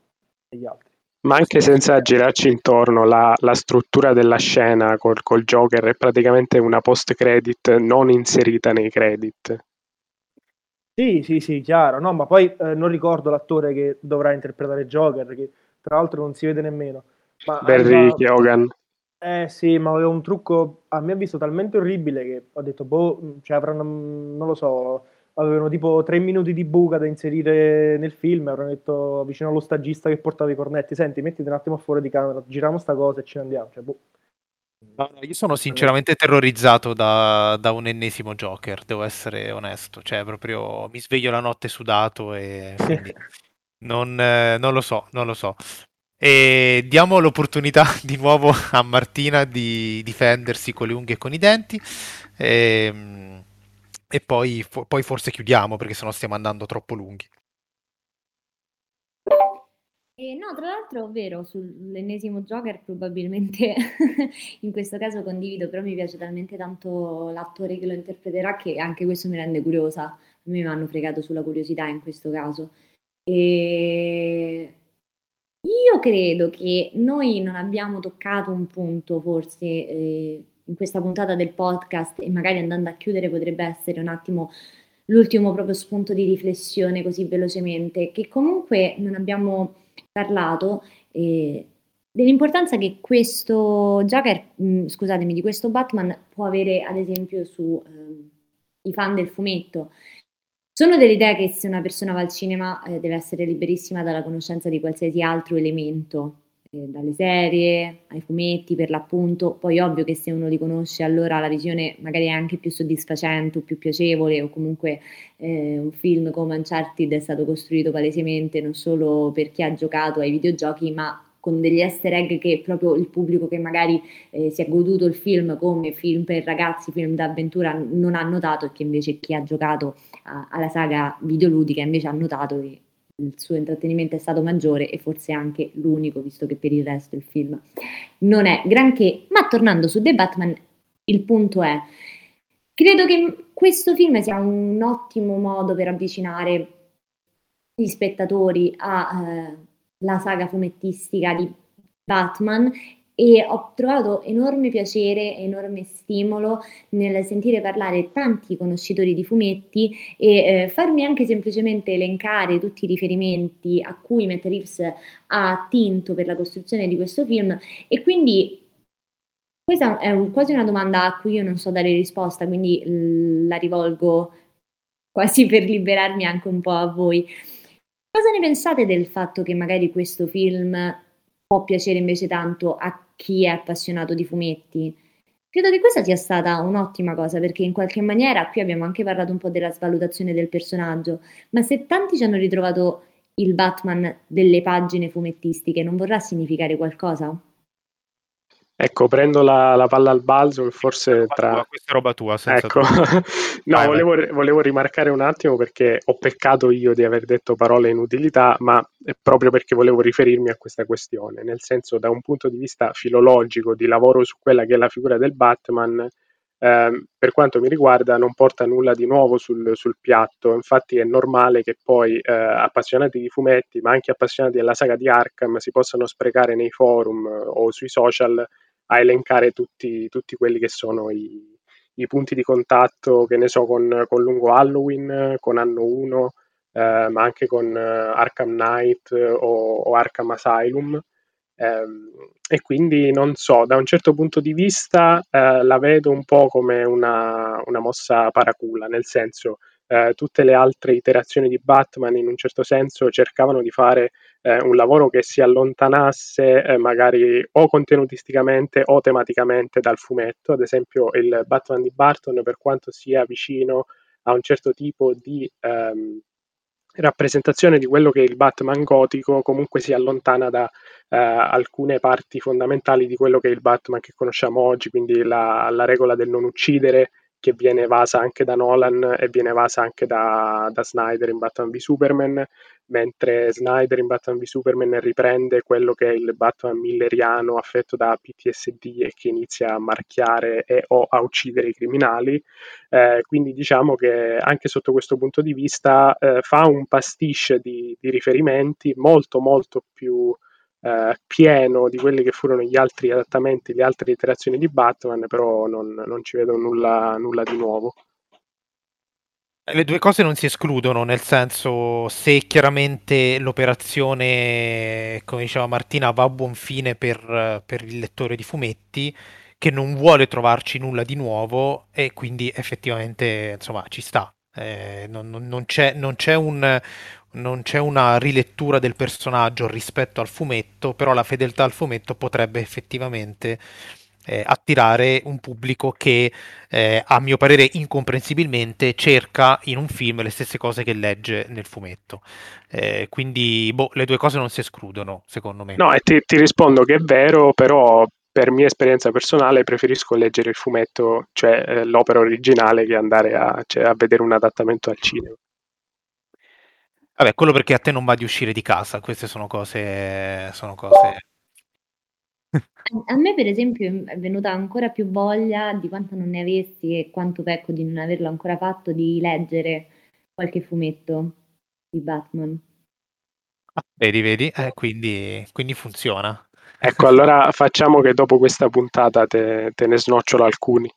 agli 0.48 0.66
altri. 0.66 0.90
Ma 1.26 1.36
anche 1.36 1.60
senza 1.60 2.00
girarci 2.00 2.48
intorno, 2.48 3.04
la, 3.04 3.34
la 3.38 3.54
struttura 3.54 4.12
della 4.12 4.36
scena 4.36 4.96
col, 4.96 5.22
col, 5.22 5.42
Joker 5.42 5.84
è 5.84 5.94
praticamente 5.94 6.58
una 6.58 6.80
post-credit 6.80 7.76
non 7.78 8.10
inserita 8.10 8.70
nei 8.70 8.90
credit. 8.90 9.64
Sì, 10.94 11.22
sì, 11.24 11.40
sì, 11.40 11.60
chiaro. 11.62 11.98
No, 11.98 12.12
ma 12.12 12.26
poi 12.26 12.54
eh, 12.56 12.74
non 12.74 12.88
ricordo 12.88 13.30
l'attore 13.30 13.74
che 13.74 13.98
dovrà 14.00 14.32
interpretare 14.32 14.86
Joker, 14.86 15.34
che 15.34 15.50
tra 15.86 15.98
l'altro 15.98 16.22
non 16.22 16.34
si 16.34 16.46
vede 16.46 16.62
nemmeno. 16.62 17.04
Ma 17.46 17.60
Barry 17.62 18.12
Keoghan. 18.16 18.68
Eh 19.18 19.46
sì, 19.48 19.78
ma 19.78 19.90
aveva 19.90 20.08
un 20.08 20.20
trucco 20.20 20.82
a 20.88 21.00
mio 21.00 21.14
avviso 21.14 21.38
talmente 21.38 21.76
orribile 21.76 22.24
che 22.24 22.46
ho 22.52 22.62
detto, 22.62 22.84
boh, 22.84 23.38
cioè 23.42 23.56
avranno, 23.56 23.84
non 23.84 24.48
lo 24.48 24.54
so, 24.54 25.06
avevano 25.34 25.68
tipo 25.68 26.02
tre 26.02 26.18
minuti 26.18 26.52
di 26.52 26.64
buca 26.64 26.98
da 26.98 27.06
inserire 27.06 27.98
nel 27.98 28.10
film, 28.10 28.48
avevano 28.48 28.70
detto 28.70 29.24
vicino 29.24 29.48
allo 29.48 29.60
stagista 29.60 30.08
che 30.08 30.16
portava 30.16 30.50
i 30.50 30.56
cornetti, 30.56 30.96
senti, 30.96 31.22
mettiti 31.22 31.48
un 31.48 31.54
attimo 31.54 31.76
fuori 31.76 32.00
di 32.00 32.10
camera, 32.10 32.42
giriamo 32.44 32.78
sta 32.78 32.94
cosa 32.96 33.20
e 33.20 33.24
ce 33.24 33.38
ne 33.38 33.44
andiamo. 33.44 33.70
Cioè, 33.72 33.82
boh. 33.84 33.98
Io 35.20 35.34
sono 35.34 35.56
sinceramente 35.56 36.14
terrorizzato 36.16 36.94
da, 36.94 37.56
da, 37.60 37.70
un 37.72 37.86
ennesimo 37.86 38.34
Joker, 38.34 38.84
devo 38.84 39.04
essere 39.04 39.50
onesto. 39.52 40.02
Cioè, 40.02 40.24
proprio 40.24 40.88
mi 40.92 41.00
sveglio 41.00 41.30
la 41.30 41.40
notte 41.40 41.68
sudato 41.68 42.34
e 42.34 42.74
non, 43.78 44.18
eh, 44.20 44.58
non, 44.58 44.72
lo 44.72 44.80
so, 44.80 45.08
non 45.12 45.26
lo 45.26 45.34
so. 45.34 45.56
E 46.18 46.86
diamo 46.88 47.18
l'opportunità 47.18 47.84
di 48.02 48.16
nuovo 48.16 48.50
a 48.72 48.82
Martina 48.82 49.44
di 49.44 50.02
difendersi 50.02 50.72
con 50.72 50.88
le 50.88 50.94
unghie 50.94 51.14
e 51.14 51.18
con 51.18 51.32
i 51.32 51.38
denti. 51.38 51.80
E, 52.36 52.86
ehm, 52.86 53.44
e 54.08 54.20
poi, 54.20 54.64
poi 54.86 55.02
forse 55.02 55.30
chiudiamo 55.30 55.76
perché 55.76 55.94
sennò 55.94 56.12
stiamo 56.12 56.34
andando 56.34 56.64
troppo 56.66 56.94
lunghi. 56.94 57.26
Eh, 60.18 60.34
no, 60.34 60.54
tra 60.54 60.68
l'altro, 60.68 61.08
vero, 61.08 61.44
sull'ennesimo 61.44 62.40
Joker 62.40 62.80
probabilmente 62.82 63.74
in 64.60 64.72
questo 64.72 64.96
caso 64.96 65.22
condivido, 65.22 65.68
però 65.68 65.82
mi 65.82 65.94
piace 65.94 66.16
talmente 66.16 66.56
tanto 66.56 67.28
l'attore 67.30 67.78
che 67.78 67.84
lo 67.84 67.92
interpreterà 67.92 68.56
che 68.56 68.78
anche 68.78 69.04
questo 69.04 69.28
mi 69.28 69.36
rende 69.36 69.60
curiosa. 69.60 70.04
A 70.04 70.18
me 70.44 70.60
mi 70.62 70.66
hanno 70.66 70.86
fregato 70.86 71.20
sulla 71.20 71.42
curiosità 71.42 71.86
in 71.88 72.00
questo 72.00 72.30
caso. 72.30 72.70
E 73.28 74.74
io 75.60 75.98
credo 75.98 76.48
che 76.50 76.92
noi 76.94 77.40
non 77.40 77.56
abbiamo 77.56 77.98
toccato 77.98 78.52
un 78.52 78.66
punto 78.66 79.20
forse 79.20 79.64
eh, 79.64 80.44
in 80.64 80.74
questa 80.76 81.00
puntata 81.00 81.34
del 81.34 81.52
podcast 81.52 82.20
e 82.20 82.30
magari 82.30 82.58
andando 82.58 82.88
a 82.88 82.94
chiudere 82.94 83.28
potrebbe 83.28 83.64
essere 83.64 84.00
un 84.00 84.08
attimo 84.08 84.50
l'ultimo 85.06 85.52
proprio 85.52 85.74
spunto 85.74 86.14
di 86.14 86.24
riflessione 86.24 87.02
così 87.02 87.24
velocemente, 87.24 88.12
che 88.12 88.28
comunque 88.28 88.94
non 88.98 89.14
abbiamo 89.14 89.74
parlato 90.12 90.84
eh, 91.12 91.66
dell'importanza 92.10 92.76
che 92.78 92.98
questo 93.00 94.02
Joker, 94.04 94.42
mh, 94.54 94.68
mm, 94.68 94.86
scusatemi, 94.86 95.34
di 95.34 95.42
questo 95.42 95.68
Batman 95.68 96.16
può 96.28 96.46
avere 96.46 96.82
ad 96.82 96.96
esempio 96.96 97.44
sui 97.44 97.80
eh, 98.82 98.92
fan 98.92 99.14
del 99.14 99.28
fumetto. 99.28 99.90
Sono 100.78 100.98
dell'idea 100.98 101.34
che 101.34 101.48
se 101.48 101.68
una 101.68 101.80
persona 101.80 102.12
va 102.12 102.20
al 102.20 102.28
cinema 102.28 102.82
eh, 102.82 103.00
deve 103.00 103.14
essere 103.14 103.46
liberissima 103.46 104.02
dalla 104.02 104.22
conoscenza 104.22 104.68
di 104.68 104.78
qualsiasi 104.78 105.22
altro 105.22 105.56
elemento, 105.56 106.40
eh, 106.70 106.84
dalle 106.88 107.14
serie 107.14 108.00
ai 108.08 108.20
fumetti 108.20 108.74
per 108.74 108.90
l'appunto. 108.90 109.52
Poi 109.52 109.80
ovvio 109.80 110.04
che 110.04 110.14
se 110.14 110.32
uno 110.32 110.48
li 110.48 110.58
conosce 110.58 111.02
allora 111.02 111.40
la 111.40 111.48
visione 111.48 111.96
magari 112.00 112.26
è 112.26 112.28
anche 112.28 112.58
più 112.58 112.70
soddisfacente 112.70 113.56
o 113.56 113.60
più 113.62 113.78
piacevole 113.78 114.42
o 114.42 114.50
comunque 114.50 115.00
eh, 115.36 115.78
un 115.78 115.92
film 115.92 116.30
come 116.30 116.56
Uncharted 116.58 117.10
è 117.10 117.20
stato 117.20 117.46
costruito 117.46 117.90
palesemente 117.90 118.60
non 118.60 118.74
solo 118.74 119.32
per 119.32 119.52
chi 119.52 119.62
ha 119.62 119.72
giocato 119.72 120.20
ai 120.20 120.30
videogiochi 120.30 120.92
ma 120.92 121.25
con 121.46 121.60
degli 121.60 121.78
easter 121.78 122.12
egg 122.12 122.40
che 122.40 122.60
proprio 122.64 122.96
il 122.96 123.06
pubblico 123.06 123.46
che 123.46 123.56
magari 123.56 124.02
eh, 124.30 124.50
si 124.50 124.62
è 124.62 124.68
goduto 124.68 125.04
il 125.04 125.14
film 125.14 125.56
come 125.58 125.92
film 125.92 126.24
per 126.24 126.42
ragazzi, 126.42 126.90
film 126.90 127.14
d'avventura 127.14 127.72
non 127.72 128.16
ha 128.16 128.22
notato 128.22 128.66
e 128.66 128.72
che 128.72 128.82
invece 128.82 129.20
chi 129.20 129.32
ha 129.32 129.44
giocato 129.44 129.94
a, 130.24 130.48
alla 130.50 130.68
saga 130.68 131.16
videoludica 131.20 131.82
invece 131.82 132.08
ha 132.08 132.12
notato 132.12 132.58
che 132.58 132.80
il 133.18 133.32
suo 133.36 133.54
intrattenimento 133.54 134.16
è 134.16 134.18
stato 134.18 134.42
maggiore 134.42 134.90
e 134.90 134.98
forse 134.98 135.32
anche 135.32 135.70
l'unico, 135.74 136.20
visto 136.20 136.46
che 136.46 136.56
per 136.56 136.72
il 136.72 136.84
resto 136.84 137.14
il 137.14 137.22
film 137.22 137.56
non 138.18 138.46
è 138.46 138.62
granché. 138.66 139.26
Ma 139.28 139.46
tornando 139.46 139.86
su 139.86 140.02
The 140.02 140.14
Batman, 140.14 140.52
il 141.04 141.20
punto 141.20 141.62
è, 141.62 141.78
credo 142.74 143.06
che 143.06 143.46
questo 143.52 143.94
film 143.94 144.20
sia 144.20 144.40
un 144.40 144.82
ottimo 144.82 145.38
modo 145.38 145.76
per 145.76 145.86
avvicinare 145.86 146.68
gli 147.72 147.86
spettatori 147.86 148.74
alla 148.76 149.52
eh, 149.52 149.65
saga 150.20 150.46
fumettistica 150.46 151.34
di 151.34 151.50
Batman 152.04 152.72
e 153.18 153.46
ho 153.48 153.72
trovato 153.74 154.20
enorme 154.22 154.68
piacere, 154.68 155.38
enorme 155.38 155.84
stimolo 155.84 156.60
nel 156.90 157.24
sentire 157.24 157.62
parlare 157.62 158.12
tanti 158.12 158.58
conoscitori 158.58 159.14
di 159.14 159.24
fumetti 159.24 159.96
e 160.18 160.64
eh, 160.64 160.68
farmi 160.68 161.02
anche 161.02 161.24
semplicemente 161.24 161.92
elencare 161.92 162.60
tutti 162.60 162.84
i 162.84 162.88
riferimenti 162.88 163.80
a 163.80 163.94
cui 163.94 164.26
Matt 164.26 164.44
Reeves 164.44 164.80
ha 164.80 165.50
attinto 165.50 166.12
per 166.12 166.26
la 166.26 166.36
costruzione 166.36 166.86
di 166.88 166.96
questo 166.96 167.24
film 167.24 167.58
e 167.88 168.02
quindi 168.02 168.60
questa 169.64 169.98
è 169.98 170.10
un, 170.10 170.30
quasi 170.30 170.52
una 170.52 170.64
domanda 170.64 171.04
a 171.04 171.18
cui 171.18 171.32
io 171.32 171.42
non 171.42 171.56
so 171.56 171.70
dare 171.70 171.88
risposta, 171.88 172.46
quindi 172.46 172.84
l- 172.84 173.46
la 173.48 173.56
rivolgo 173.56 174.32
quasi 175.10 175.46
per 175.46 175.62
liberarmi 175.62 176.24
anche 176.26 176.48
un 176.48 176.60
po' 176.60 176.72
a 176.72 176.86
voi. 176.86 177.26
Cosa 178.16 178.30
ne 178.30 178.40
pensate 178.40 178.86
del 178.86 179.04
fatto 179.08 179.42
che 179.42 179.52
magari 179.52 179.92
questo 179.92 180.26
film 180.26 180.74
può 181.46 181.64
piacere 181.64 181.98
invece 181.98 182.26
tanto 182.26 182.74
a 182.74 183.08
chi 183.14 183.44
è 183.44 183.48
appassionato 183.48 184.14
di 184.14 184.24
fumetti. 184.24 184.96
Credo 185.50 185.68
che 185.68 185.80
questa 185.80 186.02
sia 186.02 186.16
stata 186.16 186.58
un'ottima 186.62 187.14
cosa 187.14 187.40
perché 187.40 187.62
in 187.62 187.74
qualche 187.74 188.00
maniera 188.00 188.48
qui 188.48 188.62
abbiamo 188.62 188.84
anche 188.84 189.04
parlato 189.04 189.32
un 189.32 189.36
po' 189.36 189.50
della 189.50 189.70
svalutazione 189.70 190.32
del 190.32 190.48
personaggio, 190.48 191.20
ma 191.50 191.60
se 191.60 191.84
tanti 191.84 192.16
ci 192.16 192.24
hanno 192.24 192.38
ritrovato 192.38 193.02
il 193.34 193.52
Batman 193.52 194.20
delle 194.26 194.62
pagine 194.62 195.10
fumettistiche, 195.10 195.82
non 195.82 195.96
vorrà 195.96 196.18
significare 196.18 196.78
qualcosa? 196.78 197.38
Ecco, 198.78 199.08
prendo 199.08 199.40
la, 199.40 199.74
la, 199.74 199.86
palla 199.86 200.10
al 200.10 200.22
balzo 200.22 200.66
e 200.66 200.70
forse 200.70 201.24
tra... 201.34 201.52
Tua, 201.52 201.64
questa 201.66 201.90
è 201.90 201.94
roba 201.94 202.12
tua, 202.12 202.36
senza 202.36 202.66
ecco. 202.66 202.80
no, 203.64 203.76
vai, 203.76 203.86
volevo, 203.86 204.14
vai. 204.14 204.26
volevo, 204.28 204.60
rimarcare 204.60 205.08
un 205.08 205.22
attimo 205.22 205.56
perché 205.56 205.98
ho 206.04 206.18
peccato 206.18 206.70
io 206.70 206.92
di 206.92 207.02
aver 207.02 207.24
detto 207.24 207.54
parole 207.54 207.88
inutilità, 207.88 208.54
ma 208.58 208.86
è 209.02 209.12
proprio 209.20 209.48
perché 209.48 209.74
volevo 209.74 210.02
riferirmi 210.02 210.50
a 210.50 210.56
questa 210.56 210.84
questione, 210.84 211.42
nel 211.42 211.62
senso 211.62 211.98
da 211.98 212.10
un 212.10 212.20
punto 212.20 212.50
di 212.50 212.58
vista 212.58 212.90
filologico 212.92 213.74
di 213.74 213.86
lavoro 213.86 214.24
su 214.24 214.36
quella 214.38 214.66
che 214.66 214.74
è 214.74 214.76
la 214.76 214.90
figura 214.90 215.16
del 215.16 215.34
Batman, 215.34 216.06
eh, 216.58 217.04
per 217.16 217.32
quanto 217.32 217.60
mi 217.60 217.70
riguarda 217.70 218.18
non 218.18 218.34
porta 218.34 218.66
nulla 218.66 218.92
di 218.92 219.06
nuovo 219.06 219.38
sul, 219.38 219.70
sul 219.74 219.96
piatto, 219.98 220.52
infatti 220.52 220.98
è 220.98 221.04
normale 221.04 221.62
che 221.62 221.76
poi 221.82 222.18
eh, 222.18 222.30
appassionati 222.30 223.20
di 223.20 223.30
fumetti, 223.30 223.80
ma 223.80 223.92
anche 223.92 224.10
appassionati 224.10 224.56
della 224.56 224.74
saga 224.74 224.96
di 224.96 225.08
Arkham 225.08 225.56
si 225.56 225.70
possano 225.70 226.06
sprecare 226.06 226.54
nei 226.54 226.70
forum 226.70 227.26
o 227.26 227.70
sui 227.70 227.88
social 227.88 228.46
a 228.86 229.00
elencare 229.00 229.52
tutti, 229.52 230.08
tutti 230.08 230.36
quelli 230.36 230.58
che 230.58 230.68
sono 230.68 231.10
i, 231.10 231.58
i, 231.94 232.06
punti 232.06 232.34
di 232.34 232.42
contatto, 232.42 233.26
che 233.26 233.36
ne 233.36 233.48
so, 233.48 233.64
con, 233.64 234.04
con 234.08 234.22
Lungo 234.22 234.52
Halloween, 234.52 235.36
con 235.40 235.58
Anno 235.58 235.84
1, 235.84 236.32
eh, 236.72 237.08
ma 237.10 237.22
anche 237.22 237.46
con 237.46 237.76
eh, 237.76 237.80
Arkham 237.80 238.50
Knight 238.50 239.10
o, 239.12 239.76
o 239.76 239.94
Arkham 239.94 240.30
Asylum. 240.30 241.00
Eh, 241.58 241.84
e 242.48 242.60
quindi 242.60 243.10
non 243.12 243.34
so, 243.34 243.64
da 243.66 243.76
un 243.76 243.86
certo 243.86 244.14
punto 244.14 244.40
di 244.40 244.52
vista 244.52 245.24
eh, 245.30 245.62
la 245.64 245.78
vedo 245.78 246.10
un 246.10 246.24
po' 246.24 246.48
come 246.48 246.84
una, 246.84 247.60
una 247.64 247.80
mossa 247.80 248.30
paracula, 248.30 248.86
nel 248.86 249.04
senso 249.04 249.58
eh, 249.86 250.12
tutte 250.14 250.44
le 250.44 250.54
altre 250.54 250.94
iterazioni 250.94 251.48
di 251.48 251.58
Batman 251.62 252.16
in 252.16 252.28
un 252.28 252.36
certo 252.36 252.62
senso 252.62 253.10
cercavano 253.10 253.62
di 253.62 253.70
fare 253.70 254.10
eh, 254.46 254.62
un 254.62 254.76
lavoro 254.76 255.08
che 255.08 255.22
si 255.22 255.40
allontanasse 255.40 256.62
eh, 256.62 256.76
magari 256.76 257.44
o 257.52 257.66
contenutisticamente 257.66 258.82
o 258.84 259.00
tematicamente 259.00 259.80
dal 259.80 259.98
fumetto, 259.98 260.52
ad 260.52 260.60
esempio 260.60 261.10
il 261.14 261.42
Batman 261.44 261.82
di 261.82 261.90
Barton 261.92 262.40
per 262.44 262.56
quanto 262.56 262.92
sia 262.92 263.24
vicino 263.24 263.86
a 264.22 264.32
un 264.32 264.42
certo 264.42 264.72
tipo 264.72 265.12
di 265.14 265.50
ehm, 265.60 266.20
rappresentazione 266.94 267.78
di 267.78 267.86
quello 267.86 268.10
che 268.10 268.20
è 268.20 268.24
il 268.24 268.36
Batman 268.36 268.84
gotico 268.84 269.42
comunque 269.42 269.80
si 269.80 269.92
allontana 269.92 270.48
da 270.48 270.70
eh, 271.08 271.16
alcune 271.16 271.98
parti 271.98 272.38
fondamentali 272.38 273.06
di 273.08 273.16
quello 273.16 273.40
che 273.40 273.48
è 273.48 273.50
il 273.50 273.60
Batman 273.60 273.98
che 274.00 274.12
conosciamo 274.14 274.60
oggi, 274.60 274.90
quindi 274.90 275.24
la, 275.24 275.68
la 275.70 275.84
regola 275.84 276.14
del 276.14 276.28
non 276.28 276.44
uccidere, 276.44 277.10
che 277.38 277.52
viene 277.52 277.82
evasa 277.82 278.18
anche 278.18 278.44
da 278.44 278.54
Nolan 278.54 279.16
e 279.18 279.28
viene 279.28 279.50
evasa 279.50 279.82
anche 279.82 280.06
da, 280.06 280.70
da 280.72 280.82
Snyder 280.82 281.28
in 281.28 281.38
Batman 281.38 281.70
v 281.70 281.76
Superman, 281.76 282.44
mentre 282.88 283.52
Snyder 283.52 283.98
in 283.98 284.06
Batman 284.06 284.38
v 284.38 284.44
Superman 284.44 285.00
riprende 285.00 285.62
quello 285.62 285.92
che 285.94 286.08
è 286.10 286.12
il 286.12 286.34
Batman 286.34 286.78
milleriano 286.78 287.56
affetto 287.56 287.96
da 287.96 288.16
PTSD 288.20 289.02
e 289.02 289.12
che 289.14 289.28
inizia 289.28 289.74
a 289.74 289.78
marchiare 289.78 290.64
e 290.64 290.84
o 290.88 291.06
a 291.08 291.20
uccidere 291.20 291.68
i 291.68 291.74
criminali. 291.74 292.42
Eh, 292.88 293.22
quindi 293.26 293.52
diciamo 293.52 293.94
che 293.94 294.36
anche 294.38 294.68
sotto 294.68 294.92
questo 294.92 295.16
punto 295.16 295.42
di 295.42 295.52
vista 295.54 296.16
eh, 296.18 296.40
fa 296.42 296.66
un 296.66 296.86
pastiche 296.86 297.58
di, 297.60 297.96
di 298.00 298.10
riferimenti 298.10 298.92
molto 298.96 299.40
molto 299.40 299.84
più 299.92 300.34
eh, 300.80 301.16
pieno 301.26 301.88
di 301.88 301.96
quelli 301.96 302.22
che 302.22 302.30
furono 302.30 302.62
gli 302.62 302.76
altri 302.76 303.10
adattamenti, 303.10 303.74
le 303.74 303.82
altre 303.82 304.12
iterazioni 304.12 304.58
di 304.58 304.68
Batman, 304.68 305.26
però 305.26 305.66
non, 305.66 305.94
non 306.06 306.22
ci 306.22 306.36
vedo 306.36 306.56
nulla, 306.56 307.16
nulla 307.18 307.42
di 307.42 307.56
nuovo. 307.56 307.92
Le 309.68 309.82
due 309.82 309.98
cose 309.98 310.22
non 310.22 310.36
si 310.36 310.46
escludono, 310.46 311.02
nel 311.02 311.20
senso 311.20 312.08
se 312.08 312.38
chiaramente 312.46 313.40
l'operazione, 313.40 315.22
come 315.24 315.42
diceva 315.42 315.66
Martina, 315.66 316.12
va 316.12 316.22
a 316.22 316.28
buon 316.28 316.54
fine 316.54 316.94
per, 316.94 317.64
per, 317.66 317.82
il 317.82 317.98
lettore 317.98 318.36
di 318.36 318.44
fumetti, 318.44 319.14
che 319.58 319.70
non 319.72 319.96
vuole 319.96 320.28
trovarci 320.28 320.78
nulla 320.78 321.02
di 321.02 321.16
nuovo 321.16 321.88
e 321.90 322.12
quindi 322.12 322.52
effettivamente 322.54 323.54
insomma 323.58 323.84
ci 323.88 324.02
sta. 324.02 324.32
Eh, 324.54 325.06
non, 325.08 325.28
non, 325.30 325.48
non, 325.48 325.64
c'è, 325.66 325.98
c'è 326.14 326.34
un, 326.34 326.80
non 327.32 327.62
c'è 327.62 327.78
una 327.78 328.18
rilettura 328.18 328.78
del 328.78 328.94
personaggio 328.94 329.66
rispetto 329.66 330.20
al 330.20 330.28
fumetto, 330.28 330.94
però 330.94 331.12
la 331.12 331.24
fedeltà 331.24 331.64
al 331.64 331.72
fumetto 331.72 332.14
potrebbe 332.14 332.60
effettivamente 332.60 333.58
eh, 334.26 334.42
attirare 334.44 335.22
un 335.24 335.38
pubblico 335.38 335.92
che, 335.96 336.32
eh, 336.68 337.02
a 337.06 337.20
mio 337.20 337.36
parere, 337.36 337.68
incomprensibilmente 337.72 338.94
cerca 338.94 339.58
in 339.64 339.78
un 339.78 339.86
film 339.86 340.22
le 340.22 340.30
stesse 340.30 340.58
cose 340.58 340.82
che 340.82 340.92
legge 340.92 341.46
nel 341.48 341.64
fumetto. 341.64 342.20
Eh, 342.68 343.06
quindi, 343.08 343.70
boh, 343.72 343.90
le 343.92 344.04
due 344.04 344.16
cose 344.16 344.38
non 344.38 344.50
si 344.50 344.60
escludono, 344.60 345.22
secondo 345.26 345.64
me. 345.64 345.76
No, 345.76 345.92
e 345.92 346.00
ti, 346.00 346.20
ti 346.26 346.36
rispondo 346.36 346.82
che 346.82 346.96
è 346.96 346.98
vero, 346.98 347.52
però 347.54 348.04
per 348.36 348.50
mia 348.50 348.66
esperienza 348.66 349.10
personale 349.10 349.64
preferisco 349.64 350.14
leggere 350.14 350.50
il 350.50 350.56
fumetto, 350.56 351.28
cioè 351.32 351.64
eh, 351.66 351.84
l'opera 351.84 352.18
originale, 352.18 352.84
che 352.84 352.94
andare 352.94 353.34
a, 353.34 353.62
cioè, 353.66 353.84
a, 353.84 353.94
vedere 353.96 354.22
un 354.22 354.32
adattamento 354.32 354.90
al 354.90 354.98
cinema. 355.00 355.34
Vabbè, 357.16 357.32
quello 357.32 357.52
perché 357.52 357.72
a 357.72 357.78
te 357.78 357.92
non 357.92 358.04
va 358.04 358.14
di 358.14 358.24
uscire 358.24 358.52
di 358.52 358.60
casa, 358.60 359.00
queste 359.00 359.26
sono 359.26 359.46
cose... 359.46 360.50
Sono 360.52 360.74
cose... 360.74 361.20
A 363.06 363.16
me, 363.16 363.34
per 363.34 363.46
esempio, 363.46 364.04
è 364.06 364.16
venuta 364.18 364.52
ancora 364.52 364.90
più 364.90 365.10
voglia 365.10 365.72
di 365.74 365.88
quanto 365.88 366.14
non 366.14 366.30
ne 366.30 366.40
avessi 366.40 366.98
e 366.98 367.10
quanto 367.10 367.42
pecco 367.42 367.72
di 367.72 367.82
non 367.82 367.96
averlo 367.96 368.28
ancora 368.28 368.56
fatto 368.56 368.92
di 368.92 369.18
leggere 369.20 369.88
qualche 370.32 370.60
fumetto 370.60 371.34
di 371.90 372.00
Batman. 372.00 372.56
Ah, 373.74 373.82
vedi, 373.94 374.20
vedi, 374.20 374.48
eh, 374.54 374.70
quindi, 374.72 375.44
quindi 375.52 375.74
funziona. 375.74 376.40
Ecco, 376.78 377.08
allora 377.08 377.50
facciamo 377.50 378.00
che 378.00 378.14
dopo 378.14 378.38
questa 378.38 378.68
puntata 378.68 379.26
te, 379.26 379.72
te 379.74 379.86
ne 379.86 379.98
snocciolo 379.98 380.44
alcuni. 380.44 380.88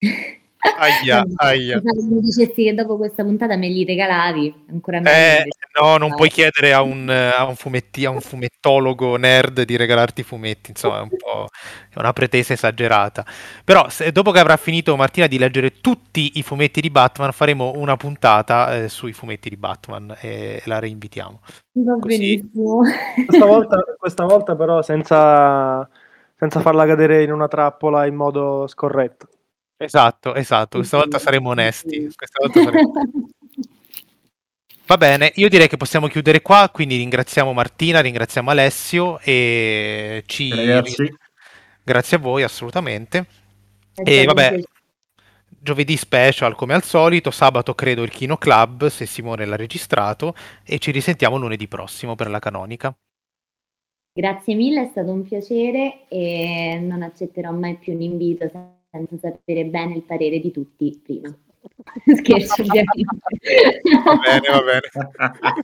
Aia, 0.62 1.24
aia. 1.36 1.80
Se 1.80 2.02
mi 2.02 2.20
dicessi 2.20 2.62
che 2.62 2.74
dopo 2.74 2.96
questa 2.96 3.24
puntata 3.24 3.56
me 3.56 3.66
li 3.66 3.84
regalavi, 3.84 4.66
ancora 4.70 5.00
meglio. 5.00 5.16
Eh, 5.16 5.48
no, 5.80 5.96
non 5.96 6.14
puoi 6.14 6.28
chiedere 6.28 6.72
a 6.72 6.82
un, 6.82 7.08
a, 7.08 7.44
un 7.44 7.56
fumetti, 7.56 8.04
a 8.04 8.10
un, 8.10 8.20
fumettologo 8.20 9.16
nerd 9.16 9.62
di 9.62 9.76
regalarti 9.76 10.20
i 10.20 10.24
fumetti, 10.24 10.70
insomma, 10.70 10.98
è 10.98 11.02
un 11.02 11.08
po' 11.08 11.48
è 11.88 11.98
una 11.98 12.12
pretesa 12.12 12.52
esagerata. 12.52 13.26
Però 13.64 13.88
se, 13.88 14.12
dopo 14.12 14.30
che 14.30 14.38
avrà 14.38 14.56
finito 14.56 14.94
Martina 14.96 15.26
di 15.26 15.36
leggere 15.36 15.80
tutti 15.80 16.32
i 16.34 16.42
fumetti 16.44 16.80
di 16.80 16.90
Batman, 16.90 17.32
faremo 17.32 17.72
una 17.74 17.96
puntata 17.96 18.76
eh, 18.76 18.88
sui 18.88 19.12
fumetti 19.12 19.48
di 19.48 19.56
Batman 19.56 20.16
e 20.20 20.62
la 20.66 20.78
reinvitiamo. 20.78 21.40
Va 21.72 21.94
benissimo. 21.94 22.82
Questa 23.26 23.46
volta, 23.46 23.84
questa 23.98 24.24
volta 24.24 24.54
però 24.54 24.80
senza, 24.80 25.88
senza 26.36 26.60
farla 26.60 26.86
cadere 26.86 27.24
in 27.24 27.32
una 27.32 27.48
trappola 27.48 28.06
in 28.06 28.14
modo 28.14 28.68
scorretto. 28.68 29.26
Esatto, 29.84 30.34
esatto, 30.34 30.78
questa 30.78 30.96
volta 30.96 31.18
saremo 31.18 31.50
onesti. 31.50 32.08
Volta 32.38 32.62
saremo... 32.62 32.92
Va 34.86 34.96
bene, 34.96 35.32
io 35.36 35.48
direi 35.48 35.68
che 35.68 35.76
possiamo 35.76 36.06
chiudere 36.06 36.42
qua, 36.42 36.68
quindi 36.72 36.96
ringraziamo 36.96 37.52
Martina, 37.52 38.00
ringraziamo 38.00 38.50
Alessio 38.50 39.18
e 39.20 40.22
ci... 40.26 40.50
Ragazzi. 40.50 41.12
Grazie 41.82 42.16
a 42.16 42.20
voi, 42.20 42.42
assolutamente. 42.42 43.26
E 43.94 44.24
vabbè, 44.24 44.60
giovedì 45.48 45.96
special 45.96 46.54
come 46.54 46.74
al 46.74 46.82
solito, 46.82 47.30
sabato 47.30 47.74
credo 47.74 48.02
il 48.02 48.10
Kino 48.10 48.36
Club, 48.36 48.86
se 48.88 49.06
Simone 49.06 49.46
l'ha 49.46 49.56
registrato, 49.56 50.34
e 50.64 50.78
ci 50.78 50.90
risentiamo 50.90 51.38
lunedì 51.38 51.66
prossimo 51.68 52.14
per 52.14 52.30
la 52.30 52.38
canonica. 52.38 52.94
Grazie 54.12 54.54
mille, 54.54 54.82
è 54.82 54.88
stato 54.90 55.10
un 55.10 55.22
piacere 55.22 56.06
e 56.08 56.78
non 56.82 57.02
accetterò 57.02 57.50
mai 57.50 57.76
più 57.78 57.94
un 57.94 58.02
invito 58.02 58.50
senza 58.92 59.16
sapere 59.18 59.64
bene 59.64 59.94
il 59.96 60.02
parere 60.02 60.38
di 60.38 60.50
tutti 60.50 61.00
prima. 61.02 61.34
Scherzo, 62.16 62.60
ovviamente. 62.60 63.04
Va 64.04 64.16
bene, 64.16 64.48
va 64.50 64.62
bene. 64.62 65.62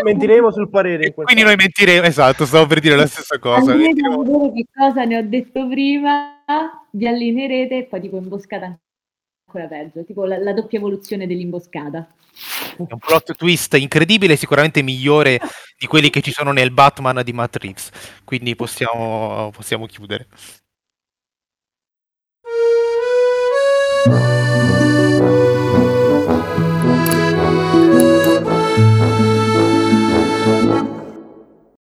mentiremo 0.04 0.50
sul 0.50 0.70
parere. 0.70 1.12
quindi 1.12 1.42
noi 1.42 1.56
mentiremo, 1.56 2.06
esatto, 2.06 2.46
stavo 2.46 2.66
per 2.66 2.80
dire 2.80 2.96
la 2.96 3.06
stessa 3.06 3.38
cosa. 3.38 3.72
Andrete 3.72 4.06
a 4.06 4.16
vedere 4.16 4.52
che 4.52 4.66
cosa 4.72 5.04
ne 5.04 5.18
ho 5.18 5.22
detto 5.22 5.68
prima, 5.68 6.40
vi 6.92 7.06
allineerete 7.06 7.78
e 7.78 7.84
poi 7.84 8.00
tipo 8.00 8.16
imboscata 8.16 8.78
ancora 9.46 9.66
peggio, 9.66 10.04
tipo 10.04 10.24
la, 10.24 10.38
la 10.38 10.52
doppia 10.52 10.78
evoluzione 10.78 11.26
dell'imboscata. 11.26 12.08
È 12.76 12.80
un 12.92 12.98
plot 12.98 13.36
twist 13.36 13.74
incredibile, 13.74 14.36
sicuramente 14.36 14.82
migliore 14.82 15.38
di 15.78 15.86
quelli 15.86 16.10
che 16.10 16.22
ci 16.22 16.32
sono 16.32 16.50
nel 16.52 16.72
Batman 16.72 17.22
di 17.22 17.32
Reeves. 17.32 17.90
Quindi 18.24 18.56
possiamo, 18.56 19.50
possiamo 19.52 19.86
chiudere. 19.86 20.26
Bye. 24.06 24.43